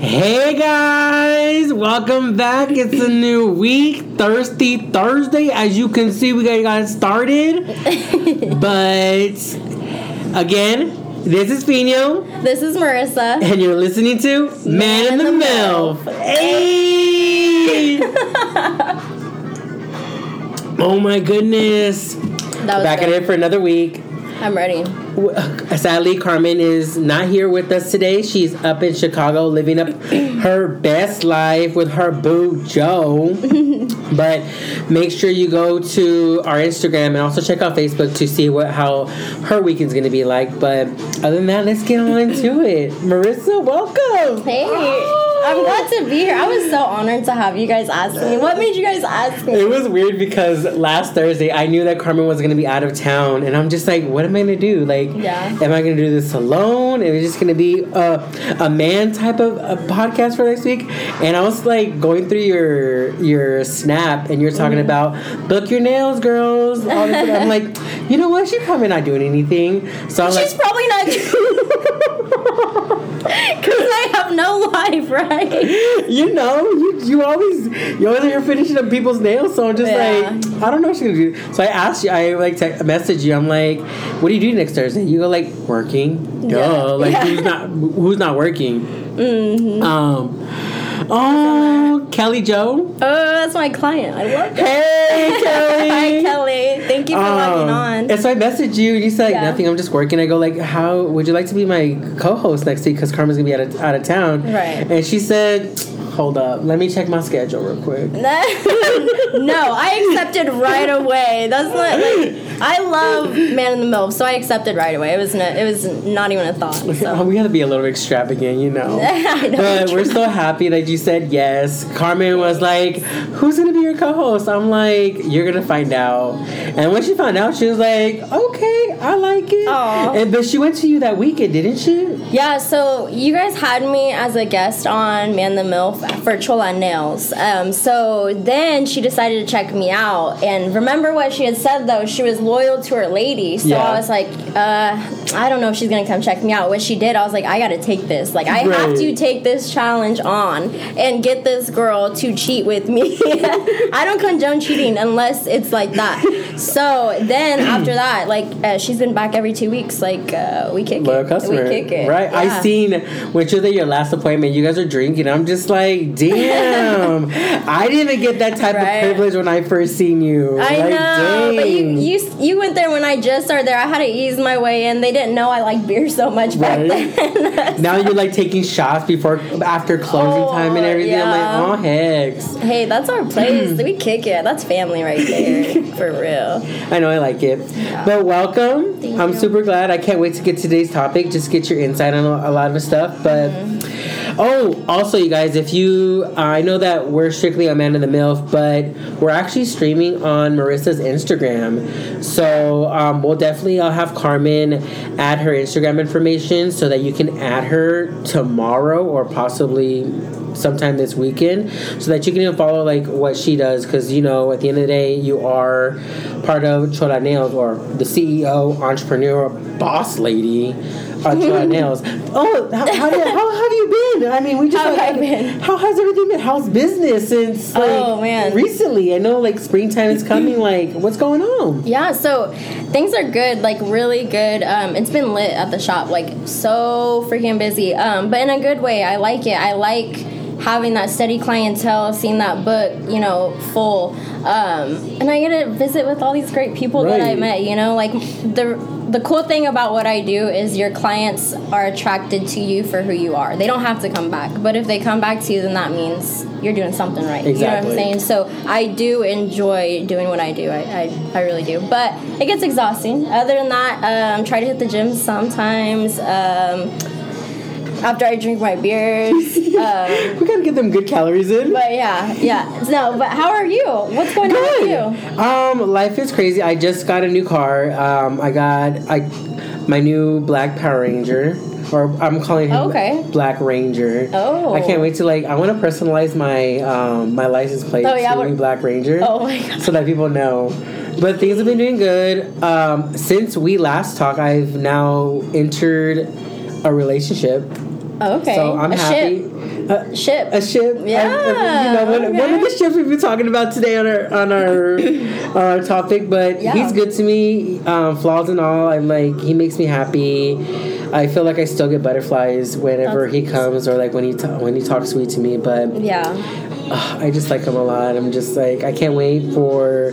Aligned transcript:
Hey 0.00 0.56
guys, 0.58 1.74
welcome 1.74 2.34
back. 2.34 2.70
It's 2.70 2.94
a 3.04 3.08
new 3.08 3.52
week, 3.52 4.16
Thirsty 4.16 4.78
Thursday. 4.78 5.50
As 5.50 5.76
you 5.76 5.90
can 5.90 6.10
see, 6.10 6.32
we 6.32 6.42
got 6.62 6.88
started. 6.88 7.66
but 8.58 9.36
again, 10.34 11.22
this 11.24 11.50
is 11.50 11.64
Fino, 11.64 12.22
This 12.40 12.62
is 12.62 12.78
Marissa. 12.78 13.42
and 13.42 13.60
you're 13.60 13.76
listening 13.76 14.16
to 14.20 14.48
Man, 14.66 15.20
in 15.20 15.38
the, 15.38 15.44
Milf. 15.44 16.02
Hey! 16.22 18.00
oh 20.82 20.98
my 20.98 21.20
goodness. 21.20 22.14
That 22.14 22.76
was 22.76 22.84
Back 22.84 23.02
at 23.02 23.08
good. 23.10 23.22
it 23.22 23.26
for 23.26 23.34
another 23.34 23.60
week. 23.60 24.02
I'm 24.40 24.56
ready. 24.56 24.84
Sadly, 25.76 26.16
Carmen 26.16 26.60
is 26.60 26.96
not 26.96 27.28
here 27.28 27.46
with 27.46 27.70
us 27.70 27.90
today. 27.90 28.22
She's 28.22 28.54
up 28.64 28.82
in 28.82 28.94
Chicago 28.94 29.46
living 29.46 29.78
up 29.78 29.88
her 30.42 30.66
best 30.66 31.24
life 31.24 31.76
with 31.76 31.90
her 31.92 32.10
boo 32.10 32.64
Joe. 32.64 33.34
but 34.16 34.42
make 34.88 35.10
sure 35.10 35.28
you 35.28 35.50
go 35.50 35.78
to 35.78 36.40
our 36.46 36.56
Instagram 36.56 37.08
and 37.08 37.18
also 37.18 37.42
check 37.42 37.60
out 37.60 37.76
Facebook 37.76 38.16
to 38.16 38.26
see 38.26 38.48
what 38.48 38.70
how 38.70 39.06
her 39.44 39.60
weekend's 39.60 39.92
gonna 39.92 40.08
be 40.08 40.24
like. 40.24 40.58
But 40.58 40.86
other 41.22 41.36
than 41.36 41.46
that, 41.46 41.66
let's 41.66 41.82
get 41.82 42.00
on 42.00 42.18
into 42.18 42.62
it. 42.62 42.92
Marissa, 42.92 43.62
welcome. 43.62 44.42
Hey, 44.42 44.64
I'm 45.42 45.62
glad 45.64 45.88
to 45.90 46.04
be 46.04 46.18
here. 46.20 46.34
I 46.36 46.46
was 46.46 46.70
so 46.70 46.78
honored 46.78 47.24
to 47.24 47.32
have 47.32 47.56
you 47.56 47.66
guys 47.66 47.88
ask 47.88 48.14
me. 48.14 48.36
What 48.38 48.58
made 48.58 48.76
you 48.76 48.82
guys 48.84 49.02
ask 49.04 49.44
me? 49.46 49.54
It 49.54 49.68
was 49.68 49.88
weird 49.88 50.18
because 50.18 50.64
last 50.64 51.14
Thursday 51.14 51.50
I 51.52 51.66
knew 51.66 51.84
that 51.84 51.98
Carmen 51.98 52.26
was 52.26 52.40
gonna 52.42 52.54
be 52.54 52.66
out 52.66 52.82
of 52.82 52.94
town, 52.94 53.42
and 53.42 53.56
I'm 53.56 53.68
just 53.70 53.86
like, 53.86 54.04
what 54.04 54.24
am 54.24 54.36
I 54.36 54.40
gonna 54.40 54.56
do? 54.56 54.84
Like, 54.84 55.10
Yeah. 55.14 55.58
am 55.62 55.72
I 55.72 55.82
gonna 55.82 55.96
do 55.96 56.10
this 56.10 56.34
alone? 56.34 57.02
Is 57.02 57.22
It 57.22 57.26
just 57.26 57.40
gonna 57.40 57.54
be 57.54 57.82
a, 57.84 58.20
a 58.60 58.68
man 58.70 59.12
type 59.12 59.40
of 59.40 59.56
a 59.58 59.76
podcast 59.86 60.36
for 60.36 60.44
next 60.44 60.64
week. 60.64 60.84
And 61.22 61.36
I 61.36 61.40
was 61.42 61.64
like 61.66 62.00
going 62.00 62.28
through 62.28 62.40
your 62.40 63.14
your 63.22 63.64
snap, 63.64 64.30
and 64.30 64.40
you're 64.42 64.50
talking 64.50 64.70
Mm-hmm. 64.78 64.80
about 64.80 65.48
book 65.48 65.70
your 65.70 65.80
nails, 65.80 66.20
girls. 66.20 66.86
I'm 66.86 67.48
like, 67.48 67.64
you 68.10 68.16
know 68.16 68.28
what? 68.28 68.48
She's 68.48 68.62
probably 68.64 68.88
not 68.88 69.04
doing 69.04 69.22
anything. 69.22 69.88
So 70.08 70.24
I'm 70.24 70.32
She's 70.32 70.52
like. 70.52 70.60
probably 70.60 70.86
not. 70.88 71.06
Because 73.60 73.74
I 73.80 74.10
have 74.14 74.32
no 74.34 74.58
life, 74.58 75.10
right? 75.10 75.64
you 76.08 76.32
know, 76.32 76.62
you, 76.70 77.00
you 77.04 77.22
always 77.22 77.66
you 78.00 78.08
always 78.08 78.24
are 78.24 78.40
finishing 78.40 78.76
up 78.78 78.88
people's 78.90 79.20
nails. 79.20 79.54
So 79.54 79.68
I'm 79.68 79.76
just 79.76 79.90
Yeah. 79.92 80.30
like, 80.30 80.62
I 80.62 80.70
don't 80.70 80.82
know 80.82 80.88
what 80.88 80.96
she's 80.96 81.06
gonna 81.08 81.14
do. 81.14 81.52
So 81.52 81.62
I 81.62 81.66
asked 81.66 82.04
you, 82.04 82.10
I 82.10 82.34
like 82.34 82.56
te- 82.56 82.82
message 82.84 83.22
you. 83.24 83.34
I'm 83.34 83.48
like, 83.48 83.80
what 84.20 84.28
do 84.30 84.34
you 84.34 84.40
do 84.40 84.52
next 84.54 84.74
Thursday? 84.74 85.04
You 85.04 85.18
go 85.20 85.28
like 85.28 85.46
working. 85.68 86.48
Duh. 86.48 86.56
Yeah. 86.58 86.82
Like 86.82 87.12
Yeah. 87.12 87.24
who's 87.26 87.42
not 87.42 87.68
who's 87.70 88.18
not 88.18 88.36
working? 88.36 88.80
Mm-hmm. 89.16 89.82
Um. 89.82 90.46
Oh, 91.12 92.08
Kelly 92.12 92.40
Joe. 92.42 92.86
Oh, 92.88 92.98
that's 93.00 93.54
my 93.54 93.68
client. 93.68 94.16
I 94.16 94.24
love. 94.34 94.56
Hey, 94.56 95.40
Kelly. 95.44 95.88
Hi, 95.88 96.22
Kelly. 96.22 96.86
Thank 96.88 97.10
you 97.10 97.16
for 97.16 97.22
logging 97.22 97.68
Um, 97.68 97.74
on. 97.74 98.10
And 98.10 98.20
so 98.20 98.30
I 98.30 98.34
messaged 98.34 98.76
you, 98.76 98.92
you 98.94 99.10
said 99.10 99.24
like 99.26 99.32
Yeah. 99.34 99.50
nothing. 99.50 99.66
I'm 99.68 99.76
just 99.76 99.90
working. 99.90 100.20
I 100.20 100.26
go 100.26 100.36
like, 100.38 100.56
how 100.58 101.02
would 101.02 101.26
you 101.26 101.32
like 101.32 101.46
to 101.48 101.54
be 101.54 101.64
my 101.64 101.98
co-host 102.18 102.64
next 102.66 102.84
week? 102.84 102.96
Because 102.96 103.12
Carmen's 103.12 103.36
gonna 103.38 103.44
be 103.48 103.54
out 103.54 103.60
of, 103.60 103.76
out 103.80 103.94
of 103.94 104.02
town. 104.02 104.42
Right. 104.44 104.90
And 104.90 105.04
she 105.04 105.18
said, 105.18 105.78
hold 106.20 106.36
up, 106.36 106.62
let 106.62 106.78
me 106.78 106.88
check 106.90 107.08
my 107.08 107.20
schedule 107.20 107.62
real 107.62 107.82
quick. 107.82 108.12
no, 108.12 108.22
I 108.22 110.06
accepted 110.06 110.52
right 110.52 110.90
away. 110.90 111.46
That's 111.48 111.74
not 111.74 111.98
like 111.98 112.60
I 112.60 112.78
love 112.80 113.34
Man 113.34 113.72
in 113.72 113.90
the 113.90 113.96
Milf, 113.96 114.12
so 114.12 114.26
I 114.26 114.32
accepted 114.32 114.76
right 114.76 114.94
away. 114.94 115.14
It 115.14 115.16
was 115.16 115.34
no, 115.34 115.48
it 115.48 115.64
was 115.64 115.86
not 116.04 116.30
even 116.30 116.46
a 116.46 116.52
thought. 116.52 116.70
So. 117.00 117.22
we 117.24 117.34
gotta 117.34 117.48
be 117.48 117.62
a 117.62 117.66
little 117.66 117.86
extravagant, 117.86 118.58
you 118.58 118.70
know. 118.70 118.98
Know. 119.00 119.56
But 119.56 119.90
we're 119.90 120.04
so 120.04 120.28
happy 120.28 120.68
that 120.68 120.86
you 120.86 120.98
said 120.98 121.32
yes. 121.32 121.90
Carmen 121.96 122.38
was 122.38 122.60
like, 122.60 122.96
"Who's 123.38 123.56
gonna 123.58 123.72
be 123.72 123.80
your 123.80 123.96
co-host?" 123.96 124.48
I'm 124.48 124.68
like, 124.68 125.16
"You're 125.24 125.50
gonna 125.50 125.64
find 125.64 125.92
out." 125.92 126.34
And 126.76 126.92
when 126.92 127.02
she 127.02 127.14
found 127.14 127.38
out, 127.38 127.56
she 127.56 127.66
was 127.66 127.78
like, 127.78 128.20
"Okay, 128.30 128.98
I 129.00 129.14
like 129.14 129.50
it." 129.50 129.68
Aw. 129.68 130.12
And 130.12 130.32
but 130.32 130.44
she 130.44 130.58
went 130.58 130.76
to 130.78 130.88
you 130.88 131.00
that 131.00 131.16
weekend, 131.16 131.54
didn't 131.54 131.78
she? 131.78 132.14
Yeah, 132.30 132.58
so 132.58 133.08
you 133.08 133.32
guys 133.32 133.54
had 133.56 133.82
me 133.82 134.12
as 134.12 134.36
a 134.36 134.44
guest 134.44 134.86
on 134.86 135.34
Man 135.34 135.52
in 135.52 135.56
the 135.56 135.76
MILF 135.76 136.09
for 136.22 136.36
Chola 136.36 136.72
Nails. 136.72 137.32
Um, 137.32 137.72
so 137.72 138.32
then 138.34 138.86
she 138.86 139.00
decided 139.00 139.46
to 139.46 139.50
check 139.50 139.72
me 139.74 139.90
out. 139.90 140.42
And 140.42 140.74
remember 140.74 141.14
what 141.14 141.32
she 141.32 141.44
had 141.44 141.56
said 141.56 141.86
though? 141.86 142.06
She 142.06 142.22
was 142.22 142.40
loyal 142.40 142.82
to 142.82 142.94
her 142.96 143.06
lady. 143.08 143.56
So 143.58 143.68
Yeah. 143.68 143.82
I 143.82 143.92
was 143.96 144.08
like, 144.08 144.28
uh, 144.54 144.96
I 145.34 145.48
don't 145.48 145.60
know 145.60 145.70
if 145.70 145.76
she's 145.76 145.88
gonna 145.88 146.06
come 146.06 146.20
check 146.20 146.42
me 146.42 146.52
out. 146.52 146.68
What 146.68 146.82
she 146.82 146.96
did, 146.98 147.16
I 147.16 147.22
was 147.22 147.32
like, 147.32 147.44
I 147.44 147.58
gotta 147.58 147.78
take 147.80 148.02
this. 148.08 148.34
Like, 148.34 148.46
I 148.48 148.58
have 148.58 148.94
to 148.96 149.14
take 149.14 149.44
this 149.44 149.72
challenge 149.72 150.20
on 150.20 150.74
and 150.98 151.22
get 151.22 151.44
this 151.44 151.70
girl 151.70 152.14
to 152.16 152.34
cheat 152.34 152.66
with 152.66 152.88
me. 152.88 153.16
I 153.92 154.02
don't 154.04 154.20
condone 154.20 154.60
cheating 154.60 154.98
unless 154.98 155.46
it's 155.46 155.72
like 155.72 155.92
that. 155.92 156.22
So 156.58 157.18
then 157.22 157.60
after 157.74 157.94
that, 157.94 158.28
like, 158.28 158.46
uh, 158.64 158.78
she's 158.78 158.98
been 158.98 159.14
back 159.14 159.34
every 159.34 159.52
two 159.52 159.70
weeks. 159.70 160.02
Like, 160.02 160.32
uh, 160.32 160.70
we 160.74 160.84
kick 160.84 161.02
Loyal 161.02 161.24
it. 161.24 161.28
customer, 161.28 161.64
We 161.64 161.68
kick 161.70 161.92
it. 161.92 162.08
right? 162.08 162.32
I 162.32 162.60
seen 162.60 162.92
you 162.92 163.30
were 163.32 163.42
at 163.42 163.72
your 163.72 163.86
last 163.86 164.12
appointment, 164.12 164.54
you 164.54 164.64
guys 164.64 164.78
are 164.78 164.84
drinking. 164.86 165.28
I'm 165.28 165.46
just 165.46 165.68
like, 165.70 165.99
damn, 166.06 167.30
I 167.68 167.88
didn't 167.88 168.20
get 168.20 168.38
that 168.40 168.56
type 168.58 168.74
Right. 168.76 168.82
of 168.84 169.02
privilege 169.16 169.34
when 169.34 169.48
I 169.48 169.62
first 169.62 169.96
seen 169.96 170.20
you. 170.20 170.58
I 170.58 170.76
Like, 170.78 170.90
know, 170.90 171.52
but 171.56 171.68
you, 171.70 171.86
you 171.98 172.30
you 172.40 172.58
went 172.58 172.74
there 172.74 172.90
when 172.90 173.04
I 173.04 173.20
just 173.20 173.46
started 173.46 173.66
there. 173.66 173.78
I 173.78 173.86
had 173.86 173.98
to 173.98 174.04
ease 174.06 174.38
my 174.38 174.58
way 174.58 174.86
in. 174.86 175.00
They 175.00 175.12
didn't 175.12 175.34
know 175.34 175.50
I 175.50 175.60
like 175.60 175.86
beer 175.86 176.08
so 176.08 176.30
much 176.30 176.58
back 176.60 176.78
Right. 176.78 176.88
then. 177.14 177.82
now 177.82 177.96
you're 177.96 178.14
like 178.14 178.32
taking 178.32 178.62
shots 178.62 179.04
before 179.06 179.38
after 179.64 179.98
closing 179.98 180.42
Oh, 180.42 180.52
time 180.52 180.76
and 180.76 180.86
everything. 180.86 181.12
yeah. 181.12 181.60
I'm 181.60 181.70
like, 181.72 181.80
oh 181.80 181.82
hex. 181.82 182.54
hey, 182.56 182.84
that's 182.86 183.08
our 183.08 183.24
place. 183.24 183.76
we 183.82 183.96
kick 183.96 184.26
it. 184.26 184.44
That's 184.44 184.64
family 184.64 185.02
right 185.02 185.26
there, 185.26 185.82
for 185.96 186.12
real. 186.20 186.62
I 186.92 186.98
know 186.98 187.10
I 187.10 187.18
like 187.18 187.42
it. 187.42 187.58
But 188.04 188.24
welcome. 188.24 189.00
Thank 189.00 189.18
I'm 189.18 189.32
you. 189.32 189.38
super 189.38 189.62
glad. 189.62 189.90
I 189.90 189.98
can't 189.98 190.20
wait 190.20 190.34
to 190.34 190.42
get 190.42 190.58
today's 190.58 190.90
topic. 190.90 191.30
Just 191.30 191.50
get 191.50 191.68
your 191.68 191.80
insight 191.80 192.14
on 192.14 192.24
a, 192.24 192.48
a 192.48 192.52
lot 192.52 192.74
of 192.74 192.80
stuff. 192.82 193.16
But 193.22 193.50
Mm-hmm. 193.50 194.29
Oh, 194.40 194.84
also 194.88 195.18
you 195.18 195.28
guys, 195.28 195.54
if 195.54 195.72
you 195.72 196.24
uh, 196.36 196.40
I 196.40 196.62
know 196.62 196.78
that 196.78 197.10
we're 197.10 197.30
strictly 197.30 197.66
a 197.66 197.74
man 197.74 197.94
in 197.94 198.00
the 198.00 198.06
milf, 198.06 198.50
but 198.50 198.86
we're 199.20 199.30
actually 199.30 199.66
streaming 199.66 200.24
on 200.24 200.56
Marissa's 200.56 200.98
Instagram. 200.98 202.24
So 202.24 202.90
um, 202.90 203.22
we'll 203.22 203.36
definitely 203.36 203.80
I'll 203.80 203.92
have 203.92 204.14
Carmen 204.14 204.74
add 205.20 205.38
her 205.40 205.52
Instagram 205.52 206.00
information 206.00 206.72
so 206.72 206.88
that 206.88 207.00
you 207.00 207.12
can 207.12 207.38
add 207.38 207.64
her 207.64 208.22
tomorrow 208.24 209.04
or 209.04 209.26
possibly 209.26 210.10
sometime 210.54 210.96
this 210.96 211.14
weekend 211.14 211.70
so 212.02 212.10
that 212.10 212.26
you 212.26 212.32
can 212.32 212.42
even 212.42 212.56
follow 212.56 212.82
like 212.82 213.06
what 213.06 213.36
she 213.36 213.56
does 213.56 213.86
because 213.86 214.10
you 214.10 214.20
know 214.20 214.50
at 214.52 214.60
the 214.60 214.68
end 214.68 214.78
of 214.78 214.82
the 214.82 214.88
day 214.88 215.14
you 215.14 215.46
are 215.46 216.00
part 216.44 216.64
of 216.64 216.92
Chola 216.92 217.20
Nails 217.20 217.54
or 217.54 217.76
the 217.76 218.04
CEO 218.04 218.78
entrepreneur 218.80 219.48
boss 219.78 220.18
lady 220.18 220.74
of 221.26 221.40
Chola 221.40 221.66
Nails 221.66 222.02
oh 222.04 222.68
how, 222.72 222.86
how, 222.94 223.10
did, 223.10 223.26
how 223.26 223.50
have 223.62 223.72
you 223.72 224.16
been 224.20 224.30
I 224.32 224.40
mean 224.40 224.58
we 224.58 224.68
just 224.68 224.84
How 224.84 224.96
like, 224.96 225.18
been? 225.20 225.60
how 225.60 225.76
has 225.76 225.98
everything 225.98 226.28
been 226.28 226.40
how's 226.40 226.68
business 226.68 227.28
since 227.28 227.74
like 227.74 227.90
Oh, 227.90 228.20
man. 228.20 228.54
recently 228.54 229.14
I 229.14 229.18
know 229.18 229.38
like 229.40 229.58
springtime 229.58 230.10
is 230.10 230.22
coming 230.22 230.58
like 230.58 230.92
what's 230.92 231.16
going 231.16 231.42
on 231.42 231.86
Yeah, 231.86 232.12
so 232.12 232.52
things 232.92 233.14
are 233.14 233.24
good, 233.30 233.58
like 233.62 233.78
really 233.80 234.24
good. 234.24 234.62
Um, 234.62 234.96
it's 234.96 235.10
been 235.10 235.32
lit 235.34 235.52
at 235.52 235.70
the 235.70 235.78
shop, 235.78 236.08
like 236.08 236.28
so 236.46 237.26
freaking 237.30 237.58
busy. 237.58 237.94
Um, 237.94 238.30
but 238.30 238.40
in 238.40 238.50
a 238.50 238.60
good 238.60 238.80
way. 238.82 239.02
I 239.04 239.16
like 239.16 239.46
it. 239.46 239.52
I 239.58 239.72
like 239.74 240.16
having 240.60 240.94
that 240.94 241.08
steady 241.10 241.38
clientele, 241.38 242.12
seeing 242.12 242.38
that 242.38 242.64
book, 242.64 242.92
you 243.10 243.20
know, 243.20 243.52
full. 243.72 244.10
Um, 244.44 244.94
and 245.20 245.30
I 245.30 245.40
get 245.40 245.64
to 245.64 245.70
visit 245.70 246.06
with 246.06 246.20
all 246.22 246.32
these 246.34 246.50
great 246.50 246.74
people 246.74 247.04
that 247.04 247.20
I 247.20 247.34
met. 247.34 247.62
You 247.62 247.76
know, 247.76 247.94
like 247.94 248.12
the 248.12 248.76
the 249.10 249.20
cool 249.20 249.42
thing 249.42 249.66
about 249.66 249.92
what 249.92 250.06
I 250.06 250.20
do 250.20 250.48
is 250.48 250.76
your 250.76 250.90
clients 250.92 251.52
are 251.52 251.86
attracted 251.86 252.46
to 252.48 252.60
you 252.60 252.84
for 252.84 253.02
who 253.02 253.12
you 253.12 253.34
are. 253.34 253.56
They 253.56 253.66
don't 253.66 253.80
have 253.80 254.00
to 254.02 254.10
come 254.10 254.30
back, 254.30 254.50
but 254.62 254.76
if 254.76 254.86
they 254.86 255.00
come 255.00 255.20
back 255.20 255.42
to 255.44 255.52
you, 255.52 255.62
then 255.62 255.74
that 255.74 255.90
means 255.90 256.44
you're 256.62 256.74
doing 256.74 256.92
something 256.92 257.24
right. 257.24 257.44
Exactly. 257.44 257.58
You 257.58 257.66
know 257.66 257.74
what 257.74 257.84
I'm 257.86 258.20
saying? 258.20 258.20
So 258.20 258.48
I 258.68 258.86
do 258.86 259.22
enjoy 259.22 260.06
doing 260.06 260.28
what 260.28 260.38
I 260.38 260.52
do. 260.52 260.70
I, 260.70 260.78
I, 260.78 261.30
I 261.34 261.42
really 261.42 261.64
do. 261.64 261.80
But 261.80 262.14
it 262.40 262.46
gets 262.46 262.62
exhausting. 262.62 263.26
Other 263.26 263.54
than 263.54 263.68
that, 263.70 264.38
um, 264.38 264.44
try 264.44 264.60
to 264.60 264.66
hit 264.66 264.78
the 264.78 264.86
gym 264.86 265.14
sometimes. 265.14 266.18
Um, 266.20 266.90
after 268.02 268.24
I 268.24 268.36
drink 268.36 268.60
my 268.60 268.76
beers. 268.76 269.56
um, 269.56 270.38
we 270.40 270.46
gotta 270.46 270.62
get 270.62 270.74
them 270.74 270.90
good 270.90 271.06
calories 271.06 271.50
in 271.50 271.72
but 271.72 271.92
yeah, 271.92 272.32
yeah. 272.34 272.84
No, 272.88 273.16
but 273.18 273.28
how 273.28 273.50
are 273.50 273.66
you? 273.66 273.84
What's 273.86 274.34
going 274.34 274.52
on 274.52 274.80
with 274.80 274.90
you? 274.90 275.38
Um, 275.38 275.90
life 275.90 276.18
is 276.18 276.32
crazy. 276.32 276.62
I 276.62 276.74
just 276.74 277.06
got 277.06 277.24
a 277.24 277.28
new 277.28 277.44
car. 277.44 277.90
Um, 277.92 278.40
I 278.40 278.50
got 278.50 278.98
I 279.10 279.20
my 279.88 280.00
new 280.00 280.40
black 280.40 280.78
Power 280.78 281.00
Ranger, 281.00 281.56
or 281.92 282.10
I'm 282.22 282.40
calling 282.42 282.68
him 282.68 282.88
Okay. 282.90 283.24
Black 283.32 283.60
Ranger. 283.60 284.28
Oh. 284.32 284.74
I 284.74 284.80
can't 284.80 285.00
wait 285.00 285.16
to 285.16 285.24
like. 285.24 285.44
I 285.44 285.54
want 285.56 285.70
to 285.78 285.86
personalize 285.86 286.34
my 286.36 286.78
um 286.80 287.34
my 287.34 287.46
license 287.46 287.84
plate 287.88 288.04
Oh, 288.06 288.14
yeah, 288.14 288.34
to 288.34 288.44
be 288.48 288.54
Black 288.54 288.82
Ranger. 288.82 289.20
Oh 289.22 289.40
my 289.40 289.58
god. 289.58 289.80
So 289.82 289.92
that 289.92 290.06
people 290.06 290.28
know. 290.28 290.68
But 291.20 291.38
things 291.40 291.56
have 291.58 291.66
been 291.66 291.78
doing 291.78 291.96
good. 291.96 292.62
Um, 292.62 293.16
since 293.16 293.56
we 293.56 293.78
last 293.78 294.16
talked, 294.16 294.38
I've 294.38 294.76
now 294.76 295.42
entered 295.52 296.28
a 296.84 296.92
relationship. 296.92 297.62
Oh, 298.20 298.40
okay. 298.40 298.54
So 298.54 298.76
I'm 298.78 298.92
a 298.92 298.96
happy. 298.96 299.38
Ship. 299.42 299.90
Uh, 299.90 300.14
Ship. 300.14 300.48
a 300.52 300.62
ship. 300.62 300.96
I- 300.98 301.02
I- 301.02 301.06
Yeah, 301.06 301.86
you 301.86 301.92
know, 302.06 302.12
one, 302.12 302.36
one 302.36 302.54
of 302.54 302.60
the 302.60 302.70
ships 302.70 302.94
we've 302.94 303.08
been 303.08 303.18
talking 303.20 303.48
about 303.48 303.72
today 303.72 303.96
on 303.96 304.06
our 304.06 304.32
on 304.32 304.52
our 304.52 304.94
on 304.98 305.56
our 305.56 305.82
topic, 305.82 306.30
but 306.30 306.62
Yeah. 306.62 306.72
he's 306.74 306.92
good 306.92 307.10
to 307.12 307.22
me. 307.22 307.80
Um, 307.86 308.16
flaws 308.16 308.48
and 308.48 308.60
all, 308.60 308.88
I'm 308.88 309.08
like 309.08 309.38
he 309.40 309.54
makes 309.54 309.78
me 309.78 309.86
happy. 309.86 310.56
I 311.12 311.26
feel 311.26 311.42
like 311.42 311.58
I 311.58 311.64
still 311.64 311.88
get 311.88 312.02
butterflies 312.04 312.76
whenever 312.76 313.22
That's 313.22 313.34
he 313.34 313.42
comes, 313.46 313.88
or 313.88 313.96
like 313.96 314.12
when 314.12 314.22
he 314.24 314.32
when 314.32 314.76
he 314.76 314.82
talks 314.82 315.08
sweet 315.10 315.30
to 315.30 315.40
me. 315.40 315.56
But 315.56 316.00
yeah. 316.00 316.22
uh, 316.90 317.18
I 317.20 317.30
just 317.32 317.50
like 317.50 317.62
him 317.62 317.74
a 317.74 317.82
lot. 317.82 318.16
I'm 318.16 318.30
just 318.30 318.54
like 318.56 318.84
I 318.84 318.92
can't 318.92 319.14
wait 319.14 319.52
for 319.54 320.12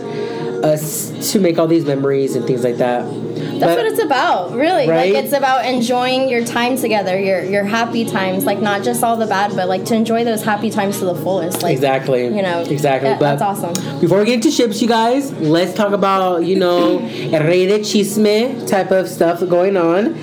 us 0.64 1.32
to 1.32 1.38
make 1.40 1.58
all 1.58 1.66
these 1.66 1.84
memories 1.84 2.34
and 2.36 2.46
things 2.46 2.64
like 2.64 2.76
that. 2.76 3.02
That's 3.58 3.76
what 3.76 3.86
it's 3.86 4.00
about, 4.02 4.52
really. 4.52 4.88
Right? 4.88 5.12
Like 5.12 5.24
it's 5.24 5.32
about 5.32 5.64
enjoying 5.66 6.28
your 6.28 6.44
time 6.44 6.76
together, 6.76 7.18
your 7.18 7.42
your 7.42 7.64
happy 7.64 8.04
times, 8.04 8.44
like 8.44 8.60
not 8.60 8.84
just 8.84 9.02
all 9.02 9.16
the 9.16 9.26
bad, 9.26 9.56
but 9.56 9.68
like 9.68 9.84
to 9.86 9.94
enjoy 9.94 10.24
those 10.24 10.42
happy 10.44 10.70
times 10.70 10.98
to 11.00 11.06
the 11.06 11.14
fullest. 11.14 11.62
Like 11.62 11.72
Exactly. 11.74 12.24
you 12.26 12.42
know, 12.42 12.60
Exactly. 12.62 13.10
that- 13.10 13.18
but 13.20 13.36
that's 13.38 13.42
awesome. 13.42 14.00
Before 14.00 14.20
we 14.20 14.26
get 14.26 14.34
into 14.34 14.50
ships, 14.52 14.80
you 14.80 14.86
guys, 14.88 15.32
let's 15.32 15.74
talk 15.74 15.92
about 15.92 16.44
you 16.44 16.56
know 16.56 16.98
el 17.32 17.42
rey 17.44 17.66
de 17.66 17.80
chisme 17.80 18.66
type 18.68 18.90
of 18.92 19.08
stuff 19.08 19.40
going 19.48 19.76
on. 19.76 20.14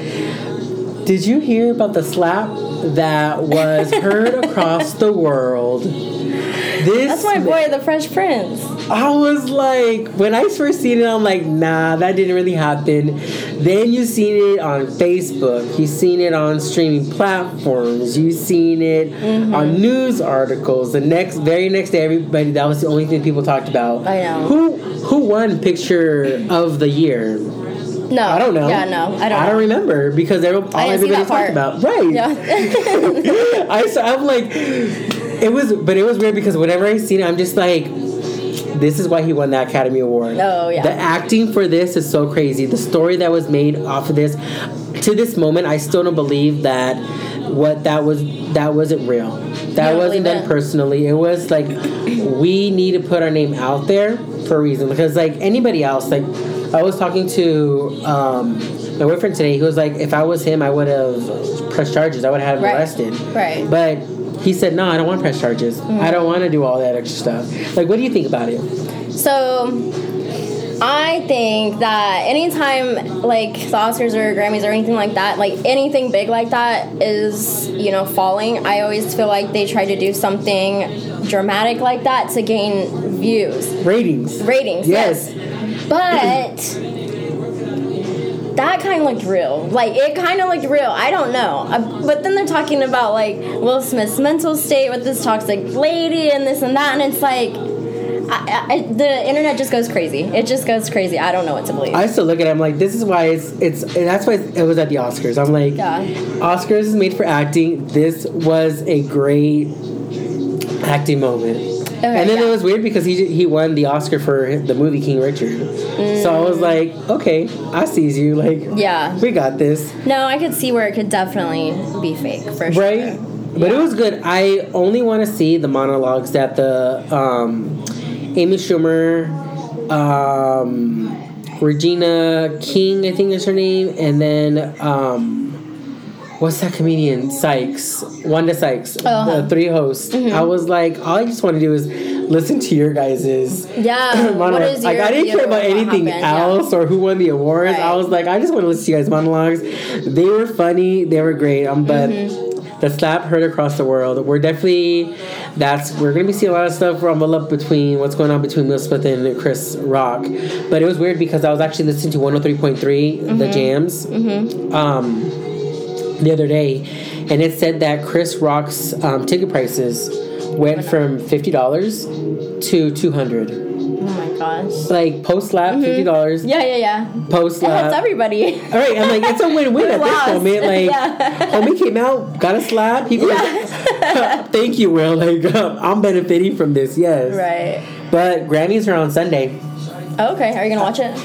Did 1.06 1.26
you 1.26 1.40
hear 1.40 1.72
about 1.72 1.94
the 1.94 2.02
slap 2.04 2.50
that 2.96 3.44
was 3.44 3.94
heard 4.02 4.44
across 4.46 4.94
the 4.94 5.12
world? 5.12 5.84
This 5.84 7.08
That's 7.08 7.24
my 7.24 7.40
boy, 7.40 7.68
the 7.70 7.80
Fresh 7.80 8.12
Prince. 8.14 8.62
I 8.90 9.10
was 9.10 9.50
like, 9.50 10.10
when 10.10 10.36
I 10.36 10.48
first 10.50 10.82
seen 10.82 11.00
it, 11.00 11.06
I'm 11.08 11.24
like, 11.24 11.44
nah, 11.46 11.96
that 11.96 12.16
didn't 12.16 12.36
really 12.36 12.54
happen. 12.54 13.18
Then 13.64 13.92
you 13.92 14.06
seen 14.06 14.36
it 14.36 14.60
on 14.60 14.86
Facebook, 14.88 15.80
you 15.80 15.88
seen 15.88 16.20
it 16.22 16.34
on 16.34 16.60
streaming 16.60 17.10
platforms, 17.12 18.18
you 18.18 18.32
seen 18.32 18.82
it 18.82 19.06
Mm-hmm. 19.16 19.56
on 19.56 19.82
news 19.82 20.22
articles. 20.22 20.94
The 20.94 21.00
next, 21.02 21.38
very 21.38 21.70
next 21.70 21.92
day, 21.92 22.02
everybody 22.04 22.52
that 22.52 22.66
was 22.66 22.82
the 22.82 22.88
only 22.88 23.06
thing 23.06 23.24
people 23.24 23.42
talked 23.44 23.68
about. 23.70 24.06
I 24.08 24.22
know. 24.24 24.48
Who 24.48 24.78
who 25.06 25.18
won 25.20 25.60
picture 25.60 26.46
of 26.50 26.80
the 26.80 26.90
year? 26.90 27.38
No, 27.40 28.22
I 28.28 28.38
don't 28.38 28.54
know. 28.54 28.68
Yeah, 28.68 28.86
no, 28.86 29.06
I 29.06 29.10
don't. 29.10 29.22
I 29.22 29.30
know. 29.30 29.46
don't 29.52 29.60
remember 29.60 30.12
because 30.12 30.44
every, 30.44 30.62
all 30.62 30.76
I 30.76 30.96
didn't 30.98 31.08
see 31.08 31.14
everybody's 31.14 31.28
that 31.28 31.28
talked 31.28 31.52
about. 31.52 31.84
Right. 31.84 32.12
Yeah. 32.14 33.68
I 33.70 33.88
so 33.88 34.02
I'm 34.02 34.24
like, 34.26 34.46
it 35.42 35.52
was, 35.52 35.74
but 35.74 35.98
it 35.98 36.04
was 36.04 36.18
weird 36.20 36.36
because 36.36 36.56
whenever 36.56 36.86
I 36.86 36.98
seen 36.98 37.20
it, 37.22 37.24
I'm 37.26 37.38
just 37.38 37.56
like, 37.56 37.86
this 38.80 39.00
is 39.00 39.08
why 39.08 39.22
he 39.22 39.34
won 39.34 39.50
the 39.52 39.62
Academy 39.62 40.00
Award. 40.00 40.38
Oh, 40.40 40.70
yeah. 40.70 40.84
The 40.84 40.92
acting 40.92 41.52
for 41.54 41.68
this 41.68 41.96
is 41.96 42.10
so 42.10 42.32
crazy. 42.32 42.66
The 42.66 42.78
story 42.78 43.18
that 43.18 43.32
was 43.32 43.50
made 43.50 43.76
off 43.78 44.10
of 44.10 44.16
this, 44.16 44.36
to 45.06 45.16
this 45.16 45.38
moment, 45.38 45.68
I 45.68 45.78
still 45.78 46.04
don't 46.04 46.16
believe 46.16 46.64
that 46.64 46.96
what 47.52 47.84
that 47.84 48.04
was 48.04 48.24
that 48.54 48.74
wasn't 48.74 49.08
real. 49.08 49.32
That 49.76 49.92
don't 49.92 49.98
wasn't 49.98 50.26
done 50.26 50.48
personally. 50.48 51.06
It 51.08 51.14
was 51.14 51.52
like 51.52 51.68
we 51.68 52.72
need 52.72 52.92
to 52.94 53.00
put 53.08 53.22
our 53.24 53.30
name 53.32 53.54
out 53.54 53.88
there 53.88 54.18
for 54.48 54.58
a 54.58 54.62
reason 54.62 54.90
because 54.90 55.16
like 55.16 55.34
anybody 55.38 55.84
else, 55.84 56.10
like 56.10 56.24
I 56.74 56.82
was 56.84 56.98
talking 56.98 57.28
to 57.30 58.02
um, 58.06 58.58
my 58.98 59.06
boyfriend 59.06 59.36
today. 59.36 59.56
He 59.58 59.62
was 59.62 59.78
like, 59.78 59.94
if 59.94 60.14
I 60.14 60.24
was 60.24 60.44
him, 60.44 60.62
I 60.62 60.70
would 60.70 60.88
have 60.88 61.72
pressed 61.72 61.94
charges. 61.94 62.26
I 62.26 62.30
would 62.32 62.42
have 62.42 62.50
had 62.50 62.58
him 62.58 62.64
Right. 62.64 62.76
arrested. 62.76 63.14
Right. 63.36 63.70
But 63.70 63.98
he 64.46 64.54
said, 64.54 64.76
no, 64.76 64.88
I 64.88 64.96
don't 64.96 65.08
want 65.08 65.22
press 65.22 65.42
charges. 65.42 65.82
Mm. 65.82 66.00
I 66.02 66.12
don't 66.12 66.26
want 66.26 66.42
to 66.42 66.50
do 66.50 66.64
all 66.64 66.80
that 66.80 66.96
extra 66.96 67.18
stuff. 67.18 67.76
Like, 67.76 67.90
what 67.90 67.96
do 67.96 68.04
you 68.04 68.12
think 68.12 68.28
about 68.28 68.48
it? 68.50 69.12
So 69.12 69.92
I 70.82 71.26
think 71.28 71.80
that 71.80 72.26
anytime 72.28 73.24
like 73.24 73.54
the 73.54 73.78
Oscars 73.78 74.14
or 74.14 74.36
Grammys 74.36 74.64
or 74.64 74.72
anything 74.72 74.94
like 74.94 75.16
that, 75.16 75.40
like 75.40 75.54
anything 75.66 76.12
big 76.12 76.30
like 76.30 76.52
that 76.52 77.02
is, 77.02 77.68
you 77.70 77.90
know, 77.90 78.06
falling, 78.06 78.68
I 78.68 78.82
always 78.82 79.16
feel 79.16 79.28
like 79.28 79.52
they 79.52 79.66
try 79.66 79.86
to 79.86 79.98
do 79.98 80.14
something 80.14 81.24
dramatic 81.28 81.82
like 81.82 82.04
that 82.04 82.30
to 82.32 82.44
gain 82.44 83.18
views. 83.18 83.68
Ratings. 83.84 84.44
Ratings. 84.44 84.88
Yes. 84.88 85.34
But 85.90 86.60
that 88.56 88.82
kind 88.82 89.02
of 89.02 89.14
looked 89.14 89.26
real. 89.26 89.68
Like 89.68 89.94
it 89.96 90.16
kind 90.16 90.42
of 90.42 90.50
looked 90.50 90.66
real. 90.70 90.90
I 90.90 91.12
don't 91.12 91.32
know. 91.32 91.66
Uh, 91.70 92.06
but 92.06 92.24
then 92.24 92.36
they're 92.36 92.46
talking 92.46 92.84
about 92.84 93.14
like 93.14 93.38
Will 93.38 93.82
Smith's 93.82 94.20
mental 94.20 94.56
state 94.56 94.90
with 94.90 95.04
this 95.04 95.24
toxic 95.24 95.74
lady 95.74 96.32
and 96.32 96.46
this 96.46 96.62
and 96.62 96.76
that, 96.76 97.00
and 97.00 97.14
it's 97.14 97.22
like. 97.22 97.54
I, 98.28 98.66
I, 98.68 98.82
the 98.82 99.30
internet 99.30 99.56
just 99.56 99.72
goes 99.72 99.88
crazy. 99.88 100.22
It 100.22 100.48
just 100.48 100.66
goes 100.66 100.90
crazy. 100.90 101.20
I 101.20 101.32
don't 101.32 101.46
know 101.46 101.54
what 101.54 101.68
to 101.68 101.74
believe. 101.74 101.94
I 101.94 102.08
still 102.08 102.26
look 102.26 102.40
at 102.40 102.48
it. 102.48 102.50
I'm 102.50 102.58
like, 102.58 102.80
this 102.80 102.96
is 102.96 103.06
why 103.06 103.26
it's 103.26 103.52
it's. 103.62 103.84
That's 103.94 104.26
why 104.26 104.34
it 104.34 104.64
was 104.64 104.80
at 104.80 104.90
the 104.90 104.96
Oscars. 104.96 105.38
I'm 105.38 105.54
like, 105.54 105.76
Yeah. 105.76 106.04
Oscars 106.40 106.86
is 106.86 106.96
made 106.96 107.14
for 107.16 107.24
acting. 107.24 107.86
This 107.86 108.26
was 108.26 108.82
a 108.88 109.04
great 109.08 109.68
acting 110.86 111.20
moment. 111.20 111.75
And 112.04 112.30
then 112.30 112.38
yeah. 112.40 112.46
it 112.46 112.50
was 112.50 112.64
weird 112.64 112.84
because 112.84 113.06
he 113.06 113.26
he 113.26 113.46
won 113.46 113.76
the 113.76 113.86
Oscar 113.86 114.20
for 114.20 114.58
the 114.58 114.74
movie 114.74 115.02
King 115.02 115.20
Richard. 115.20 115.60
So 116.22 116.34
I 116.34 116.40
was 116.40 116.60
like, 116.60 116.94
okay, 117.10 117.50
I 117.72 117.86
sees 117.86 118.18
you. 118.18 118.36
Like, 118.36 118.62
yeah. 118.76 119.18
we 119.20 119.32
got 119.32 119.58
this. 119.58 119.94
No, 120.06 120.26
I 120.26 120.38
could 120.38 120.54
see 120.54 120.72
where 120.72 120.88
it 120.88 120.94
could 120.94 121.10
definitely 121.10 121.72
be 122.02 122.16
fake 122.16 122.44
for 122.56 122.72
sure. 122.72 122.82
right? 122.82 123.20
But 123.58 123.72
it 123.72 123.78
was 123.78 123.94
good. 123.94 124.22
I 124.24 124.70
only 124.74 125.02
want 125.02 125.26
to 125.26 125.32
see 125.32 125.58
the 125.58 125.70
monologues 125.70 126.32
that 126.34 126.58
the 126.58 127.06
um, 127.16 127.86
Amy 128.36 128.58
Schumer, 128.58 129.30
um, 129.90 131.16
Regina 131.62 132.58
King, 132.62 133.06
I 133.06 133.14
think 133.14 133.32
is 133.32 133.46
her 133.46 133.54
name, 133.54 133.96
and 133.98 134.20
then 134.20 134.76
um, 134.82 135.45
what's 136.40 136.60
that 136.62 136.74
comedian? 136.74 137.32
Sykes, 137.32 138.04
Wanda 138.24 138.54
Sykes, 138.54 138.98
Uh-huh. 138.98 139.42
the 139.42 139.50
three 139.50 139.68
hosts. 139.68 140.14
I 140.14 140.42
was 140.42 140.68
like, 140.70 141.00
all 141.00 141.18
I 141.18 141.26
just 141.26 141.44
want 141.44 141.56
to 141.56 141.60
do 141.60 141.74
is 141.74 141.88
listen 141.88 142.60
to 142.60 142.76
your 142.76 142.94
guys's. 142.94 143.68
Yeah. 143.78 144.32
what 144.32 144.52
monologues. 144.54 144.84
like 144.84 145.00
I 145.00 145.12
didn't 145.12 145.36
care 145.38 145.46
about 145.46 145.64
anything 145.64 146.08
happened? 146.08 146.08
Yeah. 146.08 146.42
else 146.44 146.74
or 146.74 146.86
who 146.88 147.00
won 147.00 147.18
the 147.20 147.30
awards. 147.30 147.78
I 147.80 147.94
was 147.96 148.08
like, 148.10 148.28
I 148.28 148.40
just 148.40 148.54
want 148.54 148.64
to 148.64 148.68
listen 148.68 148.86
to 148.86 148.92
you 148.92 148.98
guys' 148.98 149.10
monologues. 149.10 149.62
They 150.06 150.26
were 150.26 150.48
funny. 150.48 151.04
They 151.06 151.22
were 151.22 151.34
great. 151.34 151.66
Um, 151.68 151.86
but 151.86 152.10
Mm-hmm. 152.10 152.80
the 152.82 152.90
slap 152.90 153.22
heard 153.24 153.44
across 153.44 153.78
the 153.78 153.86
world. 153.86 154.26
We're 154.26 154.40
definitely 154.40 155.16
that's 155.56 155.94
we're 156.00 156.12
gonna 156.14 156.26
be 156.26 156.34
seeing 156.34 156.52
a 156.52 156.54
lot 156.56 156.66
of 156.66 156.74
stuff 156.74 157.02
rumble 157.02 157.34
up 157.34 157.50
between 157.50 158.00
what's 158.00 158.16
going 158.16 158.30
on 158.32 158.42
between 158.42 158.68
Will 158.68 158.78
Smith 158.80 159.06
and 159.06 159.40
Chris 159.40 159.78
Rock. 159.80 160.24
But 160.70 160.82
it 160.82 160.86
was 160.86 160.98
weird 160.98 161.18
because 161.18 161.46
I 161.46 161.52
was 161.52 161.62
actually 161.62 161.86
listening 161.86 162.12
to 162.14 162.18
103.3 162.20 162.76
Mm-hmm. 162.76 163.38
the 163.38 163.48
jams 163.50 164.06
um, 164.74 165.24
the 166.22 166.32
other 166.32 166.48
day, 166.48 166.86
and 167.30 167.42
it 167.42 167.58
said 167.60 167.80
that 167.82 168.06
Chris 168.06 168.38
Rock's 168.38 168.94
um, 169.04 169.26
ticket 169.26 169.50
prices 169.50 170.10
went 170.56 170.86
from 170.86 171.20
fifty 171.20 171.52
dollars 171.52 172.06
to 172.06 172.92
two 172.92 173.12
hundred. 173.12 173.52
Oh 173.52 174.08
my 174.08 174.38
gosh. 174.38 174.90
Like 174.90 175.24
post 175.24 175.50
slap, 175.52 175.80
fifty 175.80 176.04
dollars. 176.04 176.46
Yeah, 176.46 176.62
yeah, 176.64 176.76
yeah. 176.78 177.14
Post 177.30 177.64
It 177.64 177.70
helps 177.70 177.96
everybody. 177.96 178.56
All 178.62 178.70
right, 178.72 178.98
I'm 178.98 179.10
like, 179.10 179.24
it's 179.32 179.42
a 179.42 179.48
win-win 179.54 179.90
at 179.92 180.00
this 180.02 180.28
moment. 180.34 180.66
Like, 180.66 180.86
Yeah. 180.90 181.52
homie 181.52 181.78
came 181.78 181.98
out, 181.98 182.40
got 182.40 182.56
a 182.56 182.62
slap. 182.62 183.08
He 183.08 183.18
goes, 183.18 183.32
"Thank 184.52 184.78
you, 184.80 184.92
Will. 184.92 185.16
Like, 185.18 185.44
uh, 185.54 185.78
I'm 185.82 186.02
benefiting 186.02 186.56
from 186.56 186.74
this. 186.74 186.98
Yes, 186.98 187.34
Right. 187.36 187.84
But 188.12 188.48
Grammys 188.48 188.88
are 188.88 188.96
on 188.96 189.12
Sunday. 189.12 189.60
Okay, 190.20 190.56
are 190.58 190.64
you 190.64 190.70
gonna 190.70 190.82
watch 190.82 191.00
it? 191.00 191.18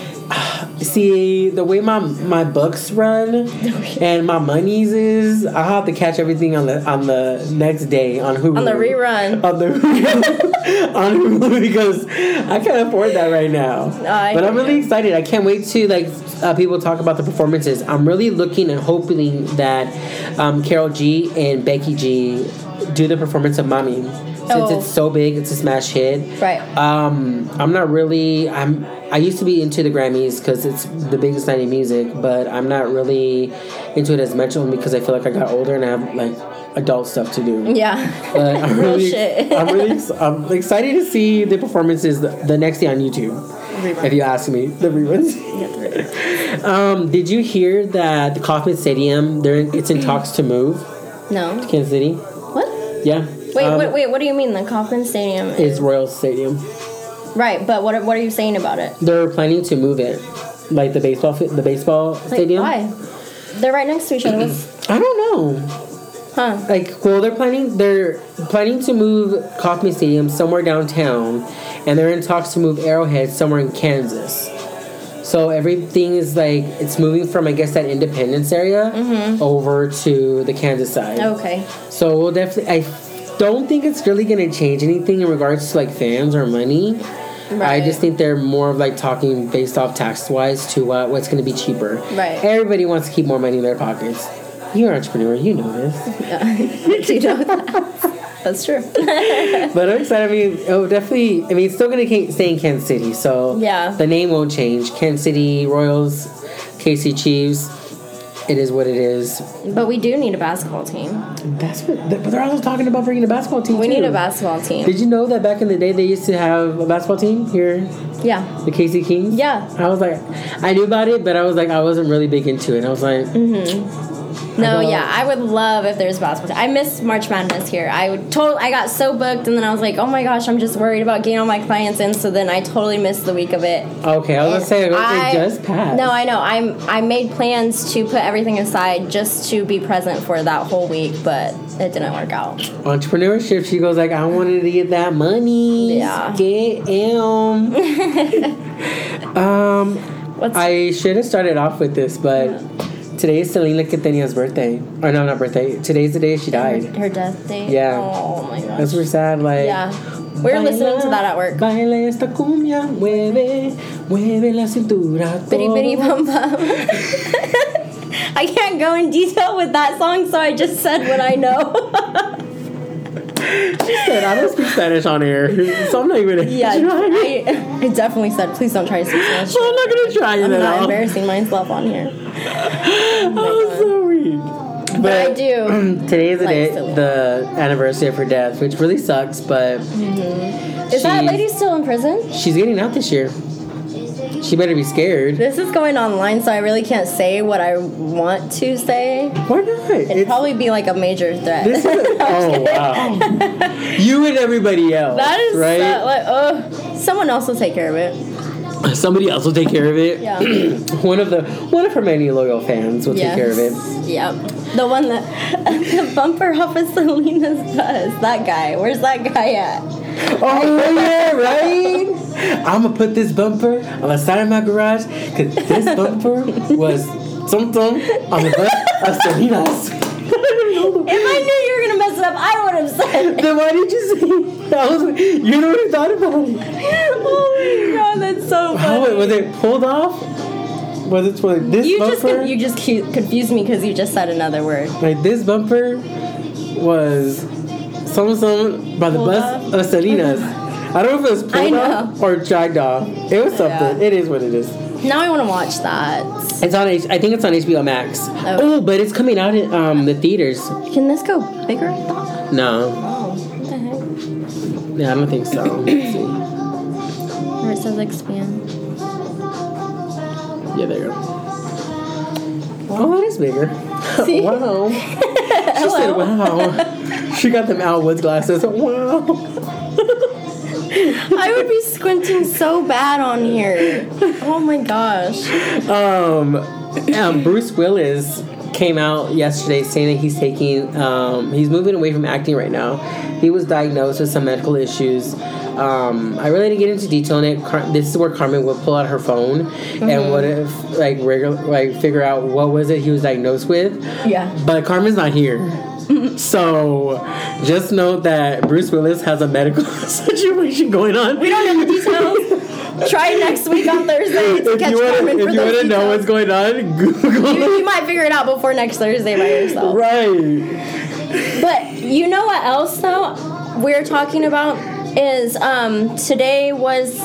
See 0.80 1.50
the 1.50 1.64
way 1.64 1.80
my 1.80 1.98
my 1.98 2.44
books 2.44 2.90
run 2.90 3.48
and 4.00 4.26
my 4.26 4.38
monies 4.38 4.92
is, 4.92 5.46
I 5.46 5.62
have 5.62 5.84
to 5.86 5.92
catch 5.92 6.18
everything 6.18 6.56
on 6.56 6.66
the 6.66 6.82
on 6.88 7.06
the 7.06 7.48
next 7.52 7.86
day 7.86 8.20
on 8.20 8.36
Hulu. 8.36 8.58
On 8.58 8.64
the 8.64 8.72
rerun. 8.72 9.44
On 9.44 9.58
the 9.58 9.66
on 10.94 11.12
Hulu 11.18 11.60
because 11.60 12.06
I 12.06 12.60
can't 12.60 12.88
afford 12.88 13.14
that 13.14 13.28
right 13.28 13.50
now. 13.50 13.90
But 13.90 14.44
I'm 14.44 14.54
really 14.54 14.76
excited. 14.78 15.14
I 15.14 15.22
can't 15.22 15.44
wait 15.44 15.66
to 15.66 15.88
like 15.88 16.08
uh, 16.42 16.54
people 16.54 16.78
talk 16.80 17.00
about 17.00 17.16
the 17.16 17.22
performances. 17.22 17.82
I'm 17.82 18.06
really 18.06 18.30
looking 18.30 18.70
and 18.70 18.80
hoping 18.80 19.46
that 19.56 20.38
um, 20.38 20.62
Karol 20.62 20.88
G 20.88 21.30
and 21.36 21.64
Becky 21.64 21.94
G 21.94 22.50
do 22.94 23.06
the 23.06 23.16
performance 23.16 23.58
of 23.58 23.66
Mommy. 23.66 24.29
Since 24.52 24.70
Oh. 24.70 24.78
it's 24.78 24.86
so 24.86 25.10
big, 25.10 25.36
it's 25.36 25.50
a 25.50 25.56
smash 25.56 25.88
hit. 25.92 26.40
Right. 26.40 26.60
Um, 26.76 27.48
I'm 27.58 27.72
not 27.72 27.88
really. 27.90 28.48
I'm. 28.48 28.84
I 29.12 29.16
used 29.16 29.38
to 29.40 29.44
be 29.44 29.60
into 29.62 29.82
the 29.82 29.90
Grammys 29.90 30.38
because 30.38 30.64
it's 30.64 30.84
the 30.84 31.18
biggest 31.18 31.46
night 31.46 31.60
in 31.60 31.68
music, 31.70 32.08
but 32.20 32.46
I'm 32.48 32.68
not 32.68 32.92
really 32.92 33.52
into 33.96 34.12
it 34.14 34.20
as 34.20 34.34
much 34.34 34.56
only 34.56 34.76
because 34.76 34.94
I 34.94 35.00
feel 35.00 35.16
like 35.16 35.26
I 35.26 35.30
got 35.30 35.50
older 35.50 35.74
and 35.74 35.84
I 35.84 35.88
have 35.88 36.14
like 36.14 36.36
adult 36.76 37.06
stuff 37.08 37.32
to 37.32 37.42
do. 37.44 37.72
Yeah. 37.74 37.96
But 38.32 38.56
I'm 38.56 38.78
really. 38.84 39.14
I'm 39.52 39.66
really, 39.74 40.00
I'm 40.20 40.52
excited 40.52 40.92
to 40.94 41.04
see 41.04 41.44
the 41.44 41.58
performances 41.58 42.20
the, 42.20 42.28
the 42.46 42.56
next 42.58 42.78
day 42.78 42.86
on 42.86 42.98
YouTube. 42.98 43.34
If 44.04 44.12
you 44.12 44.22
ask 44.22 44.48
me, 44.50 44.66
the 44.66 44.88
reruns. 44.88 45.34
Yeah, 45.36 45.66
the 45.68 45.76
rerun. 45.88 46.26
Um, 46.64 47.10
did 47.10 47.28
you 47.28 47.42
hear 47.42 47.86
that 47.86 48.34
the 48.34 48.40
Kauffman 48.40 48.76
Stadium? 48.76 49.40
They're 49.40 49.60
in, 49.60 49.74
it's 49.74 49.88
in 49.88 50.00
talks 50.00 50.30
to 50.32 50.42
move 50.42 50.76
No. 51.30 51.58
To 51.60 51.66
Kansas 51.68 51.90
City. 51.90 52.14
What? 52.14 53.06
Yeah. 53.06 53.24
Wait, 53.54 53.64
Um, 53.64 53.78
wait, 53.78 53.92
wait. 53.92 54.10
What 54.10 54.18
do 54.20 54.26
you 54.26 54.34
mean? 54.34 54.52
The 54.52 54.64
Kauffman 54.64 55.04
Stadium? 55.04 55.48
Is 55.50 55.80
Royal 55.80 56.06
Stadium? 56.06 56.58
right, 57.34 57.64
but 57.66 57.82
what? 57.82 58.02
What 58.04 58.16
are 58.16 58.22
you 58.22 58.30
saying 58.30 58.56
about 58.56 58.78
it? 58.78 58.94
They're 59.00 59.28
planning 59.30 59.62
to 59.64 59.76
move 59.76 60.00
it, 60.00 60.20
like 60.70 60.92
the 60.92 61.00
baseball, 61.00 61.32
the 61.32 61.62
baseball 61.62 62.12
Like, 62.14 62.22
stadium. 62.26 62.62
why? 62.62 62.92
They're 63.60 63.72
right 63.72 63.86
next 63.86 64.08
to 64.08 64.16
each 64.16 64.26
other. 64.26 64.44
I 64.88 64.98
don't 64.98 65.18
know. 65.18 65.66
Huh. 66.34 66.64
Like, 66.68 67.04
well, 67.04 67.20
they're 67.20 67.34
planning. 67.34 67.76
They're 67.76 68.18
planning 68.48 68.80
to 68.84 68.92
move 68.94 69.44
Kauffman 69.58 69.92
Stadium 69.92 70.28
somewhere 70.28 70.62
downtown, 70.62 71.42
and 71.86 71.98
they're 71.98 72.10
in 72.12 72.22
talks 72.22 72.50
to 72.54 72.58
move 72.60 72.78
Arrowhead 72.78 73.30
somewhere 73.30 73.60
in 73.60 73.72
Kansas. 73.72 74.48
So 75.28 75.50
everything 75.50 76.16
is 76.16 76.34
like 76.34 76.64
it's 76.80 76.98
moving 76.98 77.28
from 77.28 77.46
I 77.46 77.52
guess 77.52 77.74
that 77.74 77.84
Independence 77.84 78.50
area 78.50 78.90
over 79.40 79.88
to 79.90 80.42
the 80.44 80.52
Kansas 80.54 80.92
side. 80.92 81.20
Okay. 81.20 81.64
So 81.90 82.18
we'll 82.18 82.32
definitely. 82.32 82.72
I 82.72 82.82
don't 83.40 83.66
think 83.66 83.84
it's 83.84 84.06
really 84.06 84.24
gonna 84.24 84.52
change 84.52 84.82
anything 84.82 85.22
in 85.22 85.28
regards 85.28 85.70
to 85.72 85.76
like 85.78 85.90
fans 85.90 86.34
or 86.34 86.46
money. 86.46 87.00
I 87.52 87.80
just 87.80 87.98
think 88.00 88.16
they're 88.18 88.36
more 88.36 88.68
of 88.70 88.76
like 88.76 88.96
talking 88.98 89.48
based 89.48 89.76
off 89.78 89.94
tax 89.96 90.28
wise 90.30 90.72
to 90.74 90.92
uh, 90.92 91.08
what's 91.08 91.26
gonna 91.26 91.42
be 91.42 91.54
cheaper. 91.54 91.94
Right. 92.12 92.38
Everybody 92.44 92.84
wants 92.84 93.08
to 93.08 93.14
keep 93.14 93.24
more 93.26 93.38
money 93.38 93.56
in 93.56 93.62
their 93.64 93.76
pockets. 93.76 94.28
You're 94.74 94.90
an 94.92 94.98
entrepreneur, 94.98 95.34
you 95.34 95.54
know 95.54 95.72
this. 95.72 97.06
Do 97.06 97.14
you 97.14 97.20
know 97.20 97.36
that? 97.42 98.40
That's 98.44 98.64
true. 98.64 98.82
But 99.74 99.88
I'm 99.88 100.00
excited. 100.02 100.28
I 100.28 100.32
mean, 100.32 100.58
oh, 100.68 100.86
definitely. 100.86 101.44
I 101.44 101.48
mean, 101.54 101.66
it's 101.66 101.74
still 101.74 101.88
gonna 101.88 102.06
stay 102.32 102.52
in 102.52 102.58
Kansas 102.60 102.86
City, 102.86 103.14
so 103.14 103.56
Yeah. 103.58 103.90
the 103.92 104.06
name 104.06 104.30
won't 104.30 104.52
change. 104.52 104.92
Kansas 104.94 105.24
City 105.24 105.66
Royals, 105.66 106.26
KC 106.78 107.14
Chiefs. 107.20 107.68
It 108.50 108.58
is 108.58 108.72
what 108.72 108.88
it 108.88 108.96
is. 108.96 109.40
but 109.74 109.86
we 109.86 109.96
do 109.98 110.16
need 110.16 110.34
a 110.34 110.38
basketball 110.38 110.84
team. 110.84 111.12
That's 111.58 111.82
what. 111.82 111.96
But 112.10 112.24
they're 112.32 112.42
also 112.42 112.60
talking 112.60 112.88
about 112.88 113.04
bringing 113.04 113.22
a 113.22 113.28
basketball 113.28 113.62
team. 113.62 113.78
We 113.78 113.86
too. 113.86 113.94
need 113.94 114.04
a 114.04 114.10
basketball 114.10 114.60
team. 114.60 114.84
Did 114.84 114.98
you 114.98 115.06
know 115.06 115.26
that 115.28 115.40
back 115.42 115.62
in 115.62 115.68
the 115.68 115.78
day 115.78 115.92
they 115.92 116.04
used 116.04 116.24
to 116.26 116.36
have 116.36 116.80
a 116.80 116.86
basketball 116.86 117.16
team 117.16 117.46
here, 117.50 117.76
Yeah. 118.24 118.42
the 118.64 118.72
KC 118.72 119.06
Kings? 119.06 119.34
Yeah. 119.36 119.72
I 119.78 119.86
was 119.88 120.00
like, 120.00 120.18
I 120.62 120.72
knew 120.72 120.82
about 120.82 121.06
it, 121.06 121.22
but 121.24 121.36
I 121.36 121.42
was 121.42 121.54
like, 121.54 121.68
I 121.70 121.80
wasn't 121.80 122.08
really 122.08 122.26
big 122.26 122.48
into 122.48 122.76
it. 122.76 122.84
I 122.84 122.88
was 122.88 123.02
like, 123.02 123.24
mm-hmm. 123.26 124.09
No, 124.58 124.80
yeah, 124.80 125.08
I 125.10 125.24
would 125.24 125.38
love 125.38 125.84
if 125.84 125.96
there's 125.98 126.18
basketball. 126.18 126.56
I 126.56 126.66
miss 126.66 127.00
March 127.00 127.30
Madness 127.30 127.68
here. 127.68 127.88
I 127.90 128.10
would 128.10 128.30
total. 128.32 128.58
I 128.58 128.70
got 128.70 128.90
so 128.90 129.16
booked, 129.16 129.46
and 129.48 129.56
then 129.56 129.64
I 129.64 129.72
was 129.72 129.80
like, 129.80 129.96
oh 129.96 130.06
my 130.06 130.22
gosh, 130.22 130.48
I'm 130.48 130.58
just 130.58 130.76
worried 130.76 131.02
about 131.02 131.22
getting 131.22 131.38
all 131.38 131.46
my 131.46 131.64
clients 131.64 132.00
in. 132.00 132.14
So 132.14 132.30
then 132.30 132.48
I 132.48 132.60
totally 132.60 132.98
missed 132.98 133.24
the 133.24 133.34
week 133.34 133.52
of 133.52 133.64
it. 133.64 133.86
okay, 134.04 134.36
I 134.36 134.44
was 134.44 134.54
gonna 134.54 134.64
say 134.66 134.84
it 134.86 134.92
I- 134.92 135.32
just 135.32 135.62
passed. 135.62 135.96
No, 135.96 136.10
I 136.10 136.24
know. 136.24 136.40
I'm. 136.40 136.78
I 136.88 137.00
made 137.00 137.30
plans 137.32 137.92
to 137.94 138.04
put 138.04 138.16
everything 138.16 138.58
aside 138.58 139.10
just 139.10 139.50
to 139.50 139.64
be 139.64 139.80
present 139.80 140.22
for 140.24 140.42
that 140.42 140.66
whole 140.66 140.88
week, 140.88 141.14
but 141.24 141.54
it 141.80 141.92
didn't 141.92 142.12
work 142.12 142.32
out. 142.32 142.58
entrepreneurship. 142.58 143.64
She 143.66 143.78
goes 143.78 143.96
like, 143.96 144.12
I 144.12 144.26
wanted 144.26 144.60
to 144.62 144.70
get 144.70 144.90
that 144.90 145.14
money. 145.14 145.98
Yeah. 145.98 146.34
Get 146.36 146.88
em. 146.88 147.74
um, 149.36 149.96
What's 150.38 150.56
I 150.56 150.90
should 150.92 151.16
have 151.16 151.24
started 151.24 151.56
off 151.56 151.80
with 151.80 151.94
this, 151.94 152.16
but 152.18 152.60
today 153.20 153.40
is 153.40 153.52
Selena 153.52 153.84
Quintanilla 153.84 154.34
birthday. 154.34 154.78
Or 155.02 155.12
no, 155.12 155.26
not 155.26 155.38
birthday. 155.38 155.78
Today's 155.80 156.14
the 156.14 156.20
day 156.20 156.38
she 156.38 156.50
died. 156.50 156.84
her, 156.84 157.00
her 157.00 157.08
death 157.10 157.46
date? 157.46 157.68
Yeah. 157.68 157.98
Oh 158.00 158.48
my 158.50 158.60
gosh. 158.60 158.78
That's 158.78 158.90
super 158.92 159.04
sad. 159.04 159.42
Like, 159.42 159.66
Yeah. 159.66 159.92
We 160.42 160.52
were 160.52 160.60
listening 160.60 161.02
to 161.02 161.10
that 161.10 161.24
at 161.26 161.36
work. 161.36 161.58
Baila 161.58 161.96
esta 162.08 162.26
cumbia, 162.26 162.88
mueve, 162.88 163.76
mueve 164.08 164.54
la 164.54 164.64
cintura. 164.64 165.38
Bitty 165.50 165.68
bitty 165.68 165.96
todo. 165.96 166.24
bum 166.24 166.26
bum. 166.26 166.56
I 168.36 168.46
can't 168.46 168.78
go 168.78 168.94
in 168.94 169.10
detail 169.10 169.56
with 169.58 169.72
that 169.72 169.98
song, 169.98 170.30
so 170.30 170.40
I 170.40 170.56
just 170.56 170.80
said 170.80 171.06
what 171.06 171.20
I 171.20 171.34
know. 171.34 172.36
Said, 173.50 174.24
I 174.24 174.34
don't 174.36 174.52
speak 174.52 174.66
Spanish 174.66 175.06
on 175.06 175.22
air, 175.22 175.48
so 175.90 176.02
I'm 176.02 176.08
not 176.08 176.18
even 176.18 176.38
gonna 176.38 176.50
yeah, 176.50 176.78
try. 176.80 177.44
I, 177.48 177.84
I 177.84 177.88
definitely 177.88 178.30
said, 178.30 178.54
please 178.54 178.72
don't 178.72 178.86
try 178.86 179.02
to 179.02 179.08
speak 179.08 179.22
Spanish. 179.22 179.56
I'm 179.58 179.74
not 179.74 179.88
gonna 179.88 180.12
try 180.12 180.36
it 180.36 180.44
I'm 180.44 180.52
at 180.52 180.60
not 180.60 180.76
all. 180.78 180.84
embarrassing 180.84 181.26
myself 181.26 181.70
on 181.70 181.84
here. 181.86 182.10
Oh, 183.22 183.76
so 183.78 184.06
weak. 184.06 185.02
But 185.02 185.12
I 185.12 185.32
do. 185.34 186.00
Today 186.08 186.30
is 186.30 186.38
the 186.40 186.44
Like 186.44 186.54
day, 186.54 186.94
the 186.94 187.52
anniversary 187.56 188.08
of 188.08 188.16
her 188.16 188.24
death, 188.24 188.60
which 188.60 188.74
really 188.74 188.98
sucks. 188.98 189.40
But 189.40 189.80
mm-hmm. 189.80 190.92
Is 190.92 191.02
that 191.02 191.24
lady 191.24 191.48
still 191.48 191.74
in 191.76 191.84
prison? 191.84 192.32
She's 192.32 192.56
getting 192.56 192.78
out 192.78 192.92
this 192.94 193.12
year. 193.12 193.30
She 194.42 194.56
better 194.56 194.74
be 194.74 194.84
scared. 194.84 195.36
This 195.36 195.58
is 195.58 195.70
going 195.72 195.96
online, 195.96 196.42
so 196.42 196.50
I 196.52 196.58
really 196.58 196.82
can't 196.82 197.06
say 197.08 197.42
what 197.42 197.60
I 197.60 197.76
want 197.78 198.52
to 198.52 198.76
say. 198.78 199.28
Why 199.48 199.60
not? 199.60 199.90
It'd 199.90 200.10
It's- 200.10 200.26
probably 200.26 200.54
be 200.54 200.70
like 200.70 200.86
a 200.86 200.94
major 200.94 201.36
threat. 201.36 201.64
this 201.64 201.84
is 201.84 202.06
oh 202.20 202.60
wow. 202.62 203.14
you 203.98 204.26
and 204.26 204.38
everybody 204.38 204.94
else. 204.94 205.18
that 205.18 205.38
is 205.40 205.56
right. 205.58 205.80
so- 205.80 206.04
like, 206.04 206.22
oh, 206.26 206.94
someone 206.96 207.28
else 207.30 207.46
will 207.48 207.56
take 207.56 207.74
care 207.74 207.90
of 207.90 207.96
it. 207.96 208.14
Somebody 208.96 209.28
else 209.28 209.44
will 209.44 209.52
take 209.52 209.68
care 209.68 209.90
of 209.90 209.98
it. 209.98 210.20
Yeah. 210.20 210.40
one 211.02 211.20
of 211.20 211.28
the 211.30 211.42
one 211.70 211.84
of 211.84 211.92
her 211.92 212.00
many 212.00 212.30
loyal 212.30 212.60
fans 212.62 213.06
will 213.06 213.14
take 213.14 213.34
care 213.34 213.50
of 213.50 213.58
it. 213.58 213.72
Yep. 214.08 214.34
The 214.74 214.86
one 214.88 215.08
that 215.10 215.64
the 215.66 216.12
bumper 216.14 216.54
off 216.54 216.74
of 216.76 216.88
Selena's 216.88 217.58
bus. 217.76 218.20
That 218.22 218.46
guy. 218.46 218.76
Where's 218.76 219.00
that 219.00 219.22
guy 219.34 219.52
at? 219.52 219.82
Oh 220.42 220.92
yeah, 220.94 221.32
right. 221.32 222.64
I'm 222.66 222.82
gonna 222.82 222.96
put 222.96 223.14
this 223.14 223.32
bumper 223.32 223.80
on 224.02 224.08
the 224.08 224.16
side 224.18 224.40
of 224.40 224.48
my 224.48 224.60
garage 224.60 225.04
because 225.06 225.54
this 225.54 225.84
bumper 225.96 226.44
was 226.74 227.04
something 227.50 228.00
on 228.32 228.42
the 228.44 228.52
bus 228.56 228.72
of 229.08 229.22
Selena's. 229.22 229.90
If 229.92 231.22
I 231.26 231.38
knew 231.46 231.58
you 231.66 231.72
were 231.76 231.88
gonna 231.88 231.98
mess 231.98 232.18
it 232.18 232.24
up, 232.24 232.34
I 232.36 232.64
would 232.64 232.74
have 232.80 232.90
said 232.90 233.26
it. 233.26 233.42
then 233.42 233.56
why 233.56 233.72
did 233.72 233.90
you 233.92 234.18
say? 234.18 234.68
that 234.70 234.90
was, 234.90 235.02
you 235.20 235.60
know 235.60 235.68
what 235.68 235.88
I 235.88 235.90
thought 235.90 236.12
about 236.12 236.48
it. 236.48 236.56
Oh 237.22 237.88
my 237.90 237.96
god, 237.96 238.18
that's 238.22 238.48
so 238.48 238.76
How 238.76 239.04
funny. 239.04 239.16
was 239.16 239.28
it 239.28 239.52
pulled 239.56 239.84
off? 239.84 240.22
Was 241.08 241.26
it 241.26 241.42
like 241.44 241.70
this 241.70 241.86
you 241.86 241.98
just 241.98 242.22
bumper? 242.22 242.36
con- 242.38 242.46
you 242.48 242.58
just 242.58 242.76
confused 242.76 243.50
me 243.52 243.62
because 243.62 243.84
you 243.84 243.92
just 243.92 244.14
said 244.14 244.28
another 244.30 244.62
word. 244.64 244.88
like 245.02 245.20
this 245.22 245.42
bumper 245.44 245.96
was 246.80 247.44
some 248.14 248.98
by 248.98 249.10
the 249.10 249.16
Pulled 249.18 249.28
bus 249.30 249.72
of 249.74 249.86
Selena's. 249.86 250.40
I 250.42 251.02
don't 251.02 251.12
know 251.12 251.18
if 251.20 251.26
it 251.26 251.30
was 251.30 251.42
pulled 251.52 251.74
off 251.74 252.20
or 252.22 252.36
dragged 252.36 252.76
off. 252.76 253.06
It 253.08 253.44
was 253.44 253.54
something. 253.56 254.00
Yeah. 254.00 254.06
It 254.06 254.12
is 254.12 254.28
what 254.28 254.42
it 254.42 254.52
is. 254.52 254.68
Now 255.04 255.20
I 255.20 255.28
want 255.30 255.40
to 255.42 255.48
watch 255.48 255.78
that. 255.78 256.24
It's 256.62 256.74
on. 256.74 256.88
H- 256.88 257.06
I 257.08 257.18
think 257.18 257.32
it's 257.34 257.44
on 257.44 257.52
HBO 257.52 257.82
Max. 257.84 258.26
Oh, 258.28 258.80
but 258.80 258.98
it's 259.00 259.12
coming 259.12 259.38
out 259.38 259.54
in 259.54 259.72
um, 259.72 260.04
the 260.04 260.14
theaters. 260.14 260.60
Can 260.92 261.06
this 261.08 261.22
go 261.22 261.40
bigger? 261.66 261.90
No, 262.52 262.92
Oh, 262.92 263.34
what 263.34 263.68
the 263.70 263.78
heck? 263.78 264.98
yeah, 264.98 265.12
I 265.12 265.14
don't 265.14 265.28
think 265.28 265.46
so. 265.46 265.62
Where 267.62 267.72
it 267.72 267.78
says 267.78 267.96
expand. 267.98 268.68
Yeah, 270.78 270.86
there 270.86 270.98
you 270.98 271.04
go. 271.08 271.14
Oh, 272.92 273.16
that 273.16 273.24
is 273.24 273.38
bigger. 273.38 273.66
Wow. 274.42 274.90
She 275.80 275.88
said, 275.88 276.10
"Wow." 276.16 276.96
she 277.40 277.48
got 277.50 277.66
them 277.66 277.80
Al 277.80 278.02
Woods 278.02 278.20
glasses. 278.20 278.64
Wow. 278.70 279.26
I 280.92 281.52
would 281.56 281.68
be 281.68 281.80
squinting 281.82 282.44
so 282.44 282.86
bad 282.86 283.20
on 283.20 283.44
here. 283.44 284.08
Oh 284.42 284.58
my 284.58 284.78
gosh. 284.78 285.48
Um, 285.88 286.56
um, 287.14 287.44
Bruce 287.44 287.70
Willis 287.72 288.42
came 288.74 288.98
out 288.98 289.32
yesterday 289.34 289.84
saying 289.84 290.16
that 290.16 290.20
he's 290.20 290.38
taking, 290.38 290.96
um, 290.96 291.52
he's 291.52 291.70
moving 291.70 291.94
away 291.94 292.12
from 292.12 292.24
acting 292.24 292.56
right 292.56 292.70
now. 292.72 292.96
He 293.40 293.50
was 293.50 293.66
diagnosed 293.66 294.18
with 294.20 294.30
some 294.30 294.44
medical 294.46 294.74
issues. 294.74 295.34
Um, 295.80 296.38
I 296.40 296.48
really 296.48 296.70
didn't 296.70 296.80
get 296.80 296.88
into 296.90 297.08
detail 297.08 297.38
in 297.38 297.44
it. 297.44 297.64
Car- 297.64 297.88
this 297.92 298.08
is 298.08 298.16
where 298.18 298.30
Carmen 298.30 298.64
will 298.64 298.78
pull 298.80 298.96
out 298.96 299.06
her 299.06 299.18
phone 299.20 299.66
and 300.02 300.30
what 300.30 300.44
if 300.44 300.98
like 300.98 301.18
regular 301.20 301.62
like 301.62 301.94
figure 302.00 302.22
out 302.22 302.42
what 302.42 302.70
was 302.70 302.90
it 302.90 303.00
he 303.00 303.10
was 303.10 303.22
diagnosed 303.22 303.68
with. 303.68 304.02
Yeah. 304.26 304.52
But 304.66 304.84
Carmen's 304.84 305.16
not 305.16 305.32
here. 305.32 305.58
So 306.40 307.18
just 307.64 307.92
note 307.92 308.24
that 308.24 308.66
Bruce 308.66 308.90
Willis 308.90 309.22
has 309.22 309.42
a 309.42 309.48
medical 309.48 309.84
situation 309.84 310.90
going 310.90 311.16
on. 311.16 311.38
We 311.38 311.50
don't 311.50 311.66
know 311.66 311.84
the 311.84 311.92
details. 311.92 313.10
Try 313.10 313.34
next 313.34 313.68
week 313.68 313.88
on 313.88 314.06
Thursday 314.06 314.62
to 314.62 314.72
if 314.72 314.78
catch 314.78 314.90
you 314.90 315.02
want 315.02 315.16
Carmen 315.16 315.38
to 315.38 315.44
for 315.44 315.48
if 315.48 315.54
you 315.54 315.60
want 315.60 315.76
to 315.76 315.84
know 315.84 316.08
what's 316.08 316.24
going 316.24 316.50
on, 316.50 316.72
Google 316.98 317.54
you, 317.54 317.78
you 317.78 317.84
might 317.84 318.04
figure 318.04 318.24
it 318.24 318.32
out 318.32 318.46
before 318.46 318.74
next 318.74 318.98
Thursday 318.98 319.36
by 319.36 319.48
yourself. 319.48 319.96
Right. 319.96 321.60
But 321.60 321.92
you 322.02 322.28
know 322.28 322.44
what 322.44 322.64
else 322.64 322.98
though 322.98 323.78
we're 323.78 324.04
talking 324.04 324.44
about 324.44 324.76
is 325.16 325.56
um 325.56 326.16
today 326.16 326.72
was 326.72 327.18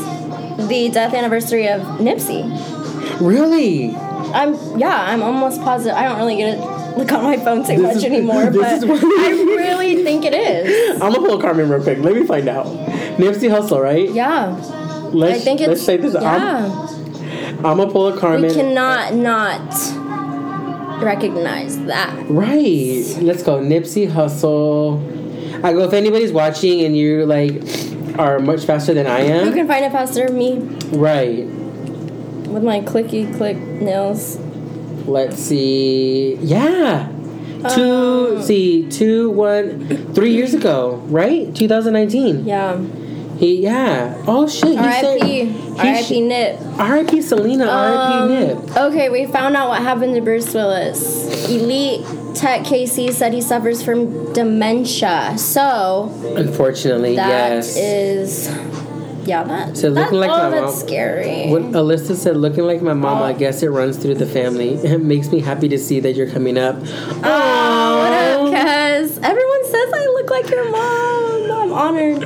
the 0.68 0.90
death 0.94 1.14
anniversary 1.14 1.68
of 1.68 1.82
Nipsey. 2.00 2.44
Really? 3.20 3.96
I'm 3.96 4.54
yeah, 4.78 5.06
I'm 5.10 5.24
almost 5.24 5.62
positive. 5.62 5.98
I 5.98 6.04
don't 6.04 6.18
really 6.18 6.38
get 6.38 6.58
it 6.58 6.75
look 6.98 7.12
on 7.12 7.24
my 7.24 7.38
phone 7.38 7.62
too 7.66 7.74
This 7.74 7.82
much 7.82 7.96
is- 7.98 8.04
anymore, 8.06 8.50
but 8.52 8.64
I 8.64 9.30
really 9.32 10.04
think 10.04 10.26
it 10.26 10.34
is. 10.34 11.02
I'm 11.02 11.14
gonna 11.14 11.28
pull 11.28 11.40
Carmen 11.42 11.70
real 11.70 11.82
quick. 11.84 12.00
Let 12.00 12.16
me 12.16 12.26
find 12.26 12.48
out. 12.48 12.66
Nipsey 13.18 13.50
Hussle, 13.50 13.82
right? 13.82 14.10
Yeah, 14.12 14.48
Let's, 15.14 15.40
I 15.42 15.44
think 15.44 15.62
it's 15.62 15.68
let's 15.70 15.86
take 15.86 16.02
this. 16.02 16.14
yeah. 16.14 16.66
I'm, 16.66 17.66
I'm 17.66 17.78
gonna 17.78 17.92
pull 17.92 18.08
a 18.08 18.18
Carmen. 18.20 18.50
we 18.50 18.54
cannot 18.54 19.14
not 19.14 19.60
recognize 21.02 21.78
that. 21.86 22.14
Right. 22.30 23.06
Let's 23.22 23.44
go. 23.44 23.60
Nipsey 23.60 24.10
Hussle. 24.10 25.64
I 25.64 25.74
go. 25.74 25.84
If 25.84 25.94
anybody's 25.94 26.32
watching 26.32 26.82
and 26.82 26.96
you 26.98 27.26
like 27.26 27.62
are 28.20 28.40
much 28.40 28.66
faster 28.66 28.94
than 28.94 29.08
I 29.08 29.20
am, 29.22 29.48
you 29.48 29.54
can 29.54 29.68
find 29.68 29.86
it 29.86 29.92
faster? 29.92 30.28
than 30.28 30.38
Me 30.38 30.60
right? 30.98 31.46
with 32.48 32.64
my 32.64 32.80
clicky 32.82 33.36
click 33.36 33.58
nails. 33.58 34.38
Let's 35.06 35.38
see. 35.38 36.36
Yeah. 36.36 37.12
Two, 37.74 38.44
see, 38.44 38.88
two, 38.90 39.32
one, 39.32 40.14
three 40.14 40.34
years 40.34 40.54
ago, 40.54 40.98
right? 41.08 41.54
2019. 41.56 42.46
Yeah. 42.46 42.80
He, 43.38 43.62
yeah. 43.64 44.24
Oh 44.28 44.48
shit. 44.48 44.78
R.I.P. 44.78 45.76
R.I.P. 45.78 46.22
Nip. 46.22 46.62
R.I.P. 46.78 47.22
Selena. 47.22 47.66
R.I.P. 47.66 48.14
Um, 48.14 48.30
Nip. 48.30 48.78
Okay, 48.78 49.10
we 49.10 49.26
found 49.26 49.56
out 49.56 49.70
what 49.70 49.82
happened 49.82 50.16
to 50.16 50.22
Bruce 50.22 50.54
Willis. 50.54 51.50
Elite 51.50 52.06
Tech 52.36 52.62
KC 52.62 53.12
said 53.12 53.34
he 53.34 53.42
suffers 53.42 53.84
from 53.84 54.32
dementia. 54.34 55.38
So 55.38 56.14
Unfortunately, 56.38 57.16
that 57.16 57.28
yes. 57.28 57.76
is, 57.78 58.48
yeah, 59.26 59.44
that. 59.44 59.76
That, 59.76 59.90
looking 59.92 60.20
like 60.20 60.30
oh, 60.32 60.38
my 60.44 60.50
that's 60.50 60.78
mom- 60.80 60.88
scary. 60.88 61.50
When 61.50 61.74
Alyssa 61.74 62.16
said, 62.16 62.38
looking 62.38 62.64
like 62.66 62.82
my 62.82 62.94
mom, 62.94 63.22
I 63.24 63.34
guess 63.34 63.64
it 63.64 63.70
runs 63.70 63.98
through 63.98 64.16
the 64.16 64.26
family. 64.26 64.76
It 64.96 65.02
makes 65.02 65.32
me 65.32 65.40
happy 65.40 65.68
to 65.70 65.78
see 65.78 66.00
that 66.02 66.14
you're 66.14 66.30
coming 66.30 66.58
up. 66.58 66.76
Oh, 66.78 67.98
what 68.00 68.14
up, 68.14 69.02
cuz? 69.02 69.18
Everyone 69.18 69.66
says 69.66 69.94
I 69.94 70.06
look 70.14 70.30
like 70.30 70.50
your 70.50 70.70
mom. 70.72 71.52
I'm 71.52 71.74
honored. 71.74 72.22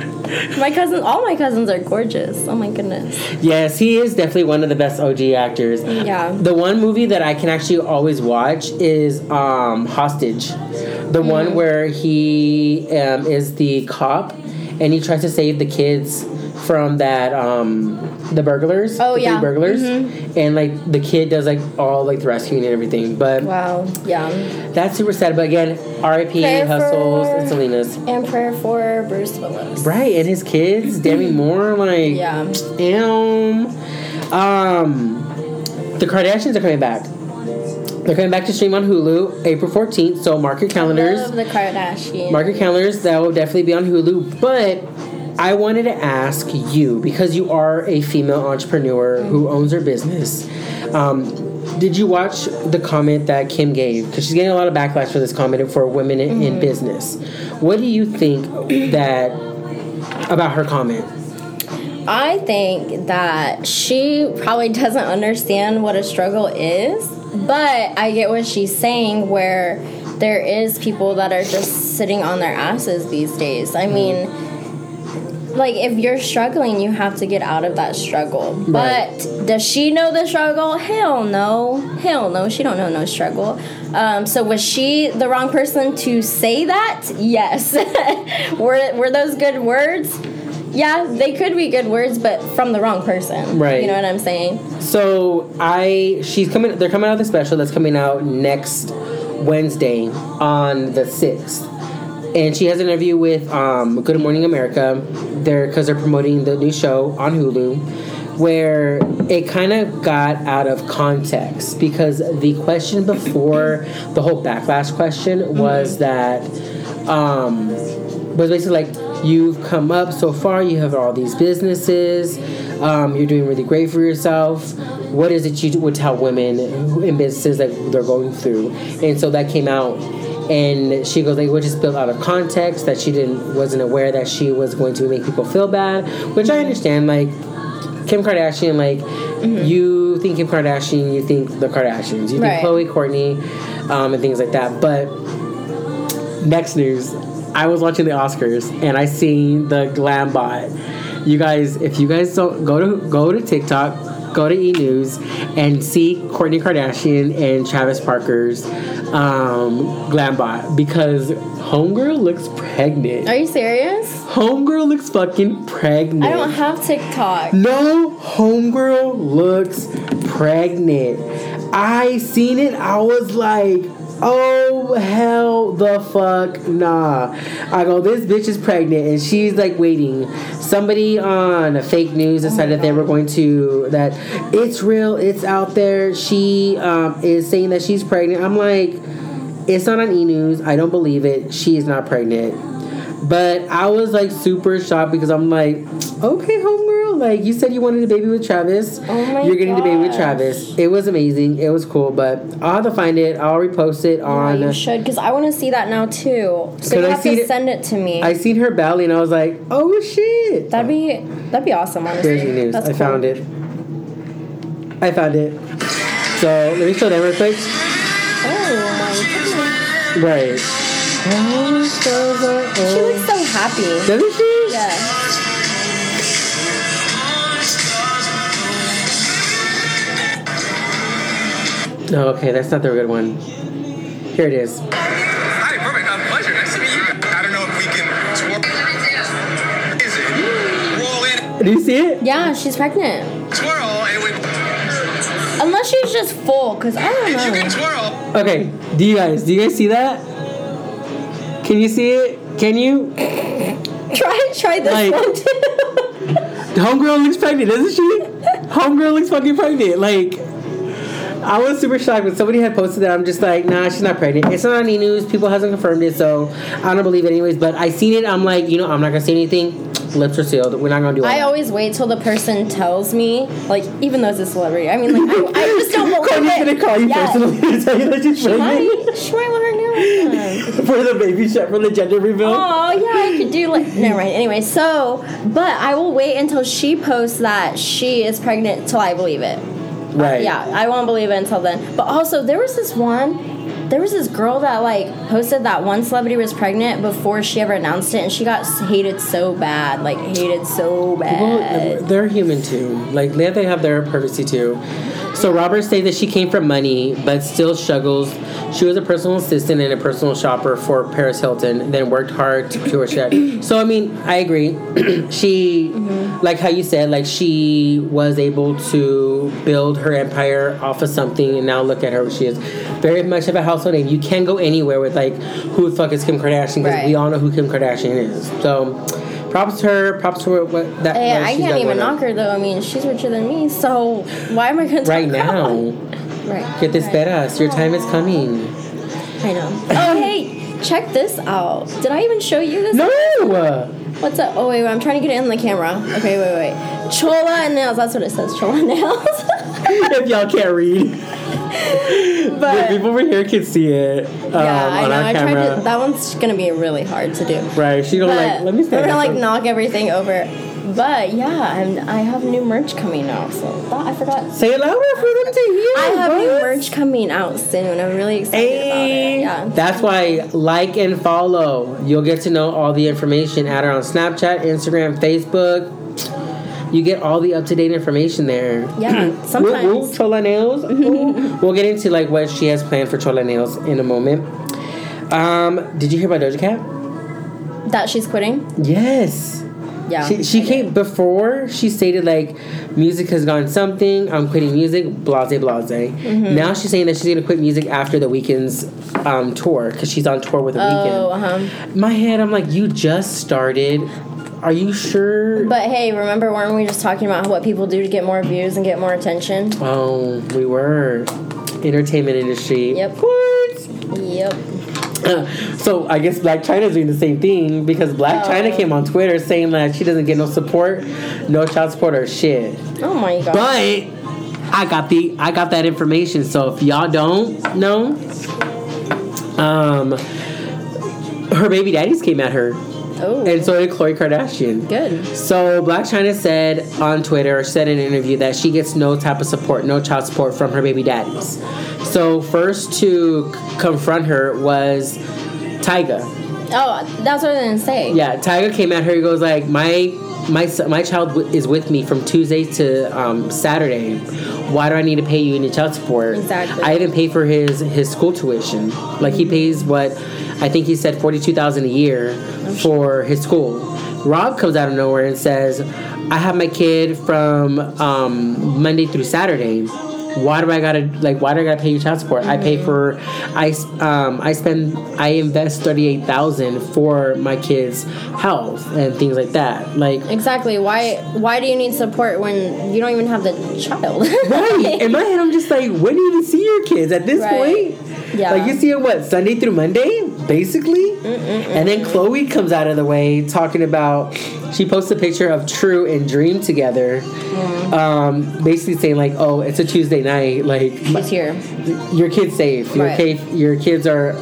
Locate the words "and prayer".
28.06-28.52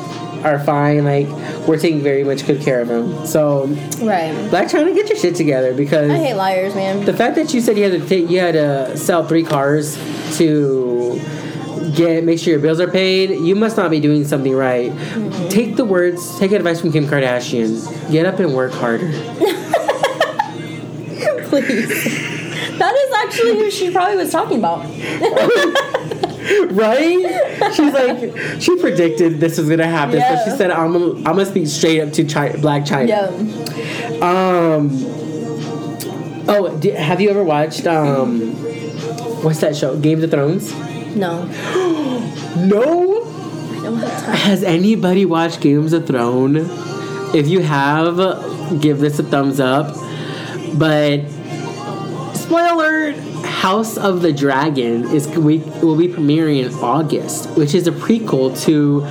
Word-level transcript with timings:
are 0.44 0.60
fine. 0.60 1.04
Like, 1.04 1.26
we're 1.66 1.78
taking 1.78 2.00
very 2.00 2.22
much 2.22 2.46
good 2.46 2.60
care 2.60 2.80
of 2.80 2.88
them." 2.88 3.26
So, 3.26 3.64
Right. 4.02 4.32
Blac 4.50 4.70
Chyna, 4.70 4.94
get 4.94 5.08
your 5.08 5.18
shit 5.18 5.34
together 5.34 5.72
because 5.72 6.10
I 6.10 6.16
hate 6.16 6.34
liars, 6.36 6.74
man. 6.76 7.04
the 7.06 7.12
fact 7.14 7.34
that 7.36 7.52
you 7.54 7.60
said 7.60 7.76
you 7.78 7.84
had 7.90 8.00
to 8.00 8.06
take, 8.08 8.30
you 8.30 8.38
had 8.38 8.52
to 8.54 8.96
sell 8.96 9.24
three 9.24 9.42
cars 9.42 9.96
to 10.36 11.18
get 11.94 12.24
make 12.24 12.38
sure 12.38 12.52
your 12.52 12.60
bills 12.60 12.80
are 12.80 12.90
paid, 12.90 13.30
you 13.30 13.54
must 13.54 13.76
not 13.76 13.90
be 13.90 14.00
doing 14.00 14.24
something 14.24 14.54
right. 14.54 14.92
Take 15.50 15.76
the 15.76 15.84
words, 15.84 16.38
take 16.38 16.52
advice 16.52 16.80
from 16.80 16.92
Kim 16.92 17.06
Kardashian. 17.06 18.10
Get 18.10 18.26
up 18.26 18.38
and 18.38 18.54
work 18.54 18.72
harder. 18.72 19.08
Please. 21.48 21.88
That 22.78 22.94
is 22.94 23.14
actually 23.24 23.54
who 23.58 23.70
she 23.70 23.90
probably 23.90 24.16
was 24.16 24.30
talking 24.30 24.58
about. 24.58 24.84
right? 26.72 27.72
She's 27.74 27.92
like, 27.92 28.60
she 28.60 28.76
predicted 28.78 29.40
this 29.40 29.58
was 29.58 29.68
gonna 29.68 29.86
happen, 29.86 30.16
Yeah. 30.18 30.44
so 30.44 30.50
she 30.50 30.56
said, 30.56 30.70
"I'm 30.70 30.92
gonna, 30.92 31.14
I'm 31.16 31.22
gonna 31.24 31.46
speak 31.46 31.66
straight 31.66 32.00
up 32.00 32.12
to 32.12 32.24
Chyna, 32.24 32.56
Blac 32.56 32.86
Chyna." 32.86 33.08
Yeah. 33.08 33.28
Um. 34.24 34.90
Oh, 36.50 36.78
have 36.96 37.20
you 37.20 37.28
ever 37.30 37.44
watched 37.44 37.86
um, 37.86 38.52
what's 39.42 39.60
that 39.60 39.76
show? 39.76 39.96
Game 39.98 40.22
of 40.22 40.30
Thrones? 40.30 40.72
No. 41.18 41.44
No. 42.56 43.22
I 43.22 43.82
don't 43.82 43.98
have 43.98 44.24
time. 44.24 44.34
Has 44.34 44.64
anybody 44.64 45.24
watched 45.24 45.60
Games 45.60 45.92
of 45.92 46.06
Thrones? 46.06 46.68
If 47.34 47.46
you 47.46 47.60
have, 47.60 48.16
give 48.80 48.98
this 48.98 49.18
a 49.18 49.22
thumbs 49.22 49.60
up. 49.60 49.94
But 50.74 51.28
spoiler 52.34 53.12
House 53.42 53.96
of 53.96 54.22
the 54.22 54.32
Dragon 54.32 55.04
is 55.08 55.28
we 55.28 55.58
will 55.82 55.96
be 55.96 56.08
premiering 56.08 56.64
in 56.64 56.72
August, 56.74 57.50
which 57.50 57.74
is 57.74 57.86
a 57.86 57.92
prequel 57.92 58.58
to 58.64 59.06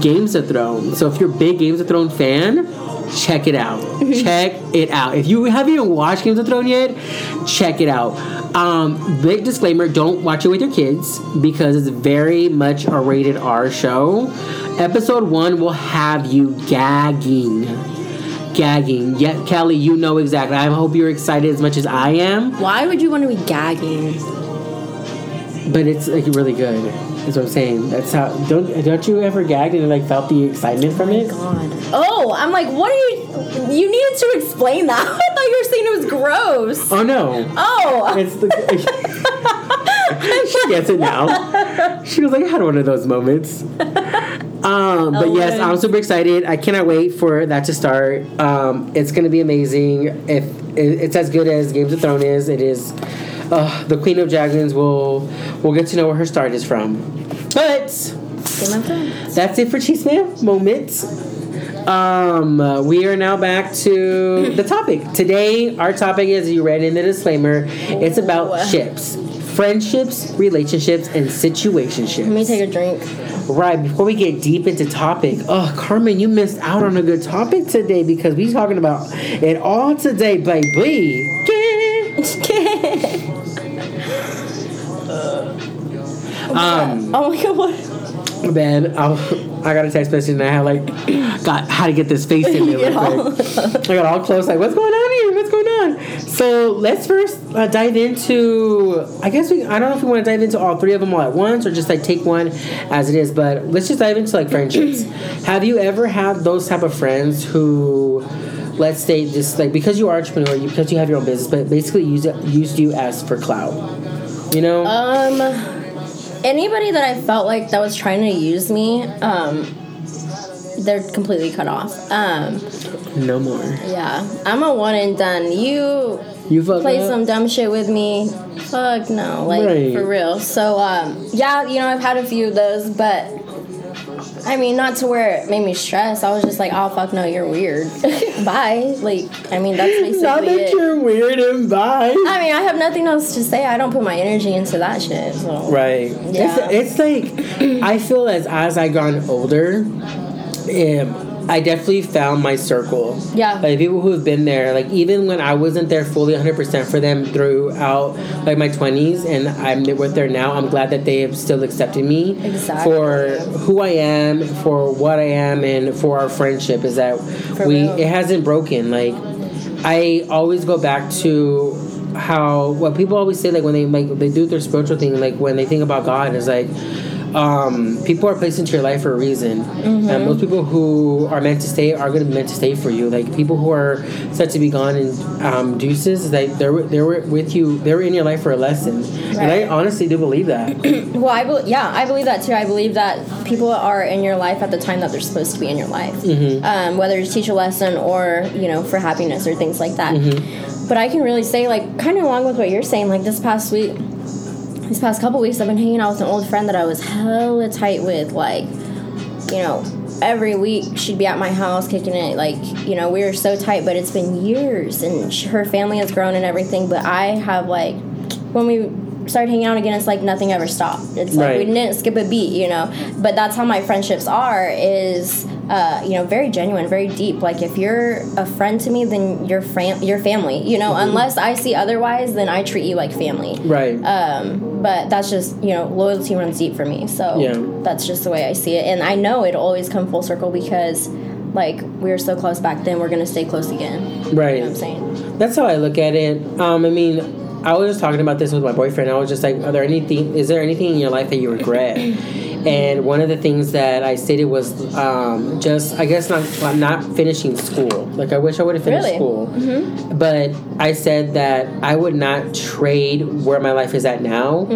Games 0.00 0.34
of 0.34 0.48
Thrones. 0.48 0.98
So 0.98 1.10
if 1.10 1.18
you're 1.18 1.30
a 1.30 1.38
big 1.38 1.58
Games 1.58 1.80
of 1.80 1.88
Thrones 1.88 2.16
fan, 2.16 2.66
check 3.16 3.46
it 3.46 3.54
out. 3.54 3.80
check 4.22 4.54
it 4.74 4.90
out. 4.90 5.16
If 5.16 5.26
you 5.26 5.44
haven't 5.44 5.72
even 5.72 5.90
watched 5.90 6.24
Games 6.24 6.38
of 6.38 6.46
Thrones 6.46 6.68
yet, 6.68 6.96
check 7.46 7.80
it 7.80 7.88
out. 7.88 8.16
Um, 8.54 9.20
big 9.22 9.44
disclaimer: 9.44 9.88
don't 9.88 10.22
watch 10.22 10.44
it 10.44 10.48
with 10.48 10.60
your 10.60 10.72
kids 10.72 11.18
because 11.40 11.76
it's 11.76 11.88
very 11.88 12.48
much 12.48 12.86
a 12.86 12.98
rated 12.98 13.36
R 13.36 13.70
show. 13.70 14.32
Episode 14.78 15.24
one 15.24 15.60
will 15.60 15.72
have 15.72 16.26
you 16.26 16.54
gagging 16.68 17.64
gagging. 18.54 19.18
Yeah, 19.18 19.42
Kelly, 19.46 19.76
you 19.76 19.96
know 19.96 20.18
exactly. 20.18 20.56
I 20.56 20.66
hope 20.66 20.94
you're 20.94 21.08
excited 21.08 21.50
as 21.50 21.62
much 21.62 21.76
as 21.76 21.86
I 21.86 22.10
am. 22.10 22.60
Why 22.60 22.86
would 22.86 23.00
you 23.00 23.10
want 23.10 23.22
to 23.22 23.28
be 23.28 23.42
gagging? 23.46 24.12
But 25.72 25.86
it's 25.86 26.08
like 26.08 26.26
really 26.26 26.52
good. 26.52 27.11
That's 27.24 27.36
what 27.36 27.44
I'm 27.46 27.50
saying. 27.50 27.90
That's 27.90 28.12
how. 28.12 28.28
Don't 28.48 28.84
don't 28.84 29.06
you 29.06 29.20
ever 29.22 29.44
gagged 29.44 29.74
and 29.74 29.88
like 29.88 30.06
felt 30.08 30.28
the 30.28 30.42
excitement 30.44 30.94
from 30.96 31.10
it? 31.10 31.30
God. 31.30 31.70
Oh, 31.92 32.34
I'm 32.36 32.50
like, 32.50 32.68
what 32.68 32.90
are 32.90 32.94
you? 32.94 33.72
You 33.74 33.90
needed 33.90 34.18
to 34.18 34.32
explain 34.36 34.86
that. 34.86 35.00
I 35.06 35.34
thought 35.34 35.48
you 35.48 35.58
were 35.58 35.70
saying 35.70 35.86
it 35.86 35.96
was 35.98 36.06
gross. 36.06 36.92
Oh 36.92 37.02
no. 37.02 37.46
Oh. 37.56 38.14
It's 38.18 38.34
the. 38.36 38.48
she 40.50 40.68
gets 40.68 40.88
it 40.90 41.00
now. 41.00 42.02
She 42.04 42.22
was 42.22 42.32
like, 42.32 42.44
I 42.44 42.48
had 42.48 42.62
one 42.62 42.76
of 42.76 42.84
those 42.84 43.06
moments. 43.06 43.62
Um, 44.64 45.12
but 45.12 45.32
yes, 45.32 45.58
I'm 45.58 45.76
super 45.76 45.96
excited. 45.96 46.44
I 46.44 46.56
cannot 46.56 46.86
wait 46.86 47.10
for 47.14 47.46
that 47.46 47.64
to 47.64 47.74
start. 47.74 48.22
Um, 48.40 48.92
it's 48.94 49.10
gonna 49.12 49.28
be 49.28 49.40
amazing. 49.40 50.06
If 50.28 50.44
it- 50.76 51.02
it's 51.02 51.16
as 51.16 51.28
good 51.30 51.48
as 51.48 51.72
Games 51.72 51.92
of 51.92 52.00
Thrones 52.00 52.22
is, 52.24 52.48
it 52.48 52.62
is. 52.62 52.92
Uh, 53.52 53.84
the 53.84 53.98
Queen 53.98 54.18
of 54.18 54.30
Dragons 54.30 54.72
will 54.72 55.28
will 55.62 55.74
get 55.74 55.86
to 55.88 55.96
know 55.96 56.06
where 56.06 56.16
her 56.16 56.24
start 56.24 56.52
is 56.52 56.64
from. 56.64 56.96
But 57.54 58.14
Game 58.58 58.72
of 58.72 58.84
Thrones. 58.86 59.34
that's 59.34 59.58
it 59.58 59.70
for 59.70 59.78
Cheese 59.78 60.06
Man 60.06 60.42
Moments. 60.42 61.04
Um, 61.86 62.60
uh, 62.60 62.80
we 62.80 63.06
are 63.06 63.14
now 63.14 63.36
back 63.36 63.74
to 63.74 64.54
the 64.54 64.64
topic. 64.64 65.12
Today, 65.12 65.76
our 65.76 65.92
topic 65.92 66.28
is 66.28 66.50
you 66.50 66.62
read 66.62 66.82
in 66.82 66.94
the 66.94 67.02
disclaimer. 67.02 67.66
It's 67.68 68.16
about 68.16 68.68
ships, 68.68 69.16
friendships, 69.54 70.32
relationships, 70.38 71.08
and 71.08 71.26
situationships. 71.26 72.24
Let 72.24 72.32
me 72.32 72.46
take 72.46 72.66
a 72.66 72.72
drink. 72.72 73.02
Right 73.50 73.82
before 73.82 74.06
we 74.06 74.14
get 74.14 74.40
deep 74.40 74.66
into 74.66 74.88
topic, 74.88 75.40
oh 75.48 75.74
Carmen, 75.76 76.18
you 76.18 76.28
missed 76.28 76.58
out 76.60 76.82
on 76.84 76.96
a 76.96 77.02
good 77.02 77.22
topic 77.22 77.66
today 77.66 78.02
because 78.02 78.34
we 78.34 78.50
talking 78.50 78.78
about 78.78 79.12
it 79.12 79.58
all 79.58 79.94
today, 79.94 80.38
baby. 80.38 81.28
Um, 86.50 87.14
oh 87.14 87.30
my 87.34 87.42
god, 87.42 87.56
what? 87.56 88.52
man, 88.52 88.98
I, 88.98 89.12
I 89.64 89.72
got 89.72 89.84
a 89.84 89.90
text 89.90 90.10
message 90.10 90.32
and 90.34 90.42
I 90.42 90.50
had 90.50 90.64
like 90.64 90.84
got 91.44 91.68
how 91.68 91.86
to 91.86 91.92
get 91.92 92.08
this 92.08 92.26
face 92.26 92.46
in 92.46 92.66
there 92.66 92.78
Yeah. 92.90 93.08
real 93.08 93.32
quick. 93.34 93.90
I 93.90 93.94
got 93.94 94.06
all 94.06 94.24
close, 94.24 94.48
like 94.48 94.58
what's 94.58 94.74
going 94.74 94.92
on 94.92 95.12
here? 95.12 95.32
What's 95.34 95.50
going 95.50 95.66
on? 95.66 96.20
So 96.20 96.72
let's 96.72 97.06
first 97.06 97.38
uh, 97.54 97.68
dive 97.68 97.96
into. 97.96 99.06
I 99.22 99.30
guess 99.30 99.50
we. 99.50 99.64
I 99.64 99.78
don't 99.78 99.90
know 99.90 99.96
if 99.96 100.02
we 100.02 100.10
want 100.10 100.24
to 100.24 100.30
dive 100.30 100.42
into 100.42 100.58
all 100.58 100.76
three 100.76 100.92
of 100.92 101.00
them 101.00 101.14
all 101.14 101.20
at 101.22 101.32
once 101.34 101.66
or 101.66 101.70
just 101.72 101.88
like 101.88 102.02
take 102.02 102.24
one 102.24 102.48
as 102.90 103.08
it 103.08 103.14
is. 103.14 103.30
But 103.30 103.68
let's 103.68 103.86
just 103.88 104.00
dive 104.00 104.16
into 104.16 104.36
like 104.36 104.50
friendships. 104.50 105.02
Have 105.44 105.62
you 105.64 105.78
ever 105.78 106.08
had 106.08 106.38
those 106.40 106.68
type 106.68 106.82
of 106.82 106.92
friends 106.92 107.44
who? 107.44 108.26
Let's 108.74 109.02
say 109.04 109.30
just 109.30 109.58
like 109.58 109.72
because 109.72 109.98
you 109.98 110.08
are 110.08 110.16
entrepreneur, 110.16 110.54
you, 110.56 110.68
because 110.68 110.90
you 110.90 110.98
have 110.98 111.08
your 111.08 111.18
own 111.18 111.24
business, 111.24 111.48
but 111.50 111.68
basically 111.68 112.04
use 112.04 112.24
it, 112.24 112.34
used 112.44 112.78
you 112.78 112.92
as 112.92 113.22
for 113.26 113.36
clout. 113.38 113.72
You 114.54 114.62
know, 114.62 114.84
Um, 114.86 115.40
anybody 116.44 116.90
that 116.90 117.04
I 117.16 117.20
felt 117.20 117.46
like 117.46 117.70
that 117.70 117.80
was 117.80 117.94
trying 117.96 118.20
to 118.22 118.30
use 118.38 118.70
me, 118.70 119.02
um, 119.04 119.66
they're 120.80 121.02
completely 121.12 121.50
cut 121.52 121.68
off. 121.68 121.92
Um, 122.10 122.60
no 123.26 123.38
more. 123.38 123.62
yeah, 123.86 124.26
I'm 124.46 124.62
a 124.62 124.74
one 124.74 124.94
and 124.94 125.16
done. 125.18 125.52
You 125.52 126.20
You 126.48 126.62
play 126.64 126.98
up? 126.98 127.08
some 127.08 127.24
dumb 127.26 127.46
shit 127.48 127.70
with 127.70 127.88
me, 127.88 128.28
fuck 128.58 129.10
no, 129.10 129.44
like 129.46 129.64
Right. 129.66 129.92
for 129.92 130.06
real. 130.06 130.40
So 130.40 130.78
um, 130.78 131.26
yeah, 131.32 131.66
you 131.66 131.78
know 131.78 131.88
I've 131.88 132.00
had 132.00 132.16
a 132.16 132.24
few 132.24 132.48
of 132.48 132.54
those, 132.54 132.88
but. 132.90 133.41
I 134.44 134.56
mean, 134.56 134.76
not 134.76 134.96
to 134.96 135.06
where 135.06 135.42
it 135.42 135.48
made 135.50 135.64
me 135.64 135.74
stress. 135.74 136.22
I 136.22 136.30
was 136.30 136.42
just 136.42 136.58
like, 136.58 136.72
"Oh 136.74 136.88
fuck, 136.90 137.12
no, 137.12 137.24
you're 137.24 137.46
weird." 137.48 137.86
Bye. 138.44 138.94
Like, 138.98 139.24
I 139.52 139.58
mean, 139.58 139.76
that's 139.76 139.92
basically 140.00 140.22
Not 140.22 140.40
that 140.42 140.58
it. 140.58 140.72
you're 140.72 140.98
weird 140.98 141.38
and 141.38 141.70
bye. 141.70 142.10
I 142.26 142.38
mean, 142.42 142.54
I 142.54 142.62
have 142.62 142.76
nothing 142.76 143.06
else 143.06 143.34
to 143.34 143.42
say. 143.44 143.64
I 143.66 143.76
don't 143.78 143.92
put 143.92 144.02
my 144.02 144.16
energy 144.16 144.52
into 144.54 144.78
that 144.78 145.00
shit. 145.02 145.34
So. 145.34 145.70
Right. 145.70 146.10
Yeah. 146.30 146.68
It's, 146.70 146.98
it's 146.98 146.98
like 146.98 147.82
I 147.82 147.98
feel 147.98 148.28
as 148.28 148.46
as 148.46 148.76
I 148.76 148.88
gone 148.88 149.28
older, 149.28 149.84
um, 149.84 151.31
I 151.48 151.60
definitely 151.60 152.02
found 152.02 152.42
my 152.42 152.56
circle. 152.56 153.18
Yeah. 153.34 153.54
Like 153.60 153.78
people 153.78 154.00
who 154.00 154.12
have 154.12 154.24
been 154.24 154.44
there, 154.44 154.72
like 154.74 154.86
even 154.90 155.26
when 155.26 155.40
I 155.40 155.54
wasn't 155.54 155.88
there 155.88 156.04
fully 156.04 156.34
100% 156.34 156.90
for 156.90 157.00
them 157.00 157.24
throughout 157.24 158.16
like 158.44 158.58
my 158.58 158.68
20s 158.68 159.26
and 159.26 159.48
I'm 159.48 159.82
with 159.96 160.14
there 160.14 160.28
now, 160.28 160.52
I'm 160.52 160.68
glad 160.68 160.90
that 160.90 161.04
they 161.04 161.20
have 161.22 161.36
still 161.36 161.62
accepted 161.64 162.04
me 162.04 162.38
Exactly. 162.44 162.84
for 162.92 163.28
who 163.58 163.80
I 163.80 163.88
am, 163.88 164.46
for 164.62 164.92
what 164.94 165.18
I 165.18 165.24
am 165.28 165.64
and 165.64 165.94
for 165.94 166.18
our 166.20 166.28
friendship 166.28 166.84
is 166.84 166.96
that 166.96 167.18
For 167.56 167.66
we 167.66 167.82
real. 167.82 167.98
it 167.98 168.06
hasn't 168.06 168.44
broken. 168.44 168.90
Like 168.90 169.14
I 169.84 170.26
always 170.30 170.64
go 170.64 170.80
back 170.80 171.10
to 171.22 171.74
how 172.14 172.72
what 172.72 172.94
people 172.96 173.16
always 173.16 173.40
say 173.40 173.50
like 173.50 173.64
when 173.64 173.72
they 173.72 173.86
like 173.86 174.06
they 174.18 174.28
do 174.30 174.44
their 174.46 174.60
spiritual 174.60 174.98
thing 174.98 175.18
like 175.18 175.34
when 175.36 175.56
they 175.56 175.64
think 175.64 175.82
about 175.82 176.04
God 176.04 176.34
is 176.34 176.46
like 176.46 176.68
um, 177.34 177.98
people 178.04 178.28
are 178.28 178.34
placed 178.36 178.58
into 178.58 178.72
your 178.72 178.82
life 178.82 179.02
for 179.02 179.12
a 179.12 179.16
reason 179.16 179.62
Mm-hmm. 179.62 180.08
and 180.10 180.24
most 180.26 180.40
people 180.40 180.64
who 180.64 181.26
are 181.26 181.40
meant 181.40 181.60
to 181.62 181.68
stay 181.68 181.92
are 181.92 182.08
going 182.08 182.20
to 182.20 182.24
be 182.28 182.34
meant 182.34 182.48
to 182.48 182.54
stay 182.54 182.74
for 182.74 182.90
you 182.90 183.08
like 183.10 183.34
people 183.34 183.56
who 183.56 183.70
are 183.70 184.04
set 184.32 184.50
to 184.50 184.58
be 184.58 184.70
gone 184.70 184.96
and 184.96 185.42
um, 185.42 185.78
deuces 185.78 186.30
like 186.32 186.52
they're 186.58 186.82
they're 186.84 187.06
with 187.06 187.54
you 187.54 187.78
they're 187.78 188.00
in 188.00 188.14
your 188.14 188.24
life 188.24 188.42
for 188.42 188.52
a 188.52 188.56
lesson 188.56 189.02
and 189.38 189.50
I 189.50 189.66
honestly 189.68 190.06
do 190.08 190.18
believe 190.18 190.46
that 190.46 190.76
Well, 191.22 191.28
I 191.28 191.44
be- 191.44 191.68
yeah, 191.70 191.88
I 191.88 192.04
believe 192.06 192.24
that 192.26 192.42
too. 192.42 192.52
I 192.52 192.64
believe 192.64 192.94
that 192.94 193.44
people 193.46 193.70
are 193.72 194.02
in 194.02 194.22
your 194.22 194.36
life 194.36 194.62
at 194.62 194.70
the 194.70 194.78
time 194.78 195.00
that 195.00 195.10
they're 195.12 195.20
supposed 195.20 195.54
to 195.54 195.60
be 195.60 195.68
in 195.68 195.76
your 195.78 195.88
life, 195.88 196.14
Mm-hmm. 196.22 196.64
um, 196.64 196.96
whether 196.96 197.16
it's 197.18 197.32
teach 197.32 197.48
a 197.48 197.54
lesson 197.54 197.96
or 197.96 198.48
you 198.54 198.68
know 198.68 198.82
for 198.82 198.98
happiness 198.98 199.46
or 199.46 199.54
things 199.54 199.80
like 199.80 199.96
that. 199.96 200.14
Mm-hmm. 200.14 200.88
But 200.88 200.98
I 200.98 201.08
can 201.08 201.22
really 201.22 201.44
say, 201.44 201.68
like, 201.68 201.98
kind 201.98 202.18
of 202.18 202.24
along 202.24 202.44
with 202.44 202.58
what 202.58 202.68
you're 202.68 202.82
saying, 202.82 203.08
like 203.08 203.22
this 203.22 203.38
past 203.40 203.72
week, 203.72 203.92
these 204.92 205.00
past 205.00 205.22
couple 205.22 205.40
weeks, 205.40 205.58
I've 205.58 205.68
been 205.68 205.78
hanging 205.78 206.00
out 206.00 206.12
with 206.12 206.20
an 206.20 206.26
old 206.26 206.46
friend 206.46 206.68
that 206.68 206.76
I 206.76 206.84
was 206.84 207.02
hella 207.02 207.70
tight 207.70 208.02
with, 208.02 208.32
like, 208.32 208.64
you 209.50 209.58
know. 209.58 209.84
Every 210.20 210.54
week 210.54 210.96
she'd 210.98 211.18
be 211.18 211.26
at 211.26 211.36
my 211.36 211.50
house 211.50 211.88
kicking 211.88 212.14
it, 212.14 212.36
like 212.36 212.54
you 212.86 212.94
know 212.94 213.10
we 213.10 213.24
were 213.24 213.32
so 213.32 213.56
tight. 213.56 213.84
But 213.84 213.96
it's 213.96 214.12
been 214.12 214.46
years, 214.46 215.02
and 215.02 215.34
sh- 215.34 215.46
her 215.46 215.64
family 215.64 215.98
has 215.98 216.12
grown 216.12 216.36
and 216.36 216.44
everything. 216.44 216.88
But 216.88 217.04
I 217.04 217.34
have 217.34 217.66
like 217.66 217.96
when 218.52 218.68
we 218.68 219.28
started 219.28 219.50
hanging 219.50 219.64
out 219.64 219.76
again, 219.76 219.94
it's 219.94 220.06
like 220.06 220.22
nothing 220.22 220.52
ever 220.52 220.68
stopped. 220.68 221.16
It's 221.16 221.34
like 221.34 221.58
we 221.58 221.64
didn't 221.64 221.94
skip 221.94 222.14
a 222.14 222.28
beat, 222.28 222.52
you 222.52 222.68
know. 222.68 222.92
But 223.18 223.34
that's 223.34 223.56
how 223.56 223.64
my 223.64 223.82
friendships 223.82 224.28
are. 224.28 224.70
Is 224.70 225.44
uh, 225.72 226.02
you 226.04 226.14
know 226.16 226.24
very 226.24 226.50
genuine, 226.50 226.86
very 226.86 227.08
deep. 227.08 227.36
Like 227.40 227.62
if 227.62 227.78
you're 227.78 228.18
a 228.36 228.44
friend 228.44 228.78
to 228.82 228.90
me, 228.90 229.04
then 229.06 229.46
you're 229.48 229.62
fam- 229.62 230.02
your 230.02 230.18
family. 230.18 230.58
You 230.58 230.78
know, 230.78 230.94
unless 230.94 231.36
I 231.38 231.54
see 231.54 231.74
otherwise, 231.74 232.34
then 232.34 232.48
I 232.48 232.62
treat 232.62 232.84
you 232.84 232.94
like 232.94 233.12
family. 233.12 233.54
right 233.66 233.96
Um, 234.04 234.82
but 234.82 235.08
that's 235.10 235.30
just 235.30 235.56
you 235.62 235.70
know 235.74 235.84
loyalty 235.88 236.34
runs 236.34 236.58
deep 236.58 236.74
for 236.76 236.84
me. 236.84 237.06
So 237.06 237.24
Yeah. 237.40 237.54
that's 237.82 238.06
just 238.06 238.22
the 238.24 238.30
way 238.30 238.44
I 238.44 238.52
see 238.52 238.74
it, 238.76 238.84
and 238.86 239.02
I 239.02 239.14
know 239.14 239.44
it'll 239.46 239.62
always 239.62 239.88
come 239.88 240.04
full 240.10 240.22
circle 240.22 240.50
because. 240.50 241.08
Like 241.54 241.82
we 242.00 242.08
were 242.08 242.16
so 242.16 242.34
close 242.34 242.60
back 242.60 242.82
then, 242.84 242.98
we're 242.98 243.10
gonna 243.10 243.26
stay 243.26 243.44
close 243.44 243.68
again. 243.70 244.00
right 244.34 244.54
You 244.56 244.60
know 244.64 244.70
what 244.70 244.70
I'm 244.70 244.74
saying? 244.74 245.38
That's 245.38 245.54
how 245.54 245.66
I 245.66 245.76
look 245.76 245.98
at 245.98 246.14
it. 246.14 246.40
Um, 246.58 246.86
I 246.86 246.88
mean, 246.88 247.20
I 247.62 247.74
was 247.74 247.90
just 247.90 248.00
talking 248.00 248.22
about 248.22 248.38
this 248.38 248.52
with 248.54 248.62
my 248.64 248.72
boyfriend. 248.72 249.10
I 249.10 249.18
was 249.18 249.28
just 249.28 249.42
like, 249.42 249.56
"Are 249.56 249.70
there 249.70 249.84
anything? 249.84 250.34
Is 250.34 250.48
there 250.48 250.62
anything 250.62 250.94
in 250.94 250.98
your 250.98 251.10
life 251.10 251.28
that 251.28 251.36
you 251.36 251.50
regret?" 251.50 251.98
And 252.66 253.04
one 253.04 253.20
of 253.20 253.28
the 253.28 253.36
things 253.36 253.72
that 253.72 254.02
I 254.02 254.14
stated 254.16 254.44
was 254.44 254.94
um, 254.94 255.60
just, 255.60 255.98
I 255.98 256.06
guess, 256.06 256.28
not 256.30 256.42
I'm 256.62 256.78
not 256.80 257.04
finishing 257.16 257.56
school. 257.56 258.06
Like, 258.14 258.32
I 258.32 258.38
wish 258.38 258.60
I 258.60 258.62
would 258.62 258.74
have 258.74 258.84
finished 258.84 259.04
Really? 259.04 259.16
school. 259.16 260.14
But 260.14 260.54
I 260.78 260.92
said 260.92 261.34
that 261.34 261.66
I 261.82 261.96
would 261.96 262.14
not 262.14 262.54
trade 262.54 263.44
where 263.44 263.58
my 263.60 263.72
life 263.72 263.94
is 263.94 264.04
at 264.04 264.22
now 264.22 264.66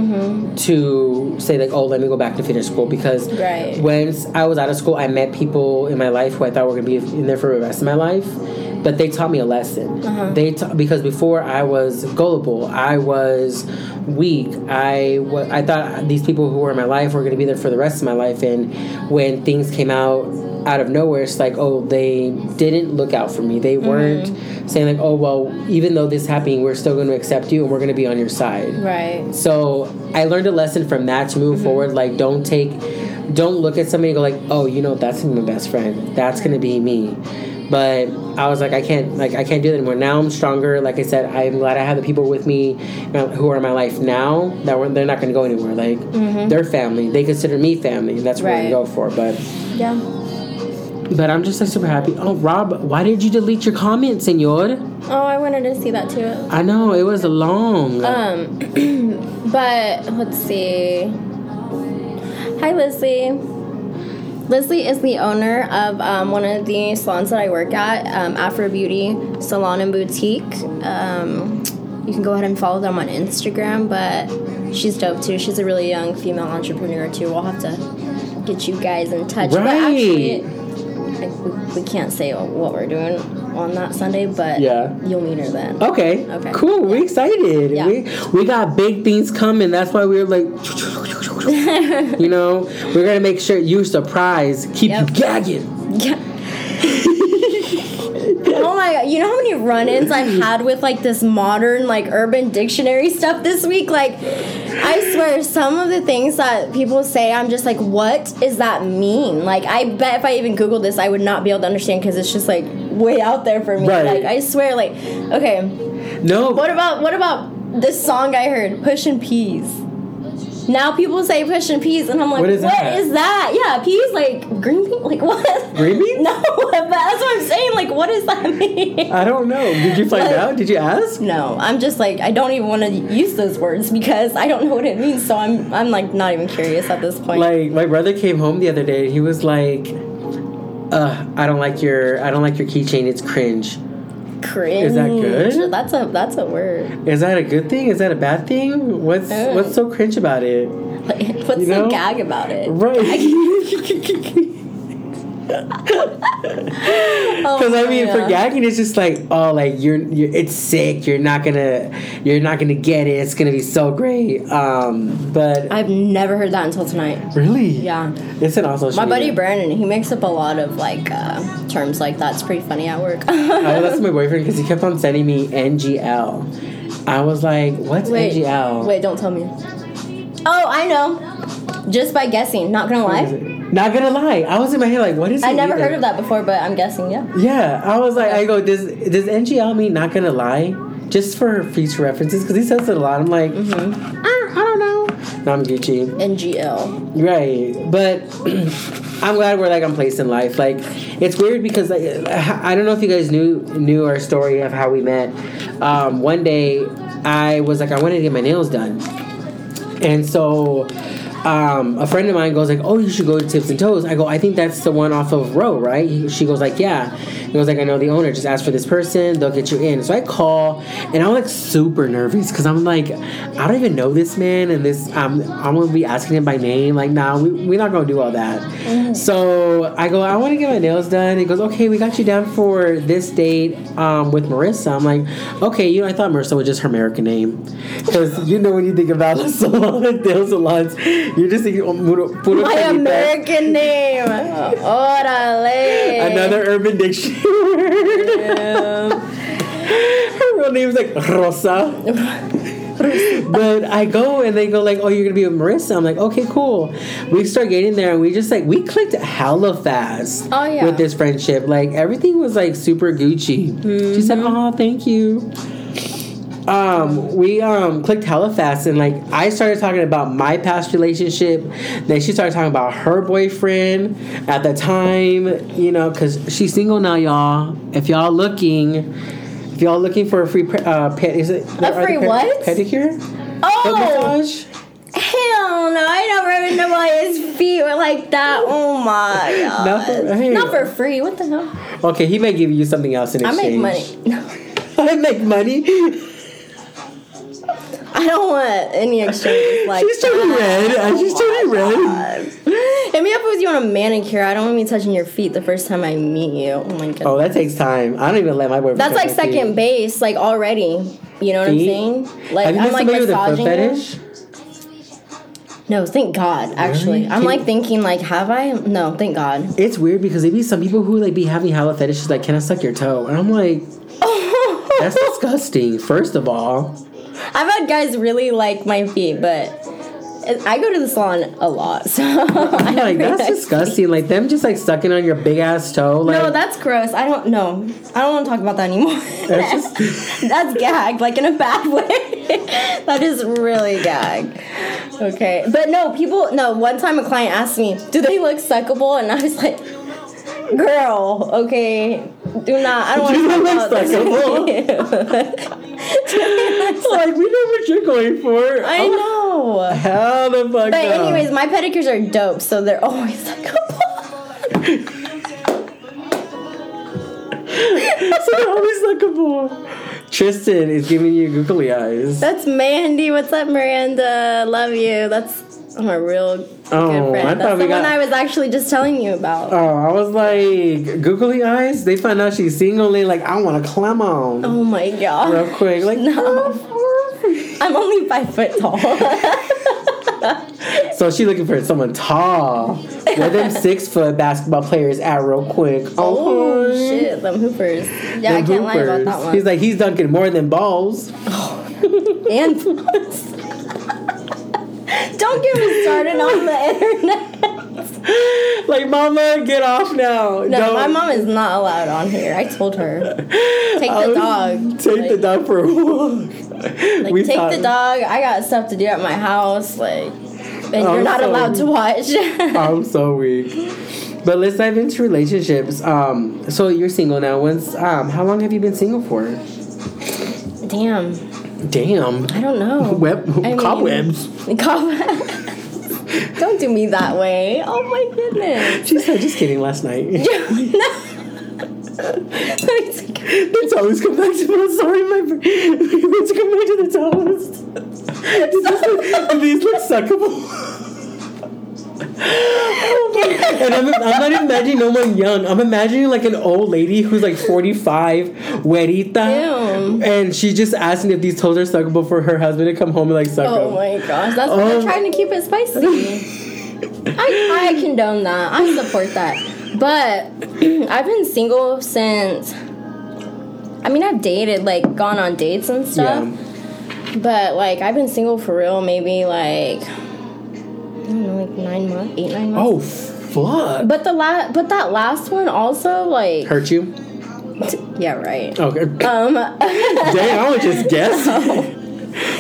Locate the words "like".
1.59-1.71, 21.41-21.55, 24.87-25.05, 31.93-32.17, 34.23-34.41, 38.61-38.73, 39.17-39.35, 40.81-40.99, 45.75-45.99, 51.61-51.69, 80.43-81.75, 90.27-90.47, 100.83-101.03, 101.87-102.07, 103.91-104.15, 107.65-107.79, 109.45-109.65, 112.49-112.65, 114.05-114.25, 114.77-114.93, 122.31-122.41, 124.13-124.41, 125.03-125.23, 127.75-127.91, 130.25-130.37, 131.99-132.21, 135.91-136.13, 137.41-137.71, 139.45-139.87, 141.61-141.83, 142.43-142.59, 150.71-151.27, 158.97-159.21, 159.53-159.75, 170.77-171.11, 172.01-172.19, 177.45-177.75, 185.03-185.17, 188.17-188.33, 193.27-193.53, 199.69-199.85, 200.59-200.79, 201.91-202.03, 207.81-207.93, 212.69-212.81, 216.61-216.81, 217.69-217.79, 221.33-221.49, 222.85-223.11, 226.97-227.11, 235.05-235.63, 250.95-251.15, 254.83-254.99, 256.05-256.17, 258.51-258.65, 261.69-261.91, 262.57-262.75, 268.99-269.15, 287.95-288.31, 299.87-300.05, 309.15-309.29, 310.21-310.37, 312.55-312.67, 312.77-313.07, 317.45-317.65, 318.03-318.21, 321.19-321.35, 322.29-322.43, 323.51-323.83, 328.51-328.87, 332.97-333.19, 334.09-334.29, 334.63-334.77, 336.21-336.41, 341.21-341.37, 349.57-349.79, 357.11-357.35, 380.31-381.23, 383.25-383.41, 386.05-386.19, 399.65-399.81, 408.89-409.09, 415.21-415.31, 417.23-417.33, 419.99-420.33, 456.29-456.45, 457.43-457.57, 463.35-463.49, 474.85-475.17, 477.75-477.99, 479.45-480.01, 481.65-481.71, 486.25-486.67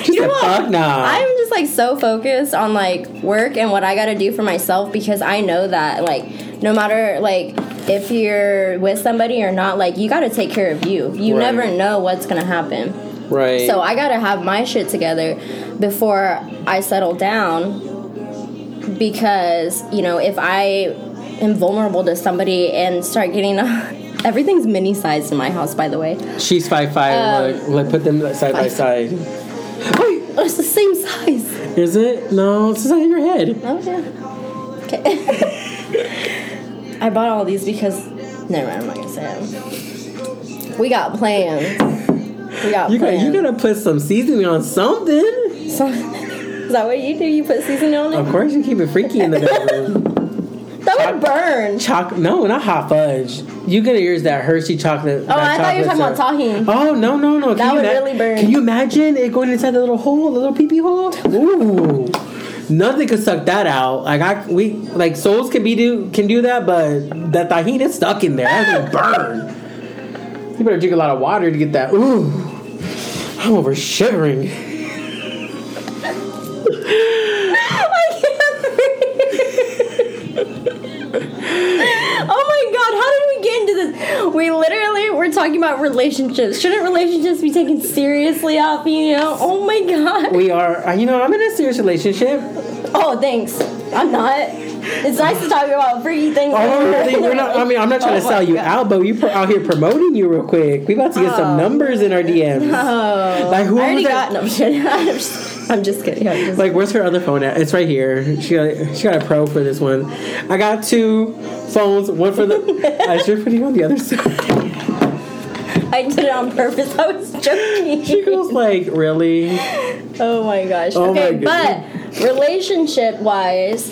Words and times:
She 0.04 0.14
You 0.14 0.22
know 0.26 0.34
"Fuck 0.40 0.70
nah." 0.70 1.04
I'm 1.06 1.28
just 1.38 1.50
like 1.50 1.66
so 1.66 1.96
focused 1.96 2.54
on 2.54 2.72
like 2.74 3.06
work 3.22 3.56
and 3.56 3.70
what 3.70 3.84
I 3.84 3.94
got 3.94 4.06
to 4.06 4.14
do 4.14 4.32
for 4.32 4.42
myself 4.42 4.92
because 4.92 5.20
I 5.22 5.40
know 5.42 5.68
that 5.68 6.02
like 6.04 6.62
no 6.62 6.72
matter 6.72 7.18
like 7.20 7.54
if 7.88 8.10
you're 8.10 8.78
with 8.78 8.98
somebody 8.98 9.42
or 9.44 9.52
not, 9.52 9.76
like 9.78 9.96
you 9.98 10.08
got 10.08 10.20
to 10.20 10.30
take 10.30 10.50
care 10.50 10.70
of 10.72 10.86
you. 10.86 11.12
You 11.14 11.36
Right. 11.36 11.54
never 11.54 11.70
know 11.70 11.98
what's 11.98 12.24
gonna 12.26 12.44
happen. 12.44 12.92
right. 13.28 13.66
So 13.68 13.80
I 13.80 13.94
gotta 13.94 14.18
have 14.18 14.42
my 14.44 14.64
shit 14.64 14.88
together 14.88 15.34
before 15.78 16.40
I 16.66 16.80
settle 16.80 17.14
down 17.14 17.95
because, 18.98 19.82
you 19.92 20.02
know, 20.02 20.18
if 20.18 20.36
I 20.38 20.94
am 21.40 21.54
vulnerable 21.54 22.04
to 22.04 22.14
somebody 22.16 22.72
and 22.72 23.04
start 23.04 23.32
getting 23.32 23.58
everything's 24.24 24.66
mini 24.66 24.94
sized 24.94 25.30
in 25.32 25.38
my 25.38 25.50
house 25.50 25.74
by 25.74 25.88
the 25.88 25.98
way. 25.98 26.16
She's 26.38 26.68
five 26.68 26.92
five. 26.92 27.54
Um, 27.64 27.70
look, 27.70 27.90
put 27.90 28.04
them 28.04 28.20
side 28.34 28.52
by 28.54 28.68
side. 28.68 29.10
Wait, 29.12 30.22
It's 30.38 30.56
the 30.56 30.62
same 30.62 30.94
size. 30.94 31.52
is 31.78 31.96
it? 31.96 32.32
No, 32.32 32.70
it's 32.70 32.82
the 32.82 32.88
side 32.90 33.02
of 33.02 33.08
your 33.10 33.20
head. 33.20 33.60
Oh 33.64 33.78
yeah. 33.80 34.02
Okay. 34.84 36.98
I 37.00 37.10
bought 37.10 37.28
all 37.28 37.44
these 37.44 37.64
because 37.64 38.06
never 38.48 38.68
mind, 38.68 38.80
I'm 38.82 38.86
not 38.86 38.96
gonna 38.96 39.08
say 39.08 39.24
it. 40.72 40.78
We 40.78 40.88
got 40.88 41.16
plans. 41.18 41.78
We 42.64 42.70
got 42.70 42.90
You 42.90 42.98
got, 42.98 43.06
plans. 43.08 43.22
you 43.22 43.32
gotta 43.32 43.52
put 43.52 43.76
some 43.76 44.00
seasoning 44.00 44.46
on 44.46 44.62
something. 44.62 45.68
So, 45.70 45.88
is 45.88 46.02
that 46.76 46.86
what 46.86 46.98
you 46.98 47.18
do? 47.18 47.24
You 47.24 47.42
put 47.44 47.62
seasoning 47.62 47.94
on 47.96 48.12
it? 48.12 48.18
Of 48.18 48.28
course, 48.30 48.52
you 48.52 48.62
keep 48.62 48.78
it 48.78 48.88
freaky 48.88 49.20
in 49.20 49.30
the 49.30 49.40
bedroom. 49.68 50.02
That 50.84 51.14
would 51.14 51.20
burn. 51.24 51.78
Choc? 51.78 52.16
No, 52.16 52.46
not 52.46 52.62
hot 52.62 52.88
fudge. 52.88 53.40
You 53.66 53.82
gotta 53.82 54.00
use 54.00 54.22
that 54.22 54.44
Hershey 54.44 54.76
chocolate. 54.76 55.24
Oh, 55.28 55.32
I 55.34 55.56
thought 55.56 55.74
you 55.74 55.80
were 55.80 55.86
talking 55.86 56.00
about 56.00 56.16
talking. 56.16 56.64
tahini. 56.64 56.68
Oh 56.68 56.94
no 56.94 57.16
no 57.16 57.38
no! 57.38 57.48
Can 57.48 57.56
That 57.56 57.74
would 57.74 57.84
ima- 57.84 57.92
really 57.94 58.16
burn. 58.18 58.38
Can 58.38 58.50
you 58.50 58.58
imagine 58.58 59.16
it 59.16 59.32
going 59.32 59.50
inside 59.50 59.72
the 59.72 59.80
little 59.80 59.96
hole, 59.96 60.32
the 60.32 60.38
little 60.38 60.54
pee 60.54 60.68
pee 60.68 60.78
hole? 60.78 61.12
Ooh, 61.34 62.08
nothing 62.68 63.08
could 63.08 63.22
suck 63.22 63.46
that 63.46 63.66
out. 63.66 64.04
Like 64.04 64.20
I, 64.20 64.46
we 64.46 64.74
like 64.74 65.16
souls 65.16 65.50
can 65.50 65.64
be 65.64 65.74
do 65.74 66.08
can 66.12 66.28
do 66.28 66.42
that, 66.42 66.66
but 66.66 67.32
that 67.32 67.48
tahini 67.50 67.80
is 67.80 67.94
stuck 67.96 68.22
in 68.22 68.36
there. 68.36 68.46
That's 68.46 68.92
gonna 68.92 69.48
burn. 69.48 70.56
You 70.58 70.64
better 70.64 70.78
drink 70.78 70.92
a 70.92 70.96
lot 70.96 71.10
of 71.10 71.18
water 71.18 71.50
to 71.50 71.58
get 71.58 71.72
that. 71.72 71.92
Ooh, 71.92 72.30
I'm 73.40 73.54
over 73.54 73.74
shivering. 73.74 74.48
Oh 81.08 82.42
my 82.48 82.62
god, 82.72 82.92
how 82.94 83.08
did 83.12 83.24
we 83.28 83.36
get 83.42 83.60
into 83.62 83.74
this? 83.74 84.34
We 84.34 84.50
literally 84.50 85.10
were 85.10 85.30
talking 85.30 85.56
about 85.56 85.80
relationships. 85.80 86.60
Shouldn't 86.60 86.82
relationships 86.82 87.40
be 87.40 87.52
taken 87.52 87.80
seriously, 87.80 88.58
Alfie? 88.58 88.90
You 88.92 89.16
know? 89.16 89.36
Oh 89.40 89.66
my 89.66 89.80
god. 89.82 90.34
We 90.34 90.50
are, 90.50 90.86
uh, 90.86 90.94
you 90.94 91.06
know, 91.06 91.22
I'm 91.22 91.32
in 91.32 91.40
a 91.40 91.50
serious 91.56 91.78
relationship. 91.78 92.40
Oh, 92.94 93.18
thanks. 93.20 93.60
I'm 93.92 94.10
not. 94.12 94.34
It's 94.38 95.18
nice 95.18 95.40
to 95.40 95.48
talk 95.48 95.66
about 95.66 96.02
freaky 96.02 96.32
things. 96.32 96.54
Oh, 96.56 96.88
really? 96.90 97.20
We're 97.20 97.34
not. 97.34 97.56
I 97.56 97.64
mean, 97.64 97.78
I'm 97.78 97.88
not 97.88 98.00
trying 98.00 98.14
Oh 98.14 98.20
to 98.20 98.22
sell 98.26 98.42
you 98.42 98.54
God. 98.54 98.64
out, 98.66 98.88
but 98.88 99.00
we 99.00 99.20
out 99.24 99.48
here 99.48 99.60
promoting 99.64 100.14
you 100.14 100.28
real 100.28 100.44
quick. 100.44 100.86
We 100.86 100.94
about 100.94 101.12
to 101.14 101.20
get 101.20 101.34
some 101.36 101.52
Oh. 101.54 101.56
numbers 101.56 102.02
in 102.02 102.12
our 102.12 102.22
DMs. 102.22 102.70
Oh, 102.72 103.48
Like, 103.50 103.66
who 103.66 103.78
I 103.78 103.82
already 103.82 103.94
was 103.96 104.04
got. 104.04 104.32
that? 104.32 104.32
No, 104.32 104.40
I'm 104.40 104.46
just 104.46 104.58
kidding. 104.58 105.52
I'm 105.70 105.82
just, 105.82 106.04
kidding. 106.04 106.28
I'm 106.28 106.36
just, 106.46 106.58
Like, 106.58 106.72
where's 106.72 106.92
her 106.92 107.02
other 107.02 107.20
phone 107.20 107.42
at? 107.42 107.60
It's 107.60 107.72
right 107.72 107.88
here. 107.88 108.40
She 108.40 108.54
got 108.54 108.96
she 108.96 109.02
got 109.04 109.22
a 109.22 109.24
pro 109.24 109.46
for 109.46 109.62
this 109.62 109.80
one. 109.80 110.04
I 110.50 110.56
got 110.56 110.84
two 110.84 111.34
phones. 111.70 112.10
One 112.10 112.32
for 112.32 112.46
the. 112.46 113.06
I 113.08 113.18
should 113.18 113.42
put 113.42 113.52
it 113.52 113.62
on 113.62 113.72
the 113.72 113.84
other 113.84 113.98
side. 113.98 114.20
I 115.92 116.02
did 116.02 116.18
it 116.18 116.30
on 116.30 116.54
purpose. 116.54 116.96
I 116.98 117.12
was 117.12 117.32
joking. 117.32 118.04
She 118.04 118.24
goes 118.24 118.52
like, 118.52 118.86
really? 118.88 119.58
Oh 120.20 120.44
my 120.44 120.66
gosh. 120.66 120.92
Oh 120.94 121.14
my 121.14 121.28
okay, 121.28 121.36
but 121.38 122.20
relationship 122.20 123.20
wise, 123.20 123.90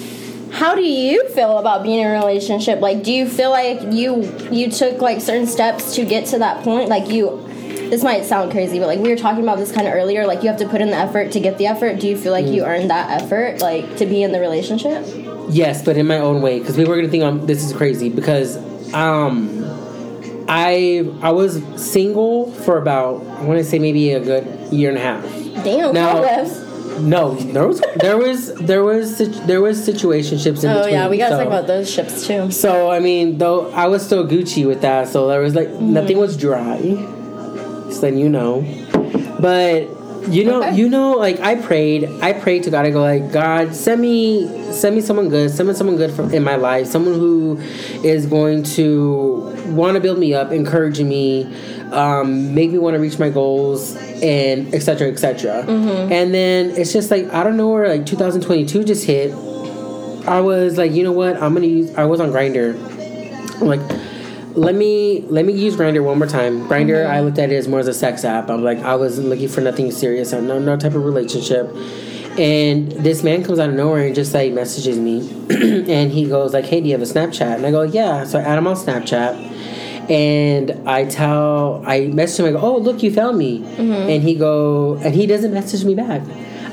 how 0.52 0.74
do 0.74 0.82
you 0.82 1.28
feel 1.30 1.58
about 1.58 1.82
being 1.82 2.00
in 2.00 2.06
a 2.06 2.12
relationship? 2.12 2.80
Like, 2.80 3.02
do 3.02 3.12
you 3.12 3.28
feel 3.28 3.50
like 3.50 3.80
you 3.92 4.22
you 4.50 4.70
took 4.70 5.00
like 5.00 5.20
certain 5.20 5.46
steps 5.46 5.94
to 5.96 6.04
get 6.04 6.26
to 6.26 6.38
that 6.38 6.62
point? 6.62 6.88
Like 6.88 7.08
you. 7.08 7.48
This 7.90 8.02
might 8.02 8.24
sound 8.24 8.50
crazy, 8.50 8.78
but 8.78 8.86
like 8.86 8.98
we 8.98 9.08
were 9.08 9.16
talking 9.16 9.42
about 9.42 9.58
this 9.58 9.70
kind 9.72 9.86
of 9.86 9.94
earlier, 9.94 10.26
like 10.26 10.42
you 10.42 10.48
have 10.48 10.58
to 10.58 10.68
put 10.68 10.80
in 10.80 10.90
the 10.90 10.96
effort 10.96 11.32
to 11.32 11.40
get 11.40 11.58
the 11.58 11.66
effort. 11.66 12.00
Do 12.00 12.08
you 12.08 12.16
feel 12.16 12.32
like 12.32 12.46
you 12.46 12.64
earned 12.64 12.90
that 12.90 13.22
effort, 13.22 13.60
like 13.60 13.96
to 13.98 14.06
be 14.06 14.22
in 14.22 14.32
the 14.32 14.40
relationship? 14.40 15.04
Yes, 15.50 15.84
but 15.84 15.96
in 15.96 16.06
my 16.06 16.18
own 16.18 16.42
way, 16.42 16.58
because 16.58 16.76
people 16.76 16.92
are 16.92 16.96
gonna 16.96 17.08
think 17.08 17.22
I'm 17.24 17.46
this 17.46 17.62
is 17.62 17.72
crazy 17.72 18.08
because 18.08 18.56
um 18.94 19.62
I 20.48 21.08
I 21.22 21.30
was 21.32 21.62
single 21.76 22.50
for 22.52 22.78
about 22.78 23.22
I 23.38 23.42
want 23.44 23.58
to 23.58 23.64
say 23.64 23.78
maybe 23.78 24.12
a 24.12 24.20
good 24.20 24.46
year 24.72 24.88
and 24.90 24.98
a 24.98 25.00
half. 25.02 25.22
Damn, 25.64 25.94
Now- 25.94 26.20
No, 27.00 27.34
there 27.34 27.66
was 27.66 27.80
there 27.96 28.16
was 28.16 28.54
there 28.54 28.84
was 28.84 29.18
there 29.46 29.60
was 29.60 29.86
situationships 29.88 30.62
in 30.62 30.70
Oh 30.70 30.76
between. 30.78 30.94
yeah, 30.94 31.08
we 31.08 31.18
gotta 31.18 31.34
so- 31.34 31.38
talk 31.38 31.46
about 31.48 31.66
those 31.66 31.90
ships 31.90 32.26
too. 32.26 32.50
So 32.50 32.90
I 32.90 33.00
mean, 33.00 33.38
though 33.38 33.70
I 33.72 33.86
was 33.88 34.04
still 34.04 34.26
Gucci 34.26 34.66
with 34.66 34.80
that, 34.82 35.08
so 35.08 35.26
there 35.28 35.40
was 35.40 35.54
like 35.54 35.68
Mm-hmm. 35.68 35.92
nothing 35.92 36.18
was 36.18 36.36
dry. 36.36 36.78
Letting 38.04 38.18
you 38.18 38.28
know, 38.28 38.60
but 39.40 39.88
you 40.28 40.44
know, 40.44 40.62
Okay. 40.62 40.74
you 40.76 40.88
know, 40.90 41.12
like 41.12 41.40
I 41.40 41.54
prayed, 41.54 42.04
I 42.20 42.34
prayed 42.34 42.64
to 42.64 42.70
God. 42.70 42.84
I 42.84 42.90
go 42.90 43.00
like, 43.00 43.32
God, 43.32 43.74
send 43.74 44.00
me, 44.02 44.46
send 44.72 44.94
me 44.94 45.00
someone 45.00 45.30
good, 45.30 45.50
send 45.50 45.68
me 45.70 45.74
someone 45.74 45.96
good 45.96 46.10
from 46.12 46.32
in 46.34 46.42
my 46.44 46.56
life, 46.56 46.86
someone 46.86 47.14
who 47.14 47.58
is 48.02 48.26
going 48.26 48.62
to 48.76 49.54
want 49.68 49.94
to 49.94 50.00
build 50.00 50.18
me 50.18 50.34
up, 50.34 50.52
encouraging 50.52 51.08
me, 51.08 51.44
um, 51.92 52.54
make 52.54 52.70
me 52.70 52.76
want 52.78 52.92
to 52.94 53.00
reach 53.00 53.18
my 53.18 53.30
goals, 53.30 53.96
and 54.22 54.74
etc. 54.74 55.08
etc. 55.08 55.64
Mm-hmm. 55.66 56.12
And 56.12 56.34
then 56.34 56.70
it's 56.70 56.92
just 56.92 57.10
like 57.10 57.32
I 57.32 57.42
don't 57.42 57.56
know 57.56 57.70
where 57.70 57.88
like 57.88 58.04
2022 58.06 58.84
just 58.84 59.06
hit. 59.06 59.30
I 60.26 60.40
was 60.40 60.76
like, 60.76 60.92
you 60.92 61.04
know 61.04 61.12
what? 61.12 61.36
I'm 61.42 61.54
gonna 61.54 61.66
use. 61.66 61.94
I 61.96 62.04
was 62.04 62.20
on 62.20 62.30
Grindr. 62.30 62.74
I'm 63.60 63.66
like, 63.66 63.80
let 64.54 64.74
me 64.74 65.22
let 65.22 65.44
me 65.44 65.52
use 65.52 65.76
Grindr 65.76 66.02
one 66.04 66.18
more 66.18 66.28
time. 66.28 66.68
Grindr, 66.68 67.06
I 67.06 67.20
looked 67.20 67.38
at 67.38 67.50
it 67.50 67.56
as 67.56 67.68
more 67.68 67.80
as 67.80 67.88
a 67.88 67.94
sex 67.94 68.24
app. 68.24 68.48
I'm 68.48 68.62
like, 68.62 68.78
I 68.78 68.94
was 68.94 69.18
looking 69.18 69.48
for 69.48 69.60
nothing 69.60 69.90
serious, 69.90 70.32
no 70.32 70.58
no 70.58 70.76
type 70.76 70.94
of 70.94 71.04
relationship. 71.04 71.74
And 72.38 72.90
this 72.90 73.22
man 73.22 73.44
comes 73.44 73.60
out 73.60 73.68
of 73.68 73.76
nowhere 73.76 74.06
and 74.06 74.14
just 74.14 74.34
like 74.34 74.52
messages 74.52 74.98
me, 74.98 75.20
and 75.50 76.10
he 76.10 76.28
goes 76.28 76.52
like, 76.52 76.64
"Hey, 76.64 76.80
do 76.80 76.86
you 76.86 76.92
have 76.92 77.02
a 77.02 77.04
Snapchat?" 77.04 77.56
And 77.56 77.66
I 77.66 77.70
go, 77.70 77.82
"Yeah." 77.82 78.24
So 78.24 78.38
I 78.38 78.42
add 78.42 78.58
him 78.58 78.66
on 78.66 78.76
Snapchat, 78.76 80.10
and 80.10 80.88
I 80.88 81.04
tell, 81.04 81.82
I 81.86 82.06
message 82.06 82.40
him. 82.40 82.46
I 82.46 82.58
go, 82.58 82.60
"Oh, 82.60 82.78
look, 82.78 83.02
you 83.02 83.12
found 83.12 83.38
me," 83.38 83.60
mm-hmm. 83.60 84.10
and 84.10 84.22
he 84.22 84.34
go, 84.34 84.94
and 84.96 85.14
he 85.14 85.26
doesn't 85.26 85.52
message 85.52 85.84
me 85.84 85.94
back. 85.94 86.22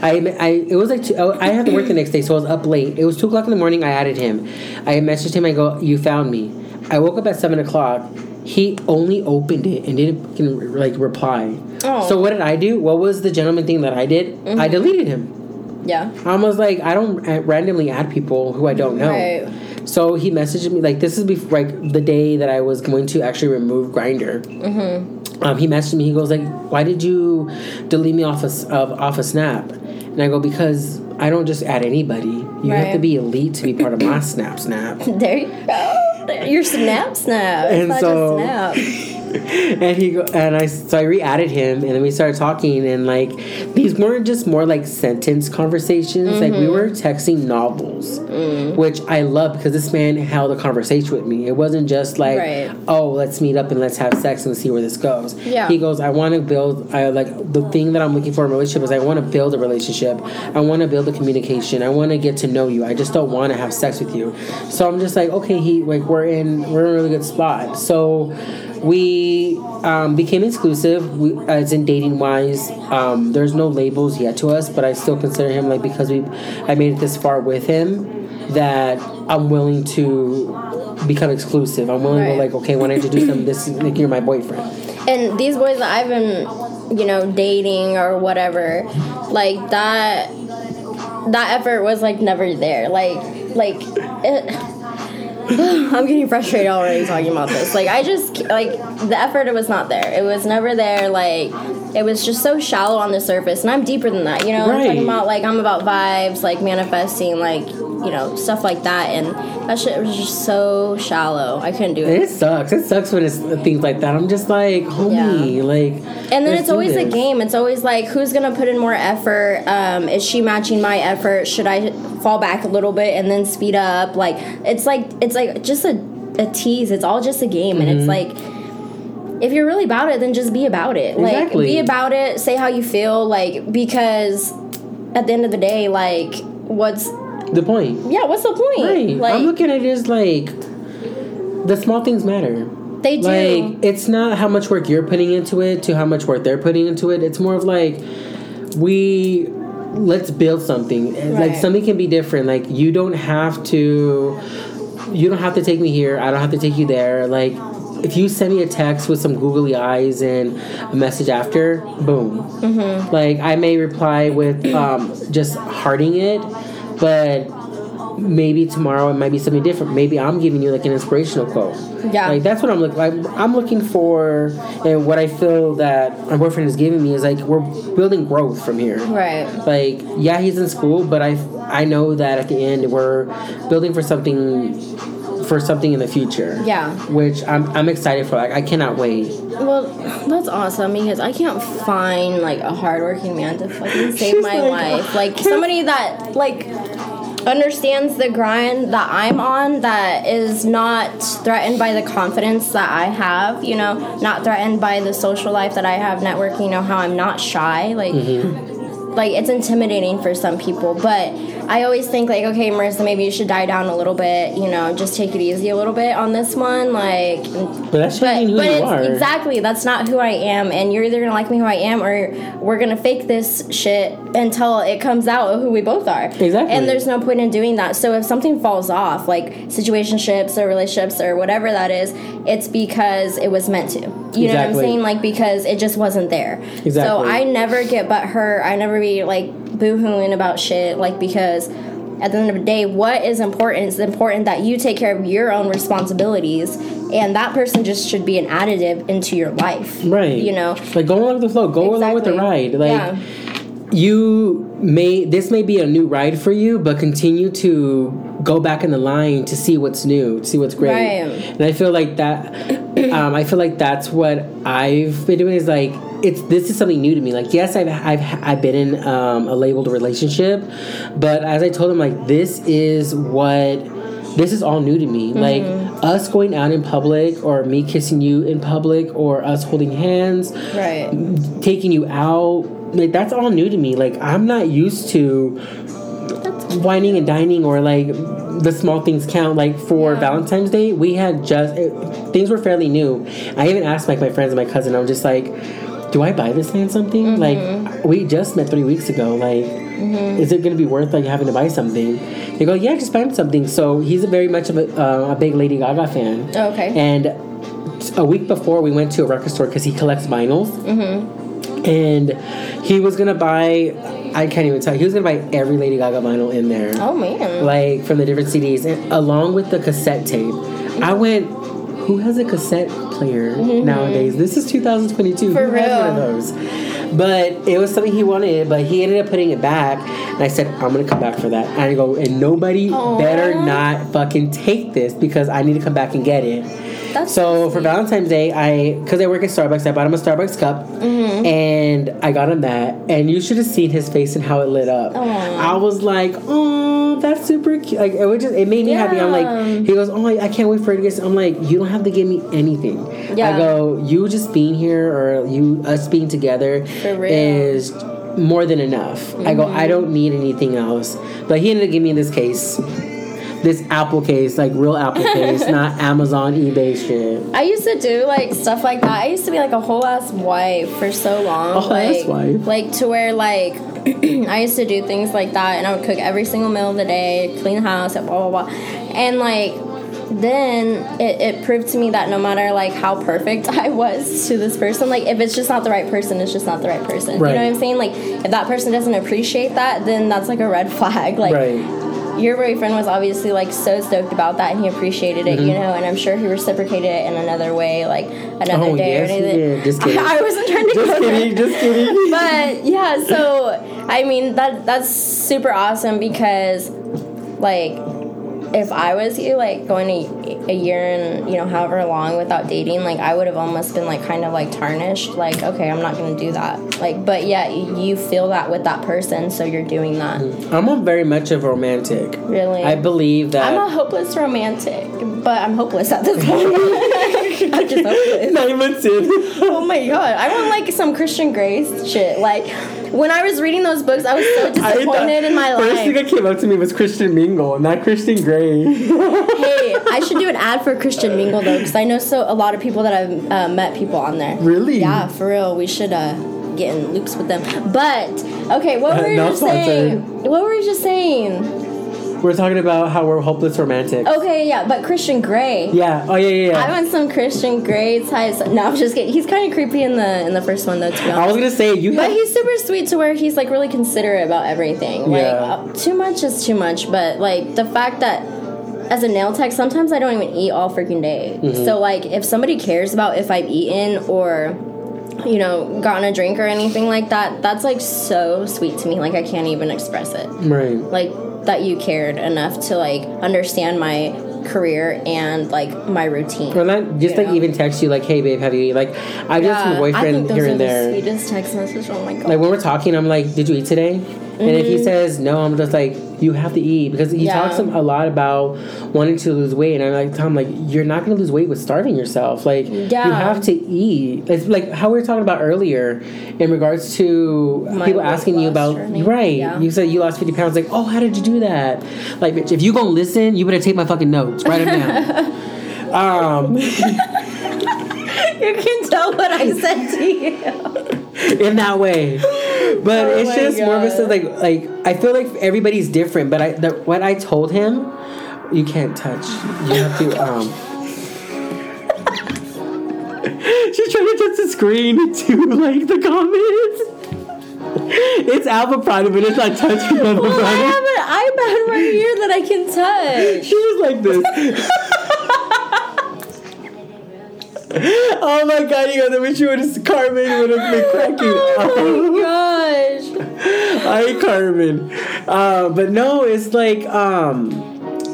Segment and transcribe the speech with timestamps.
[0.04, 2.36] I, I it was like two, oh, I had to work the next day, so
[2.36, 2.98] I was up late.
[2.98, 3.84] It was two o'clock in the morning.
[3.84, 4.46] I added him.
[4.88, 5.46] I messaged him.
[5.46, 6.61] I go, "You found me."
[6.92, 8.06] I woke up at seven o'clock.
[8.44, 11.58] He only opened it and didn't like reply.
[11.84, 12.08] Oh.
[12.08, 12.80] So what did I do?
[12.80, 14.48] What was the gentleman thing that I did?
[14.48, 15.84] I deleted him.
[15.86, 16.12] Yeah.
[16.26, 19.10] I was like, I don't randomly add people who I don't know.
[19.10, 19.88] Right.
[19.88, 23.08] So he messaged me like this is before like the day that I was going
[23.08, 24.44] to actually remove Grindr.
[24.44, 25.44] Mm-hmm.
[25.44, 26.04] Um, he messaged me.
[26.04, 27.50] He goes like, "Why did you
[27.88, 31.84] delete me off of off a Snap?" And I go because I don't just add
[31.84, 32.28] anybody.
[32.28, 35.00] You have to be elite to be part of my Snap Snap.
[35.08, 36.01] There you go.
[36.47, 37.65] Your snap snap.
[37.72, 39.11] It's And not so- just snap.
[39.82, 43.06] and he go, and I so I re-added him, and then we started talking, and
[43.06, 43.30] like
[43.74, 46.40] these weren't just more like sentence conversations.
[46.40, 46.72] Like we mm-hmm.
[46.72, 48.76] were texting novels, mm.
[48.76, 51.48] which I love because this man held a conversation with me.
[51.48, 52.76] It wasn't just like, Right.
[52.88, 55.34] oh, let's meet up and let's have sex and see where this goes.
[55.46, 55.68] Yeah.
[55.68, 56.94] He goes, I want to build.
[56.94, 59.26] I like the thing that I'm looking for in a relationship is I want to
[59.26, 60.20] build a relationship.
[60.56, 61.84] I want to build a communication.
[61.84, 62.86] I want to get to know you.
[62.86, 64.36] I just don't want to have sex with you.
[64.70, 67.78] So I'm just like, okay, he like we're in we're in a really good spot.
[67.78, 68.32] So
[68.84, 74.50] we um, became exclusive we, as in dating wise um, there's no labels yet to
[74.50, 76.24] us but i still consider him like because we
[76.68, 78.98] i made it this far with him that
[79.30, 80.48] i'm willing to
[81.08, 82.38] become exclusive i'm willing to Right.
[82.38, 84.62] go like okay when i introduce him this is like you're my boyfriend
[85.08, 88.84] And these boys that I've been, you know, dating or whatever,
[89.32, 90.30] like that,
[91.32, 92.88] that effort was like never there.
[92.88, 93.18] Like,
[93.56, 93.78] like
[94.24, 94.46] it.
[95.93, 97.76] I'm getting frustrated already talking about this.
[97.76, 99.52] Like, I just like the effort.
[99.54, 100.14] was not there.
[100.14, 101.10] It was never there.
[101.10, 101.52] Like,
[101.96, 103.62] it was just so shallow on the surface.
[103.62, 104.46] And I'm deeper than that.
[104.46, 104.88] You know, I'm Right.
[104.88, 109.10] talking about like I'm about vibes, like manifesting, like you know stuff like that.
[109.10, 109.28] And
[109.70, 111.60] that shit was just so shallow.
[111.60, 112.22] I couldn't do it.
[112.24, 115.94] it sucks it sucks when it's things like that i'm just like homie like
[116.32, 117.42] And then it's always a game.
[117.42, 119.64] It's always like, who's gonna put in more effort?
[119.68, 121.48] Um, is she matching my effort?
[121.48, 121.92] Should I
[122.24, 124.16] fall back a little bit and then speed up?
[124.16, 125.92] Like, it's like it's like just a,
[126.39, 126.89] a tease.
[126.92, 128.44] It's all just a game, and it's Mm-hmm.
[128.46, 128.61] like,
[129.42, 131.18] if you're really about it, then just be about it.
[131.18, 131.66] Like, Exactly.
[131.66, 132.39] be about it.
[132.39, 133.26] Say how you feel.
[133.26, 134.52] Like, because
[135.16, 137.10] at the end of the day, like, what's
[137.52, 138.89] the point yeah, what's the point?
[138.89, 140.46] right Like, i'm looking at it as like
[141.66, 142.66] the small things matter
[143.02, 143.28] they do.
[143.28, 146.58] Like it's not how much work you're putting into it to how much work they're
[146.58, 147.24] putting into it.
[147.24, 148.00] It's more of like
[148.76, 149.48] we
[149.94, 151.14] let's build something.
[151.14, 151.50] Right.
[151.50, 152.46] Like something can be different.
[152.46, 154.39] Like you don't have to
[155.12, 156.20] you don't have to take me here.
[156.20, 157.28] I don't have to take you there.
[157.28, 157.54] Like
[158.04, 160.60] if you send me a text with some googly eyes and
[160.91, 162.39] a message after, boom.
[162.62, 163.12] Mm-hmm.
[163.12, 166.41] Like I may reply with um, just hearting it,
[166.99, 167.49] but
[168.18, 169.93] maybe tomorrow it might be something different.
[169.93, 171.76] Maybe I'm giving you like an inspirational quote.
[172.14, 172.30] Yeah.
[172.30, 172.97] Like that's what I'm looking.
[172.97, 174.47] Like, I'm looking for,
[174.86, 177.62] and what I feel that my boyfriend is giving me is like we're
[177.95, 178.99] building growth from here.
[179.06, 179.45] right.
[179.66, 183.26] Like yeah, he's in school, but I I know that at the end we're
[183.70, 184.74] building for something
[185.52, 186.62] for something in the future.
[186.64, 186.95] Yeah.
[187.08, 188.38] Which I'm I'm excited for.
[188.38, 189.38] Like I cannot wait.
[189.41, 189.84] Well,
[190.26, 194.62] that's awesome because I can't find like a hardworking man to fucking save She's my
[194.62, 195.14] like, life.
[195.14, 196.68] Like somebody that like
[197.45, 203.08] understands the grind that I'm on that is not threatened by the confidence that I
[203.08, 206.82] have, you know, not threatened by the social life that I have, networking, you know,
[206.82, 207.91] how I'm not shy.
[207.91, 209.16] Like mm-hmm.
[209.16, 211.34] like it's intimidating for some people but
[211.70, 214.68] i always think like okay marissa maybe you should die down a little bit you
[214.70, 217.43] know just take it easy a little bit on this one like
[217.91, 219.01] But that's but, who but you it's are.
[219.03, 222.01] exactly that's not who i am and you're either gonna like me who i am
[222.03, 226.26] or we're gonna fake this shit until it comes out who we both are.
[226.26, 226.72] Exactly.
[226.74, 227.95] and there's no point in doing that.
[227.97, 232.14] So if something falls off like situationships or relationships or whatever that is
[232.47, 233.99] it's because it was meant to.
[234.39, 235.01] You know what i'm saying?
[235.01, 236.62] Like because it just wasn't there.
[236.62, 236.91] Exactly.
[237.01, 238.62] so i never get but hurt.
[238.64, 239.51] I never be like
[239.82, 241.68] boo-hooing about shit like because
[242.22, 245.18] at the end of the day what is important it's important that you take care
[245.18, 246.76] of your own responsibilities
[247.12, 250.38] and that person just should be an additive into your life Right.
[250.42, 251.68] you know Like go along with the flow.
[251.68, 252.74] Go along with the ride.
[252.76, 253.18] Like Yeah.
[253.92, 258.12] you may this may be a new ride for you, but continue to
[258.44, 260.94] go back in the line to see what's new, to see what's great.
[260.94, 261.44] Right.
[261.56, 262.40] And I feel like that
[263.12, 265.92] um, I feel like that's what I've been doing is like
[266.24, 267.34] it's this is something new to me.
[267.34, 270.63] Like yes, I've I've I've been in um, a labeled relationship,
[271.15, 273.78] but as I told him, like this is what
[274.38, 275.34] this is all new to me.
[275.34, 275.63] Like
[276.03, 280.51] us going out in public, or me kissing you in public, or us holding hands,
[280.74, 281.09] right
[281.61, 282.63] taking you out.
[282.93, 283.95] Like that's all new to me.
[283.95, 285.59] Like I'm not used to
[286.80, 289.55] wining and dining or like the small things count.
[289.55, 290.19] Like for Yeah.
[290.19, 291.91] Valentine's Day, we had just it,
[292.34, 293.26] things were fairly new.
[293.57, 294.95] I even asked like my friends and my cousin.
[294.95, 295.45] I'm just like,
[296.12, 297.26] do I buy this man something?
[297.26, 297.86] Mm-hmm.
[297.86, 299.36] Like we just met three weeks ago.
[299.36, 299.66] Like,
[300.39, 302.18] is it gonna be worth like having to buy something?
[302.57, 303.68] They go, yeah, just buy him something.
[303.68, 306.51] So he's a very much of a, uh, a big Lady Gaga fan.
[306.55, 307.28] Oh, okay And
[308.18, 310.70] a week before, we went to a record store because he collects vinyls.
[310.70, 311.86] Mm-hmm.
[311.86, 313.95] And he was gonna buy.
[314.36, 314.93] I can't even tell.
[314.93, 318.26] He was gonna buy every Lady Gaga vinyl in there, oh man like from the
[318.26, 320.53] different CDs, and along with the cassette tape.
[321.01, 321.61] I went.
[322.08, 324.36] Who has a cassette player nowadays?
[324.36, 325.45] This is 2022.
[325.45, 325.54] Mm-hmm.
[325.54, 326.52] For Who has one of those?
[327.16, 329.99] But it was something he wanted, but he ended up putting it back.
[330.34, 331.66] And I said, I'm gonna come back for that.
[331.68, 333.18] And I go, and nobody Aw.
[333.18, 336.66] better not fucking take this because I need to come back and get it.
[337.14, 337.82] That's So for.
[337.82, 341.45] Valentine's Day, I because I work at Starbucks, I bought him a Starbucks cup, Mm-hmm.
[341.45, 342.95] and I got him that.
[343.09, 345.16] And you should have seen his face and how it lit up.
[345.16, 345.74] Aw.
[345.74, 347.99] I was like, oh, that's super cute.
[347.99, 349.20] Like it was just it made me happy.
[349.20, 351.20] I'm like, he goes, oh, I can't wait for it to get.
[351.20, 352.97] I'm like, you don't have to give me anything.
[353.38, 353.55] Yeah.
[353.55, 357.91] I go, you just being here or you us being together is
[358.38, 359.36] more than enough.
[359.39, 361.18] I go, I don't need anything else.
[361.47, 362.80] But he ended up giving me this case.
[363.64, 367.53] This Apple case, like real Apple case, not Amazon, eBay shit.
[367.53, 369.24] I used to do like stuff like that.
[369.24, 371.78] I used to be like a whole ass wife for so long.
[371.78, 372.66] A whole like, ass wife?
[372.66, 373.74] Like to where like
[374.05, 376.97] I used to do things like that, and I would cook every single meal of
[376.97, 379.74] the day, clean the house, blah blah blah, and like
[380.39, 384.57] then it, it proved to me that no matter like how perfect I was to
[384.57, 387.03] this person, like if it's just not the right person, it's just not the right
[387.03, 387.39] person.
[387.39, 387.49] Right.
[387.49, 387.97] You know what I'm saying?
[387.97, 391.12] Like if that person doesn't appreciate that, then that's like a red flag.
[391.41, 392.01] Like right.
[392.40, 395.68] Your boyfriend was obviously like so stoked about that and he appreciated it, Mm-hmm.
[395.68, 399.14] you know, and I'm sure he reciprocated it in another way, like another Oh, day
[399.14, 399.56] yes, or anything.
[399.58, 399.84] did.
[399.84, 400.18] Just kidding.
[400.26, 401.40] I wasn't trying to Just go there.
[401.40, 402.32] kidding, just kidding.
[402.32, 406.90] But yeah, so I mean that that's super awesome because
[407.60, 407.94] like
[408.74, 412.67] if I was you, like going a, a year and you know however long without
[412.67, 415.32] dating, like I would have almost been like kind of like tarnished.
[415.32, 416.99] Like okay, I'm not gonna do that.
[416.99, 420.41] Like, but yeah, you feel that with that person, so you're doing that.
[420.41, 420.74] Mm-hmm.
[420.74, 422.36] I'm a very much of romantic.
[422.39, 423.74] Really, I believe that.
[423.74, 425.09] I'm a hopeless romantic,
[425.43, 427.41] but I'm hopeless at this point.
[427.64, 428.51] I'm just hopeless.
[428.53, 429.32] Not even in.
[429.64, 432.39] Oh my god, I want like some Christian Grey's shit.
[432.39, 432.68] Like
[433.12, 435.84] when I was reading those books, I was so disappointed in my life.
[435.84, 438.84] First thing that came up to me was Christian Mingle, not Christian Grey.
[438.84, 442.53] Hey, I should do an ad for Christian Mingle though, because I know so a
[442.53, 444.57] lot of people that I've uh, met people on there.
[444.57, 444.99] Really?
[444.99, 445.76] Yeah, for real.
[445.76, 446.34] We should uh
[446.76, 447.62] get in loops with them.
[447.91, 448.30] But
[448.78, 450.43] okay, what were you just saying?
[450.43, 451.81] What were you just saying?
[452.42, 454.26] We're talking about how we're hopeless romantic.
[454.28, 455.89] Okay, yeah, but Christian Grey.
[455.92, 456.26] Yeah.
[456.28, 456.78] Oh yeah, yeah.
[456.78, 456.92] I yeah.
[457.02, 458.60] want some Christian Grey types.
[458.60, 459.32] No, I'm just kidding.
[459.34, 461.38] He's kind of creepy in the in the first one though, to be honest.
[461.39, 462.32] I was gonna say you But have.
[462.32, 465.22] he's super sweet to where he's like really considerate about everything.
[465.30, 465.64] Like Yeah.
[465.64, 468.44] uh, too much is too much, but like the fact that
[469.12, 471.60] as a nail tech, sometimes I don't even eat all freaking day.
[471.62, 471.86] Mm-hmm.
[471.86, 474.78] So like if somebody cares about if I've eaten or
[475.46, 479.20] you know gotten a drink or anything like that, that's like so sweet to me.
[479.20, 480.48] Like I can't even express it.
[480.68, 480.96] right.
[480.98, 481.32] Like
[481.66, 484.34] that you cared enough to like understand my
[484.68, 486.76] career and like my routine.
[486.78, 487.55] Or not just like know?
[487.55, 489.09] even text you like, "Hey babe, have you?" eat?" Like
[489.49, 491.12] I've done some I think boyfriend those here are and the there.
[491.12, 492.09] sweetest text message.
[492.09, 492.45] Oh my god.
[492.47, 494.22] Like when we're talking, I'm like, "Did you eat today?"
[494.62, 497.45] And if he says no, I'm just like, you have to eat because he Mm-hmm.
[497.47, 497.68] Yeah.
[497.70, 498.78] talks a lot about
[499.14, 501.80] wanting to lose weight, and I'm like, Tom, like you're not gonna lose weight with
[501.80, 502.66] starving yourself.
[502.66, 504.49] Like you have to eat.
[504.49, 506.22] It's like how we were talking about earlier
[506.59, 509.24] in regards to My people asking you about journey.
[509.24, 509.57] right.
[509.57, 509.80] Yeah.
[509.80, 510.76] You said you lost 50 pounds.
[510.76, 512.03] Like, oh, how did you do that?
[512.39, 514.64] Like, bitch, if you gonna listen, you better take my fucking notes.
[514.64, 516.12] Write them down.
[516.68, 516.78] um,
[518.62, 520.55] You can tell what I said to you.
[521.68, 522.38] in that way.
[523.04, 526.50] But Oh it's just more of a sense like like I feel like everybody's different.
[526.50, 528.12] But I the, what I told him,
[528.72, 529.46] you can't touch.
[529.88, 530.68] You have to um.
[533.94, 537.02] She's trying to touch the screen to like the comments.
[538.14, 542.36] It's Alpha Pride, but it's not touching Alpha Well, I have an iPad right here
[542.36, 543.66] that I can touch.
[543.66, 545.18] She was like this.
[548.42, 551.54] oh my god, you guys, I wish you would have Carmen would have been cracking.
[551.78, 553.48] Oh my gosh.
[554.04, 555.12] Hi, Carmen.
[555.46, 557.70] Uh, but no, it's like um,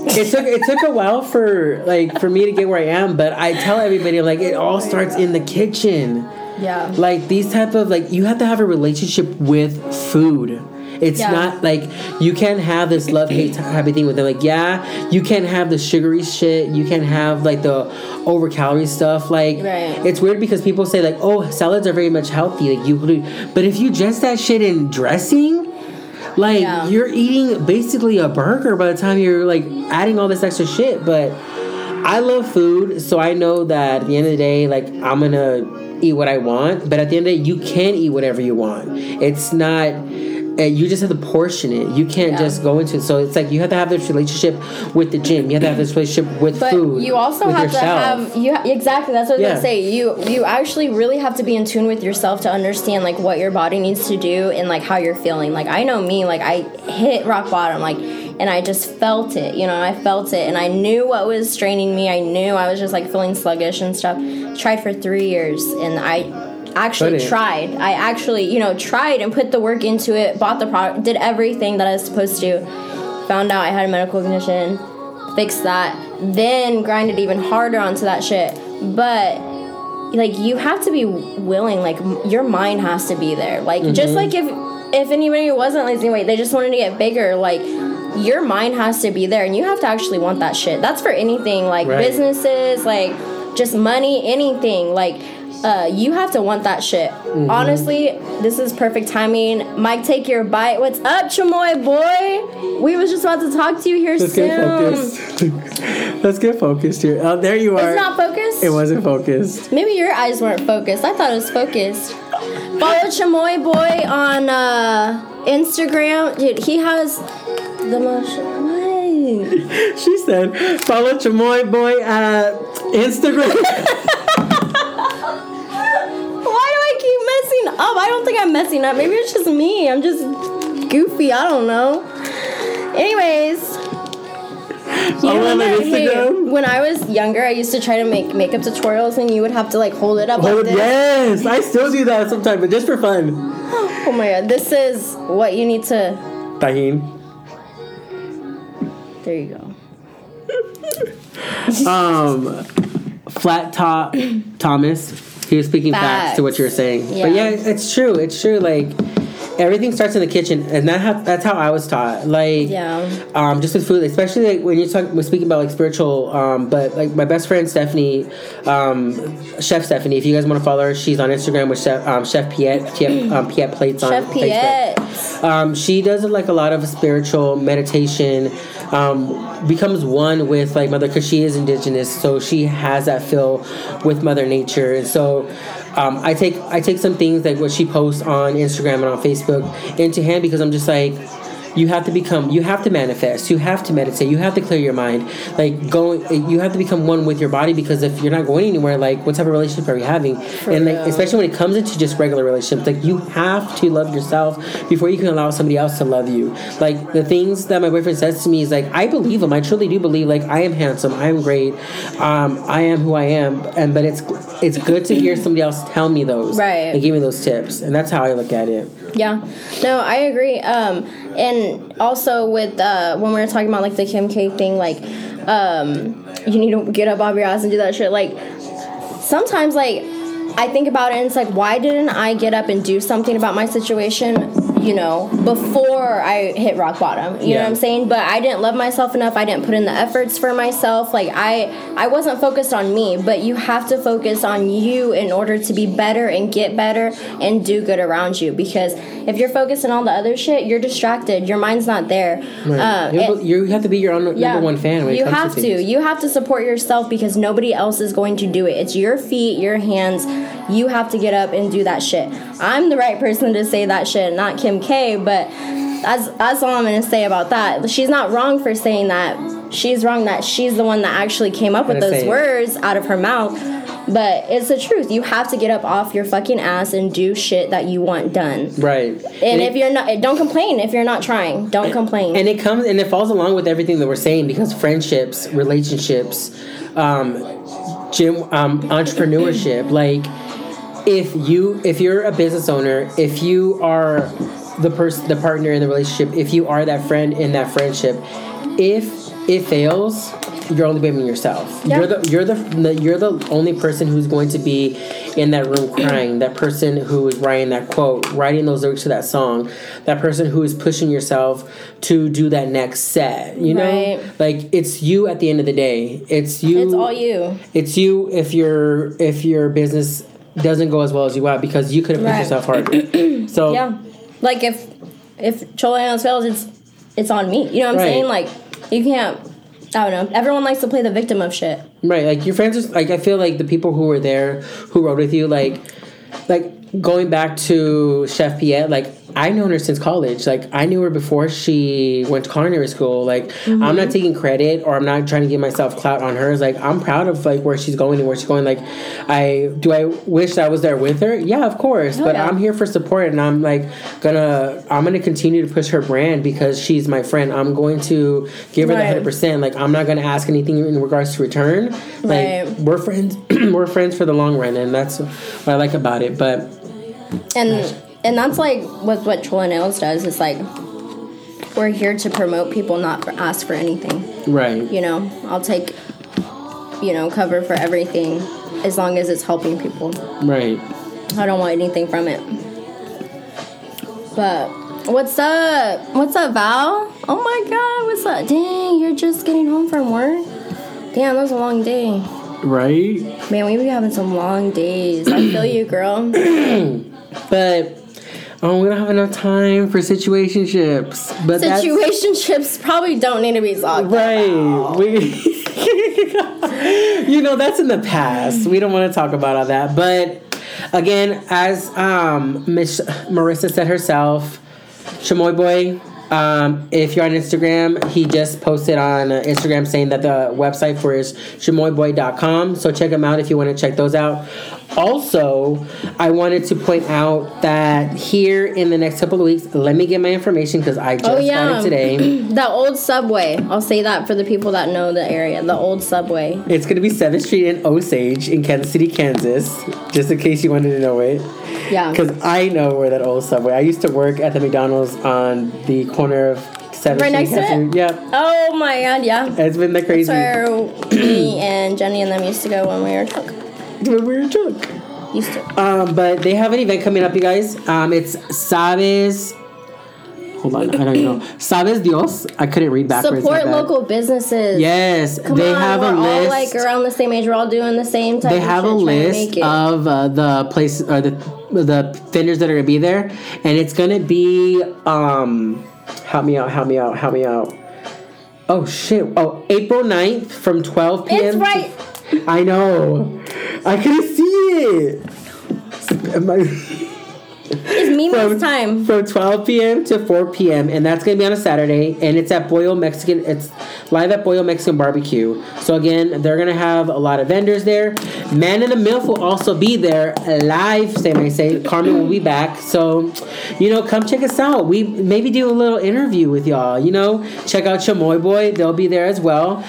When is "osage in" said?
437.85-438.63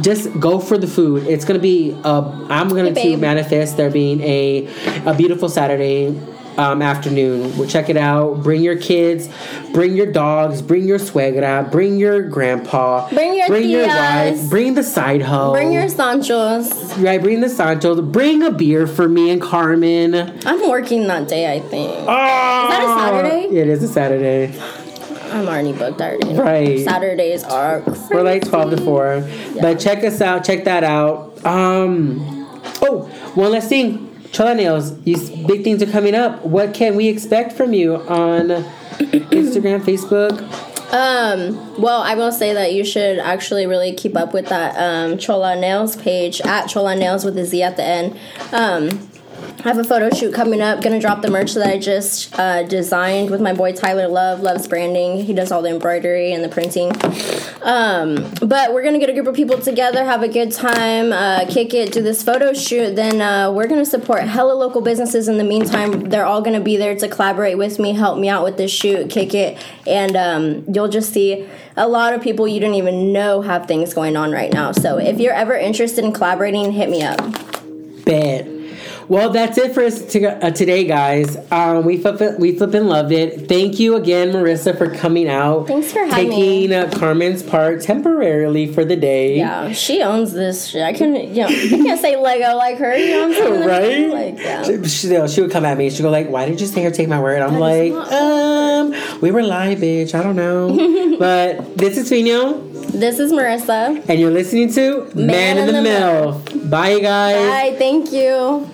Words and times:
Just 0.00 0.38
go 0.38 0.58
for 0.58 0.76
the 0.76 0.86
food. 0.86 1.26
It's 1.26 1.44
gonna 1.44 1.58
be 1.58 1.96
uh 2.04 2.46
I'm 2.48 2.68
gonna 2.68 2.92
Hey, 2.92 3.12
to 3.12 3.16
manifest 3.16 3.76
there 3.76 3.90
being 3.90 4.20
a 4.20 4.68
a 5.06 5.14
beautiful 5.14 5.48
Saturday 5.48 6.14
um, 6.58 6.82
afternoon. 6.82 7.56
We'll 7.56 7.68
check 7.68 7.88
it 7.88 7.96
out. 7.96 8.42
Bring 8.42 8.62
your 8.62 8.76
kids, 8.76 9.28
bring 9.72 9.96
your 9.96 10.10
dogs, 10.10 10.62
bring 10.62 10.84
your 10.86 10.98
suegra, 10.98 11.70
bring 11.70 11.98
your 11.98 12.22
grandpa, 12.22 13.08
Bring 13.10 13.34
your 13.34 13.48
tias. 13.48 14.38
wife, 14.40 14.50
bring 14.50 14.74
the 14.74 14.82
side 14.82 15.22
hoe, 15.22 15.52
Bring 15.52 15.72
your 15.72 15.84
Sanchos. 15.84 17.02
right, 17.02 17.20
bring 17.20 17.40
the 17.40 17.48
Santos, 17.48 18.00
bring 18.00 18.42
a 18.42 18.50
beer 18.50 18.86
for 18.86 19.08
me 19.08 19.30
and 19.30 19.40
Carmen. 19.40 20.14
I'm 20.46 20.68
working 20.68 21.06
that 21.08 21.28
day, 21.28 21.52
I 21.52 21.60
think. 21.60 21.90
Oh, 21.90 22.02
is 22.02 22.06
that 22.06 22.82
a 22.84 23.00
Saturday? 23.00 23.56
It 23.56 23.68
is 23.68 23.82
a 23.82 23.88
Saturday. 23.88 24.58
I'm 25.32 25.48
already 25.48 25.72
booked 25.72 26.00
already. 26.02 26.34
Right. 26.34 26.80
Saturdays 26.84 27.42
are. 27.44 27.82
We're 28.10 28.22
like 28.22 28.46
12 28.46 28.70
to 28.76 28.84
4. 28.84 29.26
But 29.62 29.80
check 29.80 30.04
us 30.04 30.20
out. 30.20 30.44
Check 30.44 30.64
that 30.64 30.84
out. 30.84 31.42
Um. 31.46 32.20
Oh, 32.82 33.04
one 33.34 33.52
last 33.52 33.70
thing. 33.70 34.11
Chola 34.32 34.54
Nails, 34.54 34.98
you 35.04 35.16
big 35.46 35.62
things 35.62 35.82
are 35.82 35.90
coming 35.90 36.14
up. 36.14 36.42
What 36.44 36.72
can 36.72 36.96
we 36.96 37.08
expect 37.08 37.52
from 37.52 37.74
you 37.74 37.96
on 37.96 38.48
Instagram, 38.98 39.82
Facebook? 39.82 40.40
Um, 40.92 41.80
well, 41.80 42.02
I 42.02 42.14
will 42.14 42.32
say 42.32 42.52
that 42.54 42.72
you 42.74 42.84
should 42.84 43.18
actually 43.18 43.66
really 43.66 43.94
keep 43.94 44.16
up 44.16 44.34
with 44.34 44.48
that 44.48 44.76
um, 44.76 45.18
Chola 45.18 45.58
Nails 45.58 45.96
page 45.96 46.40
at 46.42 46.66
Chola 46.66 46.96
Nails 46.96 47.24
with 47.24 47.36
a 47.38 47.44
Z 47.44 47.62
at 47.62 47.76
the 47.76 47.84
end. 47.84 48.18
Um, 48.52 48.88
I 49.64 49.68
have 49.68 49.78
a 49.78 49.84
photo 49.84 50.10
shoot 50.10 50.34
coming 50.34 50.60
up. 50.60 50.82
Gonna 50.82 50.98
drop 50.98 51.22
the 51.22 51.30
merch 51.30 51.54
that 51.54 51.64
I 51.64 51.78
just 51.78 52.36
uh, 52.36 52.64
designed 52.64 53.30
with 53.30 53.40
my 53.40 53.52
boy 53.52 53.70
Tyler 53.72 54.08
Love. 54.08 54.40
Loves 54.40 54.66
branding. 54.66 55.24
He 55.24 55.32
does 55.32 55.52
all 55.52 55.62
the 55.62 55.68
embroidery 55.68 56.32
and 56.32 56.42
the 56.42 56.48
printing. 56.48 56.90
Um, 57.62 58.28
but 58.40 58.74
we're 58.74 58.82
gonna 58.82 58.98
get 58.98 59.08
a 59.08 59.12
group 59.12 59.28
of 59.28 59.36
people 59.36 59.56
together, 59.60 60.04
have 60.04 60.24
a 60.24 60.28
good 60.28 60.50
time, 60.50 61.12
uh, 61.12 61.46
kick 61.48 61.74
it, 61.74 61.92
do 61.92 62.02
this 62.02 62.24
photo 62.24 62.52
shoot. 62.52 62.96
Then 62.96 63.20
uh, 63.20 63.52
we're 63.52 63.68
gonna 63.68 63.84
support 63.84 64.22
hella 64.22 64.54
local 64.54 64.80
businesses. 64.80 65.28
In 65.28 65.38
the 65.38 65.44
meantime, 65.44 66.10
they're 66.10 66.26
all 66.26 66.42
gonna 66.42 66.58
be 66.58 66.76
there 66.76 66.96
to 66.96 67.06
collaborate 67.06 67.56
with 67.56 67.78
me, 67.78 67.92
help 67.92 68.18
me 68.18 68.28
out 68.28 68.42
with 68.42 68.56
this 68.56 68.72
shoot, 68.72 69.10
kick 69.10 69.32
it, 69.32 69.64
and 69.86 70.16
um, 70.16 70.64
you'll 70.74 70.88
just 70.88 71.12
see 71.12 71.48
a 71.76 71.86
lot 71.86 72.14
of 72.14 72.20
people 72.20 72.48
you 72.48 72.58
didn't 72.58 72.74
even 72.74 73.12
know 73.12 73.42
have 73.42 73.66
things 73.66 73.94
going 73.94 74.16
on 74.16 74.32
right 74.32 74.52
now. 74.52 74.72
So 74.72 74.98
if 74.98 75.20
you're 75.20 75.34
ever 75.34 75.54
interested 75.54 76.04
in 76.04 76.12
collaborating, 76.12 76.72
hit 76.72 76.90
me 76.90 77.04
up. 77.04 77.20
Bet. 78.04 78.61
Well, 79.08 79.30
that's 79.30 79.58
it 79.58 79.74
for 79.74 79.82
us 79.82 80.02
to, 80.12 80.44
uh, 80.46 80.50
today, 80.50 80.84
guys. 80.84 81.36
Um, 81.50 81.84
we 81.84 81.96
flip, 81.98 82.38
we 82.38 82.56
flippin' 82.56 82.86
loved 82.88 83.12
it. 83.12 83.48
Thank 83.48 83.78
you 83.80 83.96
again, 83.96 84.32
Marissa, 84.32 84.76
for 84.76 84.88
coming 84.94 85.28
out. 85.28 85.66
Thanks 85.66 85.92
for 85.92 86.04
having 86.04 86.30
taking 86.30 86.70
me. 86.70 86.74
uh, 86.74 86.90
Carmen's 86.90 87.42
part 87.42 87.80
temporarily 87.82 88.66
for 88.72 88.84
the 88.84 88.96
day. 88.96 89.36
Yeah, 89.36 89.72
she 89.72 90.02
owns 90.02 90.32
this 90.32 90.66
shit. 90.68 90.82
I 90.82 90.92
can, 90.92 91.14
you 91.14 91.42
know, 91.42 91.46
I 91.48 91.68
can't 91.68 92.00
say 92.00 92.16
Lego 92.16 92.56
like 92.56 92.78
her. 92.78 92.96
You 92.96 93.10
know 93.12 93.28
what 93.28 93.36
I'm 93.38 93.42
saying? 93.42 93.68
Right? 93.68 94.02
Like, 94.12 94.38
yeah. 94.38 94.62
She, 94.62 94.84
she, 94.88 95.28
she 95.28 95.40
would 95.40 95.50
come 95.50 95.64
at 95.64 95.76
me. 95.78 95.90
She'd 95.90 96.02
go 96.02 96.10
like, 96.10 96.28
"Why 96.28 96.46
did 96.46 96.60
you 96.60 96.66
say 96.66 96.82
her 96.84 96.90
take 96.90 97.08
my 97.08 97.20
word?" 97.20 97.40
I'm 97.42 97.54
That 97.54 97.60
like, 97.60 97.92
"Um, 98.12 99.20
we 99.20 99.30
were 99.30 99.42
live, 99.42 99.78
bitch. 99.78 100.14
I 100.14 100.22
don't 100.22 100.36
know." 100.36 101.16
but 101.18 101.76
this 101.76 101.96
is 101.96 102.08
Fino, 102.08 102.60
This 102.90 103.18
is 103.18 103.32
Marissa. 103.32 104.04
and 104.08 104.20
you're 104.20 104.30
listening 104.30 104.72
to 104.74 105.10
Man, 105.14 105.56
in 105.58 105.74
the, 105.74 105.82
Mill. 105.82 106.42
Bye, 106.68 107.00
guys. 107.00 107.72
Bye. 107.72 107.76
Thank 107.78 108.12
you. 108.12 108.68